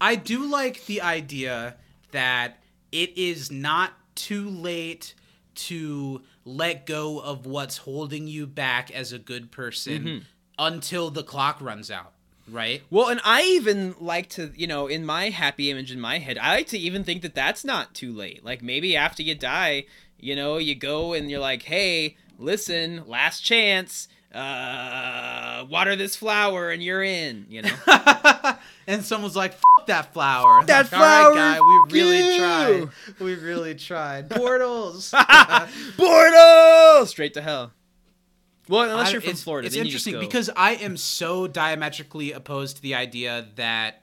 I 0.00 0.16
do 0.16 0.44
like 0.44 0.86
the 0.86 1.00
idea 1.02 1.76
that 2.12 2.58
it 2.92 3.16
is 3.16 3.50
not 3.50 3.92
too 4.14 4.48
late 4.48 5.14
to 5.54 6.22
let 6.44 6.86
go 6.86 7.18
of 7.20 7.46
what's 7.46 7.78
holding 7.78 8.26
you 8.26 8.46
back 8.46 8.90
as 8.90 9.12
a 9.12 9.18
good 9.18 9.50
person 9.50 10.04
Mm-hmm. 10.04 10.18
until 10.58 11.10
the 11.10 11.22
clock 11.22 11.60
runs 11.60 11.90
out, 11.90 12.12
right? 12.48 12.82
Well, 12.90 13.08
and 13.08 13.20
I 13.24 13.42
even 13.42 13.94
like 14.00 14.28
to, 14.30 14.52
you 14.56 14.66
know, 14.66 14.86
in 14.86 15.04
my 15.06 15.30
happy 15.30 15.70
image 15.70 15.92
in 15.92 16.00
my 16.00 16.18
head, 16.18 16.38
I 16.38 16.54
like 16.56 16.66
to 16.68 16.78
even 16.78 17.04
think 17.04 17.22
that 17.22 17.34
that's 17.34 17.64
not 17.64 17.94
too 17.94 18.12
late. 18.12 18.44
Like 18.44 18.62
maybe 18.62 18.96
after 18.96 19.22
you 19.22 19.34
die, 19.34 19.84
you 20.18 20.34
know, 20.36 20.58
you 20.58 20.74
go 20.74 21.12
and 21.12 21.30
you're 21.30 21.40
like, 21.40 21.62
hey, 21.62 22.16
listen, 22.38 23.02
last 23.06 23.40
chance. 23.40 24.08
Uh, 24.34 25.64
water 25.68 25.96
this 25.96 26.16
flower 26.16 26.70
and 26.70 26.82
you're 26.82 27.02
in. 27.02 27.46
You 27.48 27.62
know. 27.62 27.74
and 28.86 29.04
someone's 29.04 29.36
like, 29.36 29.52
F- 29.52 29.86
that 29.86 30.12
flower. 30.12 30.64
That 30.66 30.90
Like, 30.92 30.92
"All 30.92 31.00
right, 31.00 31.22
flower, 31.22 31.34
guy, 31.34 31.60
we 31.60 32.00
really 32.00 32.34
you." 32.34 32.38
tried. 32.38 32.88
We 33.20 33.34
really 33.34 33.74
tried. 33.74 34.30
Portals. 34.36 35.12
Portal 35.96 37.06
straight 37.06 37.34
to 37.34 37.42
hell. 37.42 37.72
Well, 38.68 38.88
unless 38.88 39.08
I- 39.08 39.12
you're 39.12 39.20
from 39.20 39.30
it's, 39.30 39.42
Florida, 39.42 39.66
It's 39.66 39.74
then 39.76 39.86
you 39.86 39.92
just 39.92 40.06
interesting 40.06 40.28
because 40.28 40.50
I 40.56 40.72
am 40.76 40.96
so 40.96 41.46
diametrically 41.48 42.32
opposed 42.32 42.76
to 42.76 42.82
the 42.82 42.94
idea 42.94 43.48
that 43.56 44.02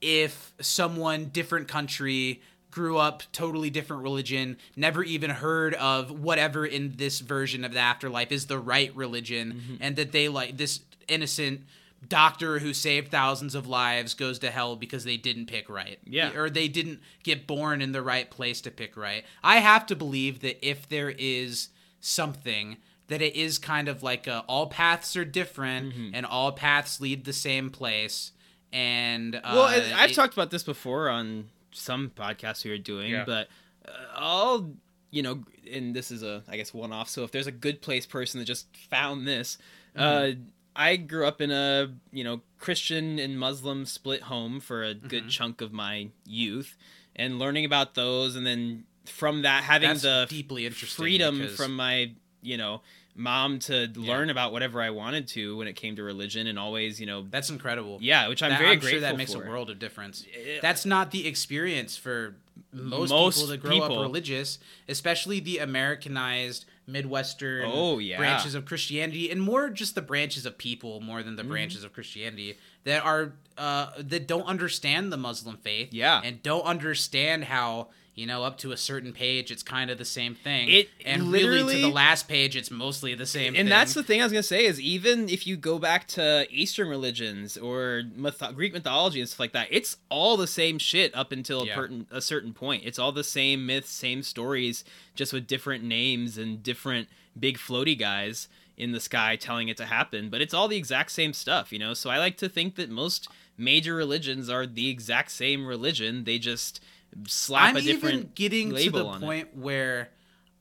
if 0.00 0.52
someone 0.60 1.26
different 1.26 1.68
country 1.68 2.42
grew 2.78 2.96
up 2.96 3.22
totally 3.32 3.70
different 3.70 4.02
religion, 4.04 4.56
never 4.76 5.02
even 5.02 5.30
heard 5.30 5.74
of 5.74 6.10
whatever 6.10 6.64
in 6.64 6.94
this 6.96 7.18
version 7.20 7.64
of 7.64 7.72
the 7.72 7.78
afterlife 7.80 8.30
is 8.30 8.46
the 8.46 8.58
right 8.58 8.94
religion, 8.94 9.46
Mm-hmm. 9.52 9.76
and 9.82 9.96
that 9.96 10.12
they 10.12 10.28
like 10.28 10.56
this 10.56 10.80
innocent 11.08 11.62
doctor 12.08 12.60
who 12.60 12.72
saved 12.72 13.10
thousands 13.10 13.56
of 13.56 13.66
lives 13.66 14.14
goes 14.14 14.38
to 14.38 14.50
hell 14.52 14.76
because 14.76 15.02
they 15.02 15.16
didn't 15.16 15.46
pick 15.46 15.68
right. 15.68 15.98
Yeah. 16.04 16.30
Or 16.38 16.48
they 16.48 16.68
didn't 16.68 17.00
get 17.24 17.46
born 17.48 17.82
in 17.82 17.90
the 17.90 18.02
right 18.02 18.30
place 18.30 18.60
to 18.60 18.70
pick 18.70 18.96
right. 18.96 19.24
I 19.42 19.56
have 19.58 19.84
to 19.86 19.96
believe 19.96 20.38
that 20.42 20.64
if 20.64 20.88
there 20.88 21.10
is 21.18 21.70
something 22.00 22.76
that 23.08 23.20
it 23.22 23.34
is 23.34 23.58
kind 23.58 23.88
of 23.88 24.02
like 24.04 24.26
a, 24.28 24.44
all 24.46 24.66
paths 24.68 25.16
are 25.16 25.24
different 25.24 25.92
Mm-hmm. 25.92 26.14
and 26.14 26.24
all 26.26 26.52
paths 26.52 27.00
lead 27.00 27.24
the 27.24 27.32
same 27.32 27.70
place 27.70 28.30
and 28.72 29.34
uh, 29.36 29.40
well, 29.44 29.62
I've 29.64 30.10
it- 30.10 30.14
talked 30.14 30.34
about 30.34 30.50
this 30.50 30.62
before 30.62 31.08
on 31.08 31.48
some 31.78 32.10
podcasts 32.14 32.64
we 32.64 32.70
were 32.70 32.78
doing, 32.78 33.12
Yeah. 33.12 33.24
but 33.24 33.48
uh, 33.86 33.90
all 34.16 34.70
you 35.10 35.22
know, 35.22 35.42
and 35.72 35.94
this 35.96 36.10
is 36.10 36.22
a 36.22 36.42
I 36.48 36.56
guess 36.58 36.74
one 36.74 36.92
off. 36.92 37.08
So 37.08 37.24
if 37.24 37.30
there's 37.32 37.46
a 37.46 37.52
good 37.52 37.80
place 37.80 38.04
person 38.06 38.38
that 38.40 38.44
just 38.46 38.66
found 38.90 39.26
this, 39.26 39.58
Mm-hmm. 39.96 40.40
uh, 40.40 40.44
I 40.76 40.96
grew 40.96 41.26
up 41.26 41.40
in 41.40 41.50
a 41.50 41.90
you 42.12 42.22
know 42.24 42.42
Christian 42.58 43.18
and 43.18 43.38
Muslim 43.38 43.84
split 43.86 44.22
home 44.22 44.60
for 44.60 44.82
a 44.84 44.94
good 44.94 45.22
Mm-hmm. 45.22 45.28
chunk 45.30 45.60
of 45.60 45.72
my 45.72 46.08
youth, 46.26 46.76
and 47.16 47.38
learning 47.38 47.64
about 47.64 47.94
those, 47.94 48.36
and 48.36 48.46
then 48.46 48.84
from 49.06 49.42
that 49.42 49.64
having 49.64 49.88
that's 49.88 50.02
the 50.02 50.26
deeply 50.28 50.66
interesting 50.66 51.02
freedom 51.02 51.48
from 51.48 51.74
my 51.74 52.12
you 52.42 52.56
know 52.58 52.82
mom 53.18 53.58
to 53.58 53.88
learn 53.96 54.30
about 54.30 54.52
whatever 54.52 54.80
I 54.80 54.90
wanted 54.90 55.26
to 55.28 55.56
when 55.58 55.66
it 55.68 55.74
came 55.74 55.96
to 55.96 56.02
religion, 56.02 56.46
and 56.46 56.58
always 56.58 56.98
you 57.00 57.06
know 57.06 57.26
that's 57.28 57.50
incredible 57.50 57.98
yeah, 58.00 58.28
which 58.28 58.42
I'm 58.42 58.50
That- 58.50 58.58
very 58.60 58.70
I'm 58.72 58.78
grateful 58.78 59.00
sure 59.00 59.08
that 59.08 59.16
makes 59.18 59.34
for. 59.34 59.44
a 59.44 59.48
world 59.48 59.68
of 59.70 59.78
difference 59.78 60.24
that's 60.62 60.86
not 60.86 61.10
the 61.10 61.26
experience 61.26 61.96
for 61.96 62.36
most, 62.72 63.10
Most 63.10 63.36
people 63.36 63.48
that 63.50 63.58
grow 63.60 63.70
people. 63.72 63.98
up 63.98 64.02
religious 64.02 64.58
especially 64.88 65.38
the 65.40 65.58
americanized 65.58 66.64
midwestern 66.86 67.64
Oh, 67.72 67.98
yeah. 67.98 68.16
branches 68.18 68.54
of 68.54 68.64
christianity 68.64 69.30
and 69.30 69.40
more 69.42 69.68
just 69.70 69.94
the 69.94 70.02
branches 70.02 70.44
of 70.46 70.56
people 70.58 71.00
more 71.00 71.22
than 71.22 71.36
the 71.36 71.42
Mm-hmm. 71.42 71.50
branches 71.52 71.84
of 71.84 71.92
christianity 71.92 72.56
that 72.84 73.04
are 73.04 73.32
uh, 73.56 73.90
that 73.98 74.26
don't 74.26 74.46
understand 74.46 75.12
the 75.12 75.16
muslim 75.16 75.56
faith 75.58 75.88
Yeah. 75.92 76.20
and 76.24 76.42
don't 76.42 76.64
understand 76.64 77.44
how 77.44 77.88
you 78.18 78.26
know 78.26 78.42
up 78.42 78.58
to 78.58 78.72
a 78.72 78.76
certain 78.76 79.12
page 79.12 79.50
it's 79.50 79.62
kind 79.62 79.90
of 79.90 79.96
the 79.98 80.04
same 80.04 80.34
thing 80.34 80.68
It 80.68 80.88
and 81.06 81.30
really 81.32 81.76
to 81.76 81.80
the 81.82 81.88
last 81.88 82.28
page 82.28 82.56
it's 82.56 82.70
mostly 82.70 83.14
the 83.14 83.26
same 83.26 83.48
and 83.48 83.56
thing. 83.56 83.68
that's 83.68 83.94
the 83.94 84.02
thing 84.02 84.20
I 84.20 84.24
was 84.24 84.32
gonna 84.32 84.42
say 84.42 84.64
is 84.66 84.80
even 84.80 85.28
if 85.28 85.46
you 85.46 85.56
go 85.56 85.78
back 85.78 86.06
to 86.08 86.46
Eastern 86.50 86.88
religions 86.88 87.56
or 87.56 88.02
myth- 88.16 88.42
Greek 88.54 88.72
mythology 88.72 89.20
and 89.20 89.28
stuff 89.28 89.40
like 89.40 89.52
that, 89.52 89.68
it's 89.70 89.96
all 90.08 90.36
the 90.36 90.46
same 90.46 90.78
shit 90.78 91.14
up 91.14 91.30
until 91.32 91.64
Yeah. 91.66 91.72
a, 91.72 91.76
certain, 91.76 92.06
a 92.10 92.20
certain 92.20 92.52
point. 92.52 92.82
It's 92.84 92.98
all 92.98 93.12
the 93.12 93.24
same 93.24 93.64
myths, 93.66 93.90
same 93.90 94.22
stories, 94.22 94.84
just 95.14 95.32
with 95.32 95.46
different 95.46 95.84
names 95.84 96.36
and 96.38 96.62
different 96.62 97.08
big 97.38 97.56
floaty 97.58 97.96
guys 97.98 98.48
in 98.76 98.92
the 98.92 99.00
sky 99.00 99.36
telling 99.36 99.68
it 99.68 99.76
to 99.76 99.86
happen. 99.86 100.28
But 100.28 100.40
it's 100.40 100.54
all 100.54 100.68
the 100.68 100.76
exact 100.76 101.10
same 101.12 101.32
stuff, 101.32 101.72
you 101.72 101.78
know. 101.78 101.94
So 101.94 102.10
I 102.10 102.18
like 102.18 102.36
to 102.38 102.48
think 102.48 102.74
that 102.76 102.90
most 102.90 103.28
major 103.56 103.94
religions 103.94 104.48
are 104.48 104.66
the 104.66 104.88
exact 104.88 105.30
same 105.30 105.66
religion. 105.66 106.24
They 106.24 106.38
just 106.38 106.80
slap 107.26 107.70
I'm 107.70 107.76
a 107.76 107.80
different 107.80 108.14
even 108.16 108.30
getting 108.34 108.74
to 108.74 108.90
the 108.90 109.04
on 109.04 109.22
it. 109.22 109.26
point 109.26 109.56
where 109.56 110.10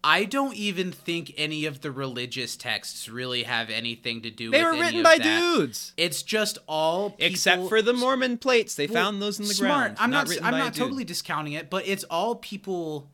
I 0.03 0.23
don't 0.25 0.55
even 0.55 0.91
think 0.91 1.33
any 1.37 1.65
of 1.65 1.81
the 1.81 1.91
religious 1.91 2.55
texts 2.55 3.09
really 3.09 3.43
have 3.43 3.69
anything 3.69 4.21
to 4.21 4.29
do 4.29 4.51
with 4.51 4.59
They 4.59 4.63
were 4.63 4.71
written 4.73 5.03
by 5.03 5.17
that. 5.17 5.39
dudes. 5.39 5.93
It's 5.97 6.23
just 6.23 6.59
all 6.67 7.09
people, 7.11 7.25
Except 7.25 7.67
for 7.67 7.81
the 7.81 7.93
Mormon 7.93 8.37
plates, 8.37 8.75
they 8.75 8.87
Well, 8.87 9.03
found 9.03 9.21
those 9.21 9.39
in 9.39 9.47
the 9.47 9.53
smart. 9.53 9.71
ground. 9.95 9.97
I'm 9.99 10.11
not. 10.11 10.29
written 10.29 10.45
I'm 10.45 10.57
not 10.57 10.73
dude. 10.73 10.83
totally 10.83 11.03
discounting 11.03 11.53
it, 11.53 11.69
but 11.69 11.87
it's 11.87 12.03
all 12.05 12.35
people 12.35 13.09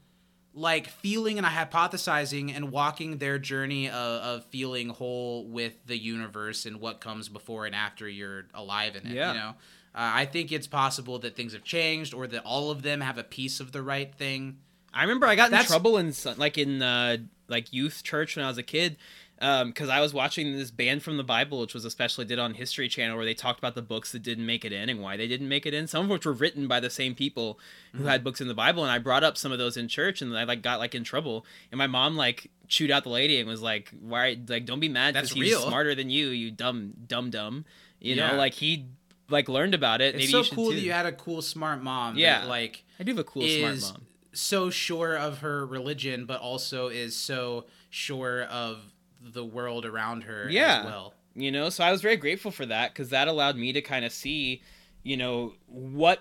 like 0.53 0.87
feeling 0.87 1.39
and 1.39 1.47
hypothesizing 1.47 2.55
and 2.55 2.69
walking 2.71 3.17
their 3.17 3.39
journey 3.39 3.87
of, 3.89 3.95
of 3.95 4.45
feeling 4.45 4.89
whole 4.89 5.47
with 5.47 5.73
the 5.87 5.97
universe 5.97 6.65
and 6.67 6.79
what 6.79 7.01
comes 7.01 7.27
before 7.27 7.65
and 7.65 7.73
after 7.73 8.07
you're 8.07 8.45
alive 8.53 8.95
in 8.95 9.07
it. 9.07 9.15
Yeah. 9.15 9.33
You 9.33 9.39
know, 9.39 9.53
uh, 9.95 10.11
I 10.13 10.25
think 10.25 10.51
it's 10.51 10.67
possible 10.67 11.19
that 11.19 11.35
things 11.35 11.53
have 11.53 11.63
changed 11.63 12.13
or 12.13 12.27
that 12.27 12.43
all 12.43 12.71
of 12.71 12.81
them 12.81 13.01
have 13.01 13.17
a 13.17 13.23
piece 13.23 13.59
of 13.59 13.71
the 13.71 13.81
right 13.83 14.13
thing. 14.13 14.57
I 14.93 15.01
remember 15.03 15.25
I 15.25 15.35
got 15.35 15.51
in 15.51 15.59
trouble 15.65 15.97
in 15.97 16.13
like 16.37 16.57
in 16.57 16.81
uh, 16.81 17.17
like 17.47 17.73
youth 17.73 18.03
church 18.03 18.35
when 18.35 18.45
I 18.45 18.47
was 18.47 18.57
a 18.57 18.63
kid 18.63 18.97
because 19.39 19.89
I 19.89 19.99
was 19.99 20.13
watching 20.13 20.53
this 20.55 20.71
Banned 20.71 21.03
from 21.03 21.17
the 21.17 21.23
Bible, 21.23 21.59
which 21.59 21.73
was 21.73 21.83
especially 21.83 22.23
did 22.25 22.39
on 22.39 22.53
History 22.53 22.87
Channel, 22.87 23.17
where 23.17 23.25
they 23.25 23.33
talked 23.33 23.59
about 23.59 23.75
the 23.75 23.81
books 23.81 24.11
that 24.13 24.21
didn't 24.21 24.45
make 24.45 24.63
it 24.63 24.71
in 24.71 24.87
and 24.89 25.01
why 25.01 25.17
they 25.17 25.27
didn't 25.27 25.49
make 25.49 25.65
it 25.65 25.73
in. 25.73 25.85
Some 25.87 26.05
of 26.05 26.09
which 26.11 26.25
were 26.25 26.31
written 26.31 26.67
by 26.67 26.79
the 26.79 26.89
same 26.89 27.13
people 27.15 27.59
who 27.91 27.99
Mm-hmm. 27.99 28.07
had 28.07 28.23
books 28.23 28.39
in 28.39 28.47
the 28.47 28.53
Bible, 28.53 28.83
and 28.83 28.91
I 28.91 28.99
brought 28.99 29.23
up 29.23 29.37
some 29.37 29.51
of 29.51 29.57
those 29.57 29.75
in 29.77 29.87
church, 29.87 30.21
and 30.21 30.35
I 30.37 30.43
like 30.45 30.61
got 30.61 30.79
like 30.79 30.95
in 30.95 31.03
trouble, 31.03 31.45
and 31.71 31.77
my 31.77 31.87
mom 31.87 32.15
like 32.15 32.49
chewed 32.67 32.89
out 32.91 33.03
the 33.03 33.09
lady 33.09 33.39
and 33.39 33.49
was 33.49 33.61
like, 33.61 33.91
"Why? 33.99 34.37
Like, 34.47 34.65
don't 34.65 34.79
be 34.79 34.89
mad 34.89 35.13
That's 35.15 35.29
because 35.33 35.43
he's 35.43 35.53
real. 35.57 35.67
smarter 35.67 35.93
than 35.95 36.09
you, 36.09 36.27
you 36.29 36.49
dumb 36.51 36.93
dumb 37.07 37.29
dumb." 37.29 37.65
You 37.99 38.15
Yeah. 38.15 38.31
know, 38.31 38.37
like 38.37 38.53
he 38.53 38.85
like 39.33 39.49
learned 39.49 39.73
about 39.73 39.99
it. 39.99 40.15
It's 40.15 40.23
Maybe 40.23 40.31
so 40.31 40.41
you 40.41 40.55
cool 40.55 40.69
too. 40.69 40.75
that 40.77 40.81
you 40.81 40.91
had 40.93 41.05
a 41.05 41.11
cool, 41.11 41.41
smart 41.41 41.83
mom. 41.83 42.17
Yeah. 42.17 42.41
that, 42.41 42.47
like 42.47 42.85
I 42.99 43.03
do 43.03 43.11
have 43.11 43.19
a 43.19 43.23
cool 43.25 43.45
smart 43.45 43.81
mom. 43.81 44.05
so 44.31 44.69
sure 44.69 45.17
of 45.17 45.39
her 45.39 45.65
religion, 45.65 46.25
but 46.25 46.39
also 46.39 46.87
is 46.87 47.15
so 47.15 47.65
sure 47.89 48.43
of 48.43 48.79
the 49.21 49.43
world 49.45 49.85
around 49.85 50.23
her 50.23 50.47
Yeah. 50.49 50.79
as 50.79 50.85
well. 50.85 51.13
you 51.35 51.51
know 51.51 51.69
so 51.69 51.83
i 51.83 51.91
was 51.91 52.01
very 52.01 52.17
grateful 52.17 52.51
for 52.51 52.65
that 52.65 52.91
because 52.93 53.09
that 53.09 53.27
allowed 53.27 53.55
me 53.55 53.71
to 53.73 53.81
kind 53.81 54.03
of 54.05 54.11
see 54.11 54.61
you 55.01 55.15
know 55.17 55.53
what 55.67 56.19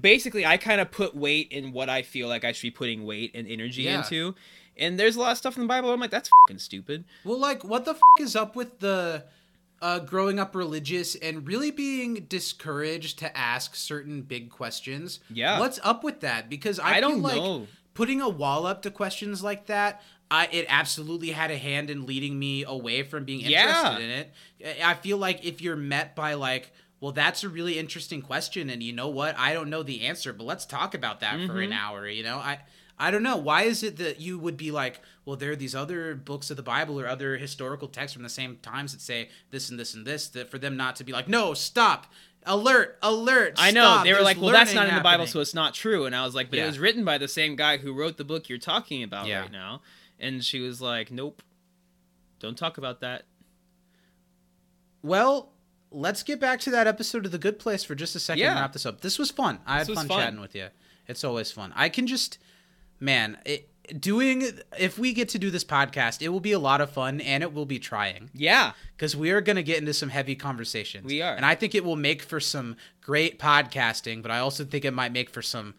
basically 0.00 0.44
i 0.44 0.56
kind 0.56 0.80
of 0.80 0.90
put 0.90 1.14
weight 1.16 1.48
in 1.50 1.72
what 1.72 1.88
i 1.88 2.02
feel 2.02 2.28
like 2.28 2.44
i 2.44 2.52
should 2.52 2.62
be 2.66 2.70
putting 2.70 3.04
weight 3.06 3.30
and 3.34 3.46
energy 3.48 3.82
Yeah. 3.82 3.98
into 4.02 4.34
and 4.76 4.98
there's 4.98 5.16
a 5.16 5.20
lot 5.20 5.32
of 5.32 5.38
stuff 5.38 5.56
in 5.56 5.62
the 5.62 5.68
bible 5.68 5.92
i'm 5.92 6.00
like 6.00 6.10
that's 6.10 6.28
fucking 6.46 6.58
stupid 6.58 7.04
Well, 7.24 7.38
like, 7.38 7.62
what 7.64 7.84
the 7.84 7.92
f- 7.92 8.00
is 8.20 8.34
up 8.36 8.54
with 8.56 8.80
the 8.80 9.24
uh, 9.80 9.98
growing 10.00 10.38
up 10.38 10.54
religious 10.54 11.14
and 11.14 11.46
really 11.46 11.70
being 11.70 12.26
discouraged 12.28 13.18
to 13.20 13.36
ask 13.36 13.74
certain 13.76 14.22
big 14.22 14.50
questions? 14.50 15.20
Yeah. 15.30 15.58
What's 15.60 15.78
up 15.82 16.02
with 16.04 16.20
that? 16.20 16.48
Because 16.48 16.78
I, 16.78 16.94
I 16.96 17.00
don't 17.00 17.14
feel 17.14 17.20
like 17.22 17.36
know. 17.36 17.66
putting 17.94 18.20
a 18.20 18.28
wall 18.28 18.66
up 18.66 18.82
to 18.82 18.90
questions 18.90 19.42
like 19.42 19.66
that. 19.66 20.02
I, 20.30 20.48
it 20.52 20.66
absolutely 20.68 21.30
had 21.30 21.50
a 21.50 21.56
hand 21.56 21.88
in 21.88 22.04
leading 22.04 22.38
me 22.38 22.64
away 22.64 23.02
from 23.02 23.24
being 23.24 23.40
interested 23.40 23.98
Yeah. 23.98 23.98
in 23.98 24.10
it. 24.10 24.32
I 24.84 24.94
feel 24.94 25.16
like 25.16 25.44
if 25.44 25.62
you're 25.62 25.76
met 25.76 26.14
by 26.14 26.34
like, 26.34 26.70
well, 27.00 27.12
that's 27.12 27.44
a 27.44 27.48
really 27.48 27.78
interesting 27.78 28.20
question, 28.20 28.68
and 28.70 28.82
you 28.82 28.92
know 28.92 29.08
what? 29.08 29.38
I 29.38 29.54
don't 29.54 29.70
know 29.70 29.82
the 29.84 30.02
answer, 30.02 30.32
but 30.32 30.44
let's 30.44 30.66
talk 30.66 30.94
about 30.94 31.20
that 31.20 31.34
for 31.46 31.52
Mm-hmm. 31.54 31.58
an 31.62 31.72
hour. 31.72 32.06
You 32.08 32.24
know, 32.24 32.36
I 32.38 32.58
I 32.98 33.10
don't 33.10 33.22
know. 33.22 33.36
Why 33.36 33.62
is 33.62 33.82
it 33.82 33.96
that 33.98 34.20
you 34.20 34.38
would 34.38 34.56
be 34.56 34.70
like, 34.70 35.00
well, 35.24 35.36
there 35.36 35.52
are 35.52 35.56
these 35.56 35.74
other 35.74 36.14
books 36.14 36.50
of 36.50 36.56
the 36.56 36.62
Bible 36.62 37.00
or 37.00 37.06
other 37.06 37.36
historical 37.36 37.86
texts 37.88 38.12
from 38.14 38.24
the 38.24 38.28
same 38.28 38.56
times 38.62 38.92
that 38.92 39.00
say 39.00 39.28
this 39.50 39.70
and 39.70 39.78
this 39.78 39.94
and 39.94 40.04
this, 40.06 40.28
that 40.30 40.50
for 40.50 40.58
them 40.58 40.76
not 40.76 40.96
to 40.96 41.04
be 41.04 41.12
like, 41.12 41.28
no, 41.28 41.54
stop, 41.54 42.06
alert, 42.44 42.98
alert. 43.02 43.54
i 43.58 43.70
know 43.70 43.82
stop, 43.82 44.04
they 44.04 44.10
were 44.12 44.16
there's 44.16 44.24
like 44.24 44.40
well 44.40 44.50
that's 44.52 44.72
not 44.72 44.88
in 44.88 44.94
the 44.94 45.00
bible 45.00 45.10
happening." 45.26 45.26
so 45.32 45.40
it's 45.40 45.54
not 45.54 45.74
true 45.74 46.06
and 46.06 46.14
i 46.14 46.24
was 46.24 46.34
like 46.36 46.48
but 46.50 46.56
Yeah. 46.58 46.64
it 46.64 46.68
was 46.68 46.78
written 46.78 47.04
by 47.04 47.18
the 47.18 47.28
same 47.28 47.56
guy 47.56 47.76
who 47.78 47.92
wrote 47.92 48.16
the 48.16 48.24
book 48.24 48.48
you're 48.48 48.58
talking 48.58 49.02
about 49.02 49.26
Yeah. 49.26 49.40
right 49.40 49.52
now 49.52 49.82
and 50.20 50.42
she 50.42 50.60
was 50.60 50.80
like 50.80 51.10
nope 51.10 51.42
don't 52.38 52.56
talk 52.56 52.78
about 52.78 53.00
that 53.00 53.24
Well, 55.02 55.52
let's 55.90 56.22
get 56.22 56.40
back 56.40 56.60
to 56.60 56.70
that 56.70 56.86
episode 56.86 57.24
of 57.26 57.32
The 57.32 57.38
Good 57.38 57.58
Place 57.58 57.84
for 57.84 57.94
just 57.94 58.14
a 58.16 58.20
second 58.20 58.44
and 58.44 58.54
wrap 58.58 58.72
this 58.72 58.86
up. 58.86 59.00
This 59.00 59.18
was 59.18 59.30
fun. 59.30 59.58
I 59.66 59.78
This 59.80 59.88
had 59.88 59.94
fun, 59.96 60.08
fun. 60.08 60.18
chatting 60.20 60.40
with 60.40 60.54
you. 60.54 60.68
It's 61.06 61.24
always 61.24 61.50
fun. 61.50 61.72
I 61.74 61.88
can 61.88 62.06
just, 62.06 62.38
man, 63.00 63.38
it, 63.44 63.68
doing, 64.00 64.44
if 64.78 64.98
we 64.98 65.12
get 65.12 65.30
to 65.30 65.38
do 65.38 65.50
this 65.50 65.64
podcast, 65.64 66.20
it 66.22 66.28
will 66.28 66.40
be 66.40 66.52
a 66.52 66.58
lot 66.58 66.80
of 66.80 66.90
fun 66.90 67.20
and 67.20 67.42
it 67.42 67.54
will 67.54 67.64
be 67.66 67.78
trying 67.78 68.28
yeah 68.34 68.72
because 68.96 69.16
we 69.16 69.30
are 69.30 69.40
going 69.40 69.56
to 69.56 69.62
get 69.62 69.78
into 69.78 69.94
some 69.94 70.08
heavy 70.10 70.34
conversations. 70.34 71.04
We 71.06 71.22
are. 71.22 71.34
And 71.34 71.46
I 71.46 71.54
think 71.54 71.74
it 71.74 71.84
will 71.84 71.96
make 71.96 72.20
for 72.22 72.38
some 72.40 72.76
great 73.00 73.38
podcasting, 73.38 74.20
but 74.22 74.30
I 74.30 74.40
also 74.40 74.64
think 74.64 74.84
it 74.84 74.92
might 74.92 75.12
make 75.12 75.30
for 75.30 75.40
some, 75.40 75.74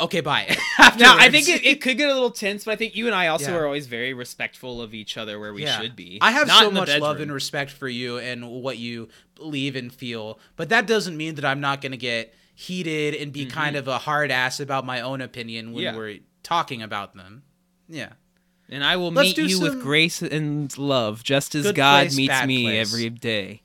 okay, 0.00 0.20
bye. 0.20 0.56
Now, 0.98 1.16
I 1.18 1.28
think 1.30 1.48
it, 1.48 1.62
it 1.66 1.82
could 1.82 1.98
get 1.98 2.08
a 2.08 2.14
little 2.14 2.30
tense, 2.30 2.64
but 2.64 2.70
I 2.70 2.76
think 2.76 2.96
you 2.96 3.04
and 3.06 3.14
I 3.14 3.26
also 3.26 3.50
Yeah. 3.50 3.58
are 3.58 3.66
always 3.66 3.86
very 3.86 4.14
respectful 4.14 4.80
of 4.80 4.94
each 4.94 5.18
other 5.18 5.38
where 5.38 5.52
we 5.52 5.64
Yeah. 5.64 5.78
should 5.80 5.94
be. 5.96 6.18
I 6.22 6.30
have 6.30 6.46
Not 6.46 6.62
so 6.62 6.70
much 6.70 6.96
love 6.98 7.20
and 7.20 7.30
respect 7.32 7.70
for 7.70 7.88
you 7.88 8.16
and 8.18 8.48
what 8.48 8.78
you 8.78 9.08
believe 9.34 9.76
and 9.76 9.92
feel, 9.92 10.38
but 10.56 10.70
that 10.70 10.86
doesn't 10.86 11.16
mean 11.18 11.34
that 11.34 11.44
I'm 11.44 11.60
not 11.60 11.82
going 11.82 11.92
to 11.92 11.98
get 11.98 12.32
heated 12.54 13.14
and 13.14 13.30
be 13.32 13.44
kind 13.44 13.76
of 13.76 13.86
a 13.88 13.98
hard 13.98 14.30
ass 14.30 14.60
about 14.60 14.86
my 14.86 15.02
own 15.02 15.20
opinion 15.20 15.72
when 15.72 15.84
Mm-hmm. 15.84 15.94
Yeah. 15.94 15.96
we're 15.98 16.18
talking 16.46 16.80
about 16.82 17.14
them. 17.14 17.42
Yeah. 17.88 18.10
And 18.68 18.82
I 18.84 18.96
will 18.96 19.10
Let's 19.12 19.36
meet 19.36 19.50
you 19.50 19.60
with 19.60 19.80
grace 19.82 20.22
and 20.22 20.76
love, 20.78 21.22
just 21.22 21.54
as 21.54 21.70
God 21.72 22.04
place, 22.06 22.16
meets 22.16 22.46
me 22.46 22.64
place. 22.64 22.88
every 22.92 23.10
day. 23.10 23.62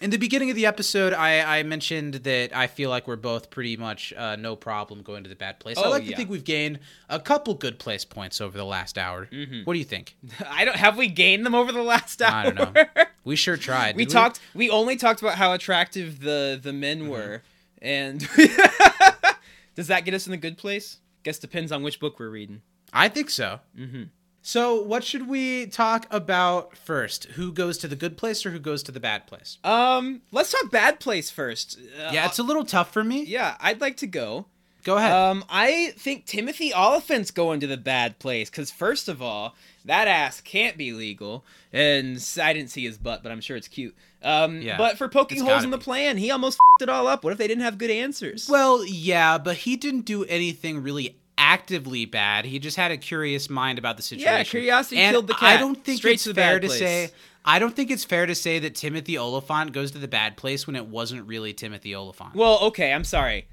In 0.00 0.10
the 0.10 0.16
beginning 0.16 0.48
of 0.50 0.54
the 0.54 0.64
episode, 0.66 1.12
I, 1.12 1.58
I 1.58 1.62
mentioned 1.64 2.14
that 2.14 2.54
I 2.56 2.68
feel 2.68 2.88
like 2.88 3.08
we're 3.08 3.16
both 3.16 3.50
pretty 3.50 3.76
much 3.76 4.12
uh, 4.16 4.36
no 4.36 4.54
problem 4.54 5.02
going 5.02 5.24
to 5.24 5.28
the 5.28 5.34
bad 5.36 5.58
place. 5.58 5.76
I 5.76 5.82
Oh, 5.82 5.90
like 5.90 6.06
to 6.06 6.14
think 6.14 6.30
we've 6.30 6.44
gained 6.44 6.78
a 7.08 7.18
couple 7.18 7.54
good 7.54 7.80
place 7.80 8.04
points 8.04 8.40
over 8.40 8.56
the 8.56 8.64
last 8.64 8.96
hour. 8.96 9.26
Mm-hmm. 9.26 9.62
What 9.64 9.72
do 9.72 9.78
you 9.80 9.84
think? 9.84 10.16
I 10.48 10.64
don't 10.64 10.76
have 10.76 10.96
we 10.96 11.08
gained 11.08 11.44
them 11.44 11.54
over 11.56 11.72
the 11.72 11.82
last 11.82 12.22
hour. 12.22 12.32
I 12.46 12.50
don't 12.50 12.74
know. 12.74 12.84
We 13.24 13.36
sure 13.36 13.56
tried. 13.58 13.94
we 13.96 14.04
did 14.06 14.12
talked. 14.12 14.40
We 14.54 14.70
only 14.70 14.96
talked 14.96 15.20
about 15.20 15.34
how 15.34 15.52
attractive 15.52 16.20
the 16.20 16.58
the 16.62 16.72
men 16.72 17.00
Mm-hmm. 17.00 17.08
were, 17.10 17.42
and 17.82 18.20
does 19.74 19.88
that 19.88 20.04
get 20.04 20.14
us 20.14 20.26
in 20.26 20.30
the 20.30 20.36
good 20.38 20.56
place? 20.56 20.98
Guess 21.22 21.38
depends 21.38 21.72
on 21.72 21.82
which 21.82 22.00
book 22.00 22.18
we're 22.18 22.30
reading. 22.30 22.62
I 22.92 23.08
think 23.08 23.30
so. 23.30 23.60
Mm-hmm. 23.78 24.04
So, 24.40 24.80
what 24.82 25.04
should 25.04 25.28
we 25.28 25.66
talk 25.66 26.06
about 26.10 26.76
first? 26.76 27.24
Who 27.32 27.52
goes 27.52 27.76
to 27.78 27.88
the 27.88 27.96
good 27.96 28.16
place 28.16 28.46
or 28.46 28.50
who 28.50 28.58
goes 28.58 28.82
to 28.84 28.92
the 28.92 29.00
bad 29.00 29.26
place? 29.26 29.58
Um, 29.64 30.22
let's 30.32 30.52
talk 30.52 30.70
bad 30.70 31.00
place 31.00 31.28
first. 31.28 31.78
Uh, 31.78 32.10
Yeah, 32.12 32.26
it's 32.26 32.38
a 32.38 32.42
little 32.42 32.64
tough 32.64 32.92
for 32.92 33.04
me. 33.04 33.24
yeah. 33.24 33.56
I'd 33.60 33.80
like 33.80 33.96
to 33.98 34.06
go. 34.06 34.46
Go 34.84 34.96
ahead. 34.96 35.12
Um, 35.12 35.44
I 35.50 35.92
think 35.98 36.24
Timothy 36.24 36.72
Olyphant's 36.72 37.30
going 37.30 37.60
to 37.60 37.66
the 37.66 37.76
bad 37.76 38.18
place 38.20 38.48
because 38.48 38.70
first 38.70 39.08
of 39.08 39.20
all, 39.20 39.54
that 39.88 40.06
ass 40.08 40.40
can't 40.40 40.76
be 40.76 40.92
legal, 40.92 41.44
and 41.72 42.24
I 42.40 42.52
didn't 42.52 42.70
see 42.70 42.84
his 42.84 42.96
butt, 42.96 43.22
but 43.22 43.32
I'm 43.32 43.40
sure 43.40 43.56
it's 43.56 43.68
cute. 43.68 43.94
Um, 44.22 44.62
Yeah, 44.62 44.78
but 44.78 44.96
for 44.98 45.08
poking 45.08 45.42
holes 45.44 45.64
in 45.64 45.70
the 45.70 45.76
be. 45.78 45.82
plan, 45.84 46.16
he 46.16 46.30
almost 46.30 46.58
fed 46.78 46.88
it 46.88 46.92
all 46.92 47.06
up. 47.06 47.24
What 47.24 47.32
if 47.32 47.38
they 47.38 47.48
didn't 47.48 47.64
have 47.64 47.76
good 47.78 47.90
answers? 47.90 48.48
well, 48.48 48.84
yeah, 48.84 49.36
but 49.38 49.56
he 49.58 49.76
didn't 49.76 50.02
do 50.02 50.24
anything 50.24 50.82
really 50.82 51.16
actively 51.36 52.04
bad. 52.04 52.44
He 52.44 52.58
just 52.58 52.76
had 52.76 52.90
a 52.90 52.96
curious 52.96 53.48
mind 53.48 53.78
about 53.78 53.96
the 53.96 54.02
situation. 54.02 54.32
Yeah, 54.32 54.42
curiosity 54.44 54.98
and 54.98 55.12
killed 55.14 55.26
the 55.28 55.34
cat. 55.34 55.56
I 55.56 55.56
don't 55.56 55.82
think 55.84 55.98
Straight 55.98 56.14
it's 56.14 56.24
to 56.24 56.34
fair 56.34 56.58
to 56.60 56.68
say. 56.68 57.10
I 57.44 57.58
don't 57.58 57.74
think 57.74 57.90
it's 57.90 58.04
fair 58.04 58.26
to 58.26 58.34
say 58.34 58.58
that 58.58 58.74
Timothy 58.74 59.16
Olyphant 59.16 59.72
goes 59.72 59.92
to 59.92 59.98
the 59.98 60.08
bad 60.08 60.36
place 60.36 60.66
when 60.66 60.76
it 60.76 60.86
wasn't 60.86 61.26
really 61.26 61.54
Timothy 61.54 61.94
Olyphant. 61.94 62.34
Well, 62.34 62.58
okay, 62.64 62.92
I'm 62.92 63.04
sorry. 63.04 63.46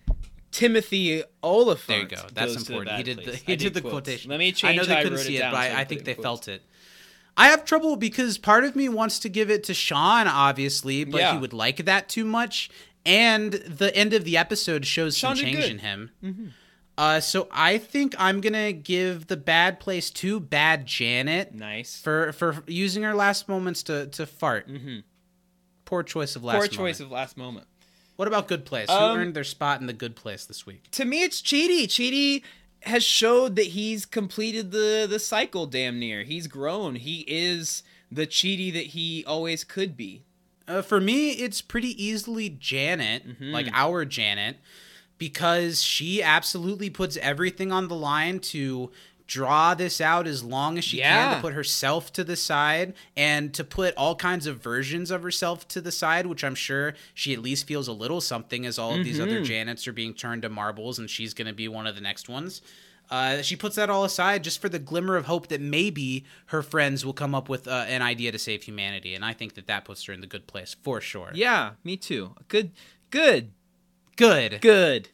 Timothy 0.56 1.24
Olyphant. 1.44 1.88
there 1.88 2.00
you 2.00 2.08
go. 2.08 2.28
That's 2.34 2.56
important. 2.56 2.96
He 2.98 3.04
did 3.04 3.18
the 3.26 3.36
he 3.36 3.54
I 3.54 3.56
did 3.56 3.74
the 3.74 3.82
quotes. 3.82 3.92
quotation. 3.94 4.30
Let 4.32 4.40
me 4.40 4.54
I 4.64 4.74
know 4.76 4.86
they 4.86 5.04
couldn't 5.04 5.18
see 5.20 5.36
it 5.38 5.42
down 5.42 5.52
but 5.52 5.68
so 5.70 5.76
I, 5.76 5.82
I 5.82 5.84
think 5.84 6.06
they 6.06 6.16
in 6.16 6.22
felt 6.22 6.48
it. 6.48 6.62
I 7.38 7.48
have 7.50 7.66
trouble 7.66 7.98
because 7.98 8.38
part 8.38 8.64
of 8.64 8.76
me 8.78 8.88
wants 8.88 9.20
to 9.20 9.30
give 9.30 9.50
it 9.52 9.66
to 9.66 9.74
Shawn, 9.74 10.28
obviously, 10.28 11.04
but 11.04 11.18
Yeah. 11.20 11.34
he 11.34 11.38
would 11.38 11.52
like 11.52 11.84
that 11.86 12.08
too 12.08 12.24
much. 12.24 12.70
And 13.06 13.52
the 13.54 13.94
end 13.96 14.14
of 14.14 14.24
the 14.24 14.38
episode 14.38 14.86
shows 14.86 15.18
Shawn 15.18 15.36
some 15.36 15.44
change 15.46 15.58
good. 15.58 15.72
in 15.72 15.80
him. 15.80 16.54
Uh, 16.98 17.20
so 17.20 17.50
I 17.52 17.78
think 17.78 18.16
I'm 18.18 18.40
gonna 18.40 18.72
give 18.72 19.28
the 19.28 19.36
bad 19.36 19.82
place 19.82 20.10
to 20.12 20.40
Bad 20.40 20.86
Janet 20.86 21.54
Nice. 21.54 22.00
for 22.02 22.32
for 22.32 22.64
using 22.68 23.04
her 23.04 23.14
last 23.14 23.50
moments 23.50 23.84
to 23.84 24.08
to 24.08 24.26
fart. 24.26 24.70
Mhm. 24.70 25.04
Poor 25.84 26.02
choice 26.04 26.38
of 26.38 26.44
last. 26.46 26.56
Poor 26.58 26.68
choice 26.68 27.00
moment. 27.00 27.02
of 27.02 27.12
last 27.12 27.38
moment. 27.38 27.68
What 28.16 28.28
about 28.28 28.48
good 28.48 28.66
place? 28.66 28.90
Um, 28.90 29.16
Who 29.16 29.22
earned 29.22 29.34
their 29.34 29.44
spot 29.44 29.82
in 29.82 29.88
the 29.88 29.94
good 29.94 30.16
place 30.16 30.46
this 30.46 30.66
week? 30.66 30.90
To 30.92 31.06
me, 31.06 31.24
it's 31.24 31.42
Chidi. 31.42 31.84
Chidi 31.86 32.44
has 32.84 33.04
showed 33.04 33.56
that 33.58 33.68
he's 33.68 34.06
completed 34.06 34.72
the 34.72 35.06
the 35.10 35.20
cycle. 35.20 35.66
Damn 35.66 36.00
near. 36.00 36.24
He's 36.24 36.48
grown. 36.48 36.96
He 36.96 37.26
is 37.28 37.84
the 38.12 38.26
Chidi 38.28 38.72
that 38.74 38.88
he 38.88 39.24
always 39.26 39.64
could 39.64 39.98
be. 39.98 40.24
Uh, 40.68 40.82
for 40.82 41.00
me, 41.02 41.32
it's 41.32 41.62
pretty 41.62 42.02
easily 42.04 42.50
Janet, 42.50 43.28
Mm-hmm. 43.28 43.52
like 43.52 43.68
our 43.74 44.06
Janet, 44.06 44.58
because 45.18 45.82
she 45.84 46.22
absolutely 46.24 46.90
puts 46.90 47.18
everything 47.18 47.72
on 47.72 47.88
the 47.88 47.96
line 47.96 48.40
to 48.40 48.92
draw 49.28 49.74
this 49.74 50.00
out 50.00 50.28
as 50.28 50.44
long 50.44 50.78
as 50.78 50.84
she 50.84 50.98
can 51.00 51.36
to 51.36 51.42
put 51.42 51.54
herself 51.54 52.14
to 52.14 52.24
the 52.24 52.36
side 52.36 52.94
and 53.18 53.54
to 53.56 53.64
put 53.64 53.94
all 53.96 54.16
kinds 54.16 54.46
of 54.48 54.58
versions 54.62 55.10
of 55.12 55.24
herself 55.24 55.68
to 55.70 55.82
the 55.82 55.92
side, 55.92 56.26
which 56.28 56.44
I'm 56.44 56.56
sure 56.56 56.94
she 57.14 57.34
at 57.34 57.40
least 57.40 57.66
feels 57.68 57.88
a 57.88 57.94
little 57.94 58.22
something 58.22 58.66
as 58.66 58.78
all 58.78 58.94
of 58.96 59.04
these 59.04 59.20
Mm-hmm. 59.20 59.24
other 59.30 59.42
Janets 59.42 59.88
are 59.88 59.94
being 59.94 60.14
turned 60.14 60.44
to 60.44 60.50
marbles 60.50 61.00
and 61.00 61.10
she's 61.10 61.34
going 61.34 61.48
to 61.48 61.54
be 61.54 61.68
one 61.68 61.88
of 61.88 61.96
the 61.96 62.02
next 62.02 62.30
ones. 62.30 62.62
Uh, 63.10 63.42
she 63.44 63.56
puts 63.56 63.76
that 63.76 63.90
all 63.90 64.04
aside 64.04 64.44
just 64.44 64.60
for 64.60 64.68
the 64.68 64.80
glimmer 64.80 65.16
of 65.16 65.26
hope 65.26 65.48
that 65.48 65.62
maybe 65.62 66.26
her 66.48 66.62
friends 66.64 67.06
will 67.06 67.14
come 67.14 67.36
up 67.36 67.48
with 67.48 67.68
uh, 67.68 67.86
an 67.88 68.02
idea 68.02 68.32
to 68.32 68.40
save 68.40 68.64
humanity, 68.64 69.14
and 69.14 69.24
I 69.24 69.32
think 69.34 69.54
that 69.56 69.68
that 69.68 69.86
puts 69.86 70.04
her 70.06 70.14
in 70.14 70.22
the 70.22 70.28
good 70.28 70.48
place 70.48 70.76
for 70.82 71.00
sure. 71.02 71.30
Yeah, 71.36 71.72
me 71.84 71.98
too. 71.98 72.34
Good, 72.48 72.72
good, 73.12 73.52
Good. 74.16 74.60
good. 74.62 75.10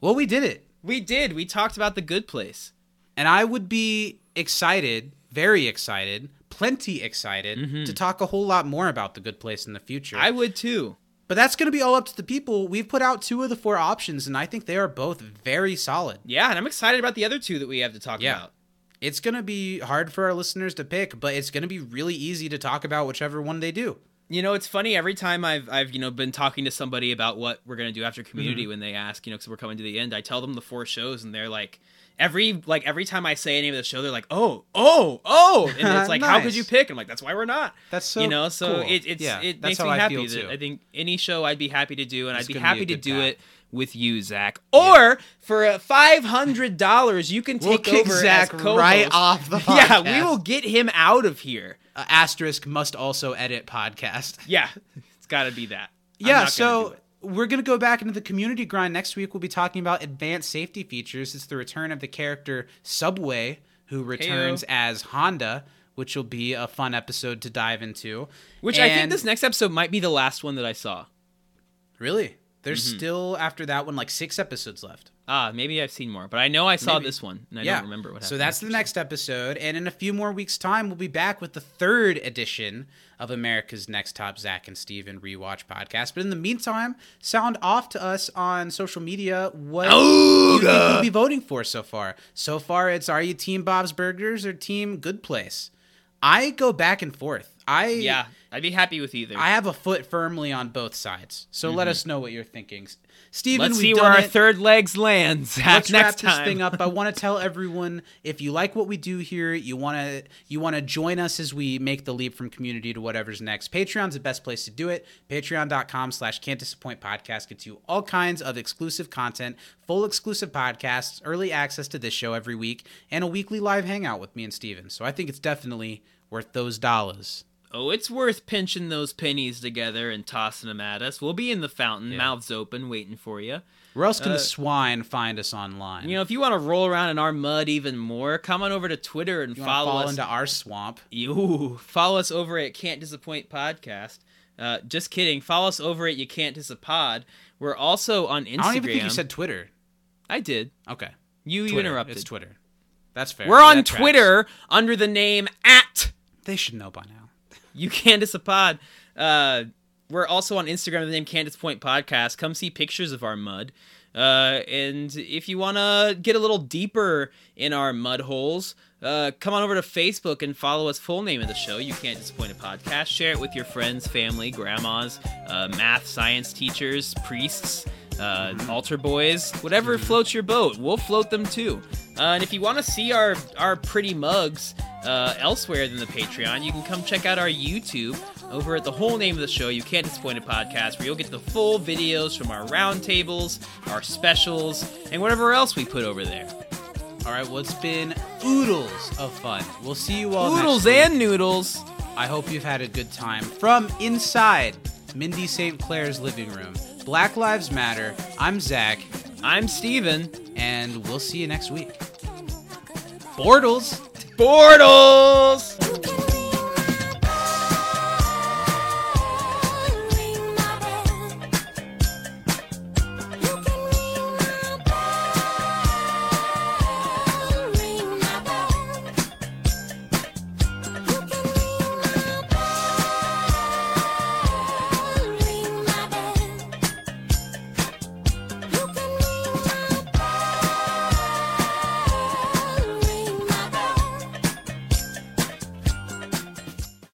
Well, 0.00 0.14
we 0.14 0.24
did 0.26 0.44
it. 0.44 0.66
We 0.84 1.00
did. 1.00 1.32
We 1.32 1.46
talked 1.46 1.76
about 1.76 1.96
the 1.96 2.00
good 2.00 2.28
place. 2.28 2.72
And 3.16 3.26
I 3.28 3.44
would 3.44 3.68
be 3.68 4.20
excited, 4.34 5.12
very 5.30 5.66
excited, 5.66 6.28
plenty 6.50 7.02
excited 7.02 7.86
to 7.86 7.92
talk 7.92 8.20
a 8.20 8.26
whole 8.26 8.46
lot 8.46 8.66
more 8.66 8.88
about 8.88 9.14
the 9.14 9.20
good 9.20 9.40
place 9.40 9.66
in 9.66 9.72
the 9.72 9.80
future. 9.80 10.16
I 10.18 10.30
would 10.30 10.54
too. 10.56 10.96
but 11.28 11.34
that's 11.34 11.56
going 11.56 11.66
to 11.66 11.72
be 11.72 11.82
all 11.82 11.94
up 11.94 12.06
to 12.06 12.16
the 12.16 12.22
people. 12.22 12.68
We've 12.68 12.88
put 12.88 13.02
out 13.02 13.20
two 13.22 13.42
of 13.42 13.48
the 13.48 13.56
four 13.56 13.76
options, 13.76 14.26
and 14.26 14.36
I 14.36 14.46
think 14.46 14.66
they 14.66 14.76
are 14.76 14.86
both 14.88 15.20
very 15.20 15.74
solid. 15.76 16.18
Yeah, 16.24 16.48
and 16.50 16.58
I'm 16.58 16.66
excited 16.66 17.00
about 17.00 17.14
the 17.16 17.24
other 17.24 17.38
two 17.38 17.58
that 17.58 17.68
we 17.68 17.80
have 17.80 17.92
to 17.94 17.98
talk 18.00 18.20
Yeah. 18.22 18.36
about. 18.36 18.52
It's 19.00 19.20
going 19.20 19.34
to 19.34 19.42
be 19.42 19.80
hard 19.80 20.12
for 20.12 20.24
our 20.24 20.32
listeners 20.34 20.72
to 20.74 20.84
pick, 20.84 21.18
but 21.20 21.34
it's 21.34 21.50
going 21.50 21.62
to 21.62 21.68
be 21.68 21.80
really 21.80 22.14
easy 22.14 22.48
to 22.48 22.56
talk 22.58 22.84
about 22.84 23.06
whichever 23.06 23.42
one 23.42 23.60
they 23.60 23.72
do. 23.72 23.98
You 24.28 24.40
know, 24.42 24.54
it's 24.54 24.66
funny 24.66 24.96
every 24.96 25.14
time 25.14 25.44
I've 25.44 25.68
I've 25.70 25.92
you 25.92 26.00
know 26.00 26.10
been 26.10 26.32
talking 26.32 26.64
to 26.64 26.70
somebody 26.72 27.12
about 27.12 27.36
what 27.38 27.60
we're 27.64 27.76
gonna 27.76 27.92
do 27.92 28.02
after 28.02 28.24
community 28.24 28.62
Mm-hmm. 28.62 28.70
when 28.70 28.80
they 28.80 28.92
ask 28.94 29.24
you 29.24 29.30
know 29.30 29.36
because 29.36 29.46
we're 29.48 29.56
coming 29.56 29.76
to 29.76 29.84
the 29.84 30.00
end, 30.00 30.12
I 30.14 30.20
tell 30.20 30.40
them 30.40 30.54
the 30.54 30.60
four 30.60 30.84
shows 30.84 31.22
and 31.22 31.32
they're 31.32 31.48
like 31.48 31.78
every 32.18 32.62
like 32.66 32.86
every 32.86 33.04
time 33.04 33.26
I 33.26 33.34
say 33.34 33.58
any 33.58 33.68
of 33.68 33.74
the 33.74 33.82
show 33.82 34.02
they're 34.02 34.10
like 34.10 34.26
oh 34.30 34.64
oh 34.74 35.20
oh 35.24 35.68
and 35.78 35.98
it's 35.98 36.08
like 36.08 36.22
how 36.22 36.40
could 36.40 36.54
you 36.54 36.64
pick? 36.64 36.90
I'm 36.90 36.96
like 36.96 37.08
that's 37.08 37.22
why 37.22 37.34
we're 37.34 37.44
not. 37.44 37.74
That's 37.90 38.06
so 38.06 38.20
you 38.20 38.28
know 38.28 38.48
so 38.48 38.66
cool. 38.66 38.80
it 38.82 39.06
it's 39.06 39.22
Yeah, 39.22 39.40
it 39.40 39.60
makes 39.60 39.80
me 39.80 39.88
I 39.88 39.98
happy 39.98 40.16
feel, 40.16 40.26
that 40.26 40.42
too. 40.42 40.48
I 40.50 40.56
think 40.56 40.80
any 40.94 41.16
show 41.16 41.44
I'd 41.44 41.58
be 41.58 41.68
happy 41.68 41.96
to 41.96 42.04
do 42.04 42.28
and 42.28 42.36
It's 42.36 42.46
I'd 42.46 42.48
be 42.48 42.54
gonna 42.54 42.64
be 42.64 42.68
happy 42.68 42.86
to 42.86 42.96
do 42.96 43.14
path. 43.14 43.24
it 43.24 43.40
with 43.72 43.96
you 43.96 44.22
Zach 44.22 44.60
or 44.72 45.18
for 45.40 45.64
uh, 45.64 45.78
five 45.78 46.24
hundred 46.24 46.76
dollars 46.76 47.32
you 47.32 47.42
can 47.42 47.58
We'll 47.58 47.78
take 47.78 47.92
over 47.94 48.12
Zach 48.14 48.52
right 48.52 49.08
off 49.10 49.50
the 49.50 49.58
Yeah, 49.68 50.00
we 50.00 50.24
will 50.24 50.38
get 50.38 50.64
him 50.64 50.90
out 50.94 51.26
of 51.26 51.40
here. 51.40 51.78
Uh, 51.94 52.04
asterisk 52.08 52.66
must 52.66 52.94
also 52.94 53.32
edit 53.32 53.66
podcast. 53.66 54.38
Yeah, 54.46 54.68
it's 55.16 55.26
got 55.26 55.44
to 55.44 55.50
be 55.50 55.66
that. 55.66 55.90
Yeah, 56.18 56.26
not 56.26 56.34
gonna 56.34 56.46
do 56.46 56.50
so. 56.50 56.96
We're 57.26 57.46
going 57.46 57.62
to 57.62 57.68
go 57.68 57.78
back 57.78 58.00
into 58.00 58.14
the 58.14 58.20
community 58.20 58.64
grind 58.64 58.92
next 58.94 59.16
week. 59.16 59.34
We'll 59.34 59.40
be 59.40 59.48
talking 59.48 59.80
about 59.80 60.02
advanced 60.02 60.50
safety 60.50 60.82
features. 60.82 61.34
It's 61.34 61.46
the 61.46 61.56
return 61.56 61.92
of 61.92 62.00
the 62.00 62.08
character 62.08 62.66
Subway, 62.82 63.60
who 63.86 64.02
returns 64.02 64.64
as 64.68 65.02
Honda, 65.02 65.64
which 65.94 66.16
will 66.16 66.24
be 66.24 66.52
a 66.52 66.66
fun 66.66 66.94
episode 66.94 67.40
to 67.42 67.50
dive 67.50 67.82
into. 67.82 68.28
Which 68.60 68.78
I 68.78 68.88
think 68.88 69.10
this 69.10 69.24
next 69.24 69.42
episode 69.42 69.72
might 69.72 69.90
be 69.90 70.00
the 70.00 70.10
last 70.10 70.44
one 70.44 70.54
that 70.56 70.64
I 70.64 70.72
saw. 70.72 71.06
Really? 71.98 72.36
There's 72.66 72.86
Mm-hmm. 72.86 72.98
still, 72.98 73.36
after 73.38 73.64
that 73.66 73.86
one, 73.86 73.96
like 73.96 74.10
six 74.10 74.38
episodes 74.38 74.82
left. 74.82 75.10
Ah, 75.28 75.50
maybe 75.52 75.82
I've 75.82 75.90
seen 75.90 76.08
more, 76.10 76.28
but 76.28 76.38
I 76.38 76.46
know 76.46 76.68
I 76.68 76.76
saw 76.76 76.94
Maybe. 76.94 77.06
this 77.06 77.20
one, 77.20 77.46
and 77.50 77.58
I 77.58 77.62
yeah. 77.64 77.74
don't 77.76 77.84
remember 77.84 78.10
what 78.10 78.16
happened. 78.22 78.28
So 78.28 78.36
that's 78.38 78.60
the 78.60 78.68
next 78.68 78.96
episode. 78.96 79.56
And 79.56 79.76
in 79.76 79.88
a 79.88 79.90
few 79.90 80.12
more 80.12 80.30
weeks' 80.30 80.56
time, 80.56 80.86
we'll 80.88 80.94
be 80.96 81.08
back 81.08 81.40
with 81.40 81.52
the 81.52 81.60
third 81.60 82.18
edition 82.18 82.86
of 83.18 83.32
America's 83.32 83.88
Next 83.88 84.14
Top 84.14 84.38
Zach 84.38 84.68
and 84.68 84.78
Steven 84.78 85.18
Rewatch 85.20 85.64
podcast. 85.66 86.14
But 86.14 86.20
in 86.22 86.30
the 86.30 86.36
meantime, 86.36 86.94
sound 87.20 87.58
off 87.60 87.88
to 87.90 88.02
us 88.02 88.30
on 88.36 88.70
social 88.70 89.02
media 89.02 89.50
what 89.52 89.90
you 89.90 90.60
think 90.60 90.70
you'll 90.92 91.00
be 91.02 91.08
voting 91.08 91.40
for 91.40 91.64
so 91.64 91.82
far. 91.82 92.14
So 92.34 92.60
far, 92.60 92.88
it's 92.90 93.08
are 93.08 93.22
you 93.22 93.34
Team 93.34 93.64
Bob's 93.64 93.90
Burgers 93.92 94.46
or 94.46 94.52
Team 94.52 94.98
Good 94.98 95.24
Place? 95.24 95.70
I 96.22 96.50
go 96.50 96.72
back 96.72 97.02
and 97.02 97.14
forth. 97.16 97.52
I 97.66 97.88
Yeah, 97.88 98.26
I'd 98.56 98.62
be 98.62 98.70
happy 98.70 99.00
with 99.02 99.14
either. 99.14 99.36
I 99.36 99.50
have 99.50 99.66
a 99.66 99.72
foot 99.74 100.06
firmly 100.06 100.50
on 100.50 100.70
both 100.70 100.94
sides. 100.94 101.46
So 101.50 101.70
let 101.70 101.88
us 101.88 102.06
know 102.06 102.18
what 102.20 102.32
you're 102.32 102.42
thinking. 102.42 102.88
Steven, 103.30 103.66
Mm-hmm. 103.66 103.72
Let's 103.72 103.80
see 103.80 103.92
where 103.94 104.04
our 104.04 104.20
it. 104.20 104.30
third 104.30 104.58
legs 104.58 104.96
lands 104.96 105.58
Let's 105.58 105.90
wrap 105.90 106.04
next 106.06 106.22
this 106.22 106.32
time. 106.32 106.44
thing 106.46 106.62
up. 106.62 106.80
I 106.80 106.86
want 106.86 107.14
to 107.14 107.20
tell 107.20 107.38
everyone 107.38 108.00
if 108.24 108.40
you 108.40 108.52
like 108.52 108.74
what 108.74 108.86
we 108.86 108.96
do 108.96 109.18
here, 109.18 109.52
you 109.52 109.76
want 109.76 109.98
to 109.98 110.22
you 110.48 110.58
want 110.58 110.74
to 110.76 110.80
join 110.80 111.18
us 111.18 111.38
as 111.38 111.52
we 111.52 111.78
make 111.78 112.06
the 112.06 112.14
leap 112.14 112.34
from 112.34 112.48
community 112.48 112.94
to 112.94 113.00
whatever's 113.00 113.42
next. 113.42 113.72
Patreon's 113.72 114.14
the 114.14 114.20
best 114.20 114.42
place 114.42 114.64
to 114.64 114.70
do 114.70 114.88
it. 114.88 115.06
Patreon.com 115.28 116.12
slash 116.12 116.38
can't 116.40 116.58
disappoint 116.58 117.00
podcast 117.00 117.48
gets 117.48 117.66
you 117.66 117.78
all 117.86 118.02
kinds 118.02 118.40
of 118.40 118.56
exclusive 118.56 119.10
content, 119.10 119.56
full 119.86 120.04
exclusive 120.06 120.50
podcasts, 120.52 121.20
early 121.24 121.52
access 121.52 121.88
to 121.88 121.98
this 121.98 122.14
show 122.14 122.32
every 122.32 122.54
week, 122.54 122.86
and 123.10 123.22
a 123.22 123.26
weekly 123.26 123.60
live 123.60 123.84
hangout 123.84 124.18
with 124.20 124.34
me 124.34 124.44
and 124.44 124.54
Steven. 124.54 124.88
So 124.88 125.04
I 125.04 125.12
think 125.12 125.28
it's 125.28 125.38
definitely 125.38 126.02
worth 126.30 126.52
those 126.52 126.78
dollars. 126.78 127.44
Oh, 127.72 127.90
it's 127.90 128.10
worth 128.10 128.46
pinching 128.46 128.88
those 128.88 129.12
pennies 129.12 129.60
together 129.60 130.10
and 130.10 130.26
tossing 130.26 130.68
them 130.68 130.80
at 130.80 131.02
us. 131.02 131.20
We'll 131.20 131.32
be 131.34 131.50
in 131.50 131.60
the 131.60 131.68
fountain, 131.68 132.12
Yeah. 132.12 132.18
mouths 132.18 132.50
open, 132.50 132.88
waiting 132.88 133.16
for 133.16 133.40
you. 133.40 133.62
Where 133.92 134.04
else 134.06 134.20
can 134.20 134.30
Uh, 134.32 134.34
the 134.34 134.40
swine 134.40 135.02
find 135.02 135.38
us 135.38 135.52
online? 135.52 136.08
You 136.08 136.16
know, 136.16 136.22
if 136.22 136.30
you 136.30 136.38
want 136.40 136.52
to 136.52 136.58
roll 136.58 136.86
around 136.86 137.10
in 137.10 137.18
our 137.18 137.32
mud 137.32 137.68
even 137.68 137.96
more, 137.96 138.38
come 138.38 138.62
on 138.62 138.72
over 138.72 138.88
to 138.88 138.96
Twitter 138.96 139.42
and 139.42 139.56
you 139.56 139.64
follow 139.64 139.90
fall 139.92 140.02
us. 140.04 140.10
into 140.10 140.22
our 140.24 140.46
swamp. 140.46 141.00
You 141.10 141.78
follow 141.82 142.18
us 142.18 142.30
over 142.30 142.58
at 142.58 142.72
Can't 142.74 143.00
Disappoint 143.00 143.48
Podcast. 143.48 144.18
Uh, 144.58 144.78
just 144.86 145.10
kidding. 145.10 145.40
Follow 145.40 145.68
us 145.68 145.80
over 145.80 146.06
at 146.06 146.16
You 146.16 146.26
Can't 146.26 146.56
Disapod. 146.56 147.24
We're 147.58 147.76
also 147.76 148.26
on 148.26 148.44
Instagram. 148.44 148.58
I 148.60 148.62
don't 148.64 148.76
even 148.76 148.90
think 148.90 149.02
you 149.04 149.10
said 149.10 149.28
Twitter. 149.30 149.70
I 150.30 150.40
did. 150.40 150.70
Okay. 150.88 151.10
You, 151.44 151.64
you 151.64 151.78
interrupted. 151.78 152.16
It's 152.16 152.24
Twitter. 152.24 152.56
That's 153.14 153.32
fair. 153.32 153.48
We're 153.48 153.62
on 153.62 153.76
That 153.76 153.86
tracks. 153.86 154.00
Twitter 154.00 154.46
under 154.68 154.94
the 154.96 155.06
name 155.08 155.48
at 155.64 156.12
They 156.44 156.56
should 156.56 156.74
know 156.74 156.90
by 156.90 157.02
now. 157.08 157.25
You 157.76 157.90
Can't 157.90 158.22
Disapod. 158.22 158.78
Uh, 159.16 159.64
we're 160.10 160.26
also 160.26 160.56
on 160.58 160.66
Instagram 160.66 161.00
with 161.00 161.08
the 161.08 161.14
name 161.14 161.24
Can't 161.24 161.46
Disappoint 161.46 161.80
Podcast. 161.80 162.38
Come 162.38 162.54
see 162.54 162.70
pictures 162.70 163.12
of 163.12 163.22
our 163.22 163.36
mud. 163.36 163.72
Uh, 164.14 164.62
and 164.66 165.14
if 165.16 165.48
you 165.48 165.58
want 165.58 165.76
to 165.76 166.16
get 166.20 166.36
a 166.36 166.38
little 166.38 166.58
deeper 166.58 167.30
in 167.54 167.72
our 167.72 167.92
mud 167.92 168.20
holes, 168.20 168.74
uh, 169.02 169.30
come 169.40 169.52
on 169.52 169.62
over 169.62 169.74
to 169.74 169.82
Facebook 169.82 170.42
and 170.42 170.56
follow 170.56 170.88
us. 170.88 170.98
Full 170.98 171.22
name 171.22 171.42
of 171.42 171.48
the 171.48 171.54
show, 171.54 171.76
You 171.76 171.92
Can't 171.92 172.18
Disappoint 172.18 172.52
a 172.52 172.54
Podcast. 172.54 173.06
Share 173.06 173.32
it 173.32 173.40
with 173.40 173.54
your 173.54 173.66
friends, 173.66 174.06
family, 174.06 174.50
grandmas, 174.50 175.20
uh, 175.48 175.68
math, 175.76 176.06
science 176.06 176.54
teachers, 176.54 177.14
priests, 177.26 177.84
uh, 178.20 178.54
altar 178.68 178.96
boys, 178.96 179.52
whatever 179.62 179.98
floats 179.98 180.32
your 180.34 180.42
boat. 180.42 180.78
We'll 180.78 180.96
float 180.96 181.30
them 181.30 181.44
too. 181.44 181.80
Uh, 182.18 182.22
and 182.22 182.42
if 182.42 182.52
you 182.52 182.60
want 182.60 182.78
to 182.78 182.82
see 182.82 183.12
our 183.12 183.34
our 183.58 183.76
pretty 183.76 184.14
mugs 184.14 184.74
uh, 185.04 185.34
elsewhere 185.38 185.86
than 185.88 185.98
the 185.98 186.06
Patreon, 186.06 186.64
you 186.64 186.72
can 186.72 186.82
come 186.82 187.02
check 187.04 187.26
out 187.26 187.38
our 187.38 187.48
YouTube 187.48 188.18
over 188.50 188.74
at 188.76 188.84
the 188.84 188.92
whole 188.92 189.18
name 189.18 189.34
of 189.34 189.40
the 189.40 189.48
show. 189.48 189.68
You 189.68 189.82
can't 189.82 190.06
disappoint 190.06 190.38
a 190.38 190.40
podcast 190.40 190.98
where 190.98 191.06
you'll 191.06 191.16
get 191.16 191.30
the 191.30 191.38
full 191.40 191.78
videos 191.78 192.38
from 192.38 192.50
our 192.50 192.64
roundtables, 192.66 193.58
our 193.92 194.02
specials, 194.02 194.90
and 195.12 195.20
whatever 195.20 195.52
else 195.52 195.76
we 195.76 195.84
put 195.84 196.04
over 196.04 196.24
there. 196.24 196.48
All 197.26 197.32
right, 197.32 197.46
well, 197.46 197.58
it's 197.58 197.74
been 197.74 198.14
oodles 198.44 199.18
of 199.18 199.32
fun. 199.40 199.64
We'll 199.82 199.96
see 199.96 200.20
you 200.20 200.36
all 200.36 200.54
Noodles 200.56 200.84
next 200.86 200.96
week. 200.96 201.10
and 201.10 201.18
noodles. 201.18 201.82
I 202.16 202.26
hope 202.28 202.50
you've 202.50 202.64
had 202.64 202.80
a 202.80 202.88
good 202.88 203.12
time. 203.12 203.42
From 203.42 203.90
inside 204.00 204.76
Mindy 205.14 205.46
St. 205.48 205.78
Claire's 205.80 206.20
living 206.20 206.50
room, 206.52 206.74
Black 207.06 207.36
Lives 207.36 207.70
Matter, 207.70 208.16
I'm 208.36 208.58
Zach, 208.58 208.98
I'm 209.40 209.68
Steven. 209.68 210.28
and 210.56 211.06
we'll 211.06 211.20
see 211.20 211.38
you 211.38 211.46
next 211.46 211.70
week. 211.70 211.96
Bortles! 213.36 214.00
Bortles! 214.36 216.25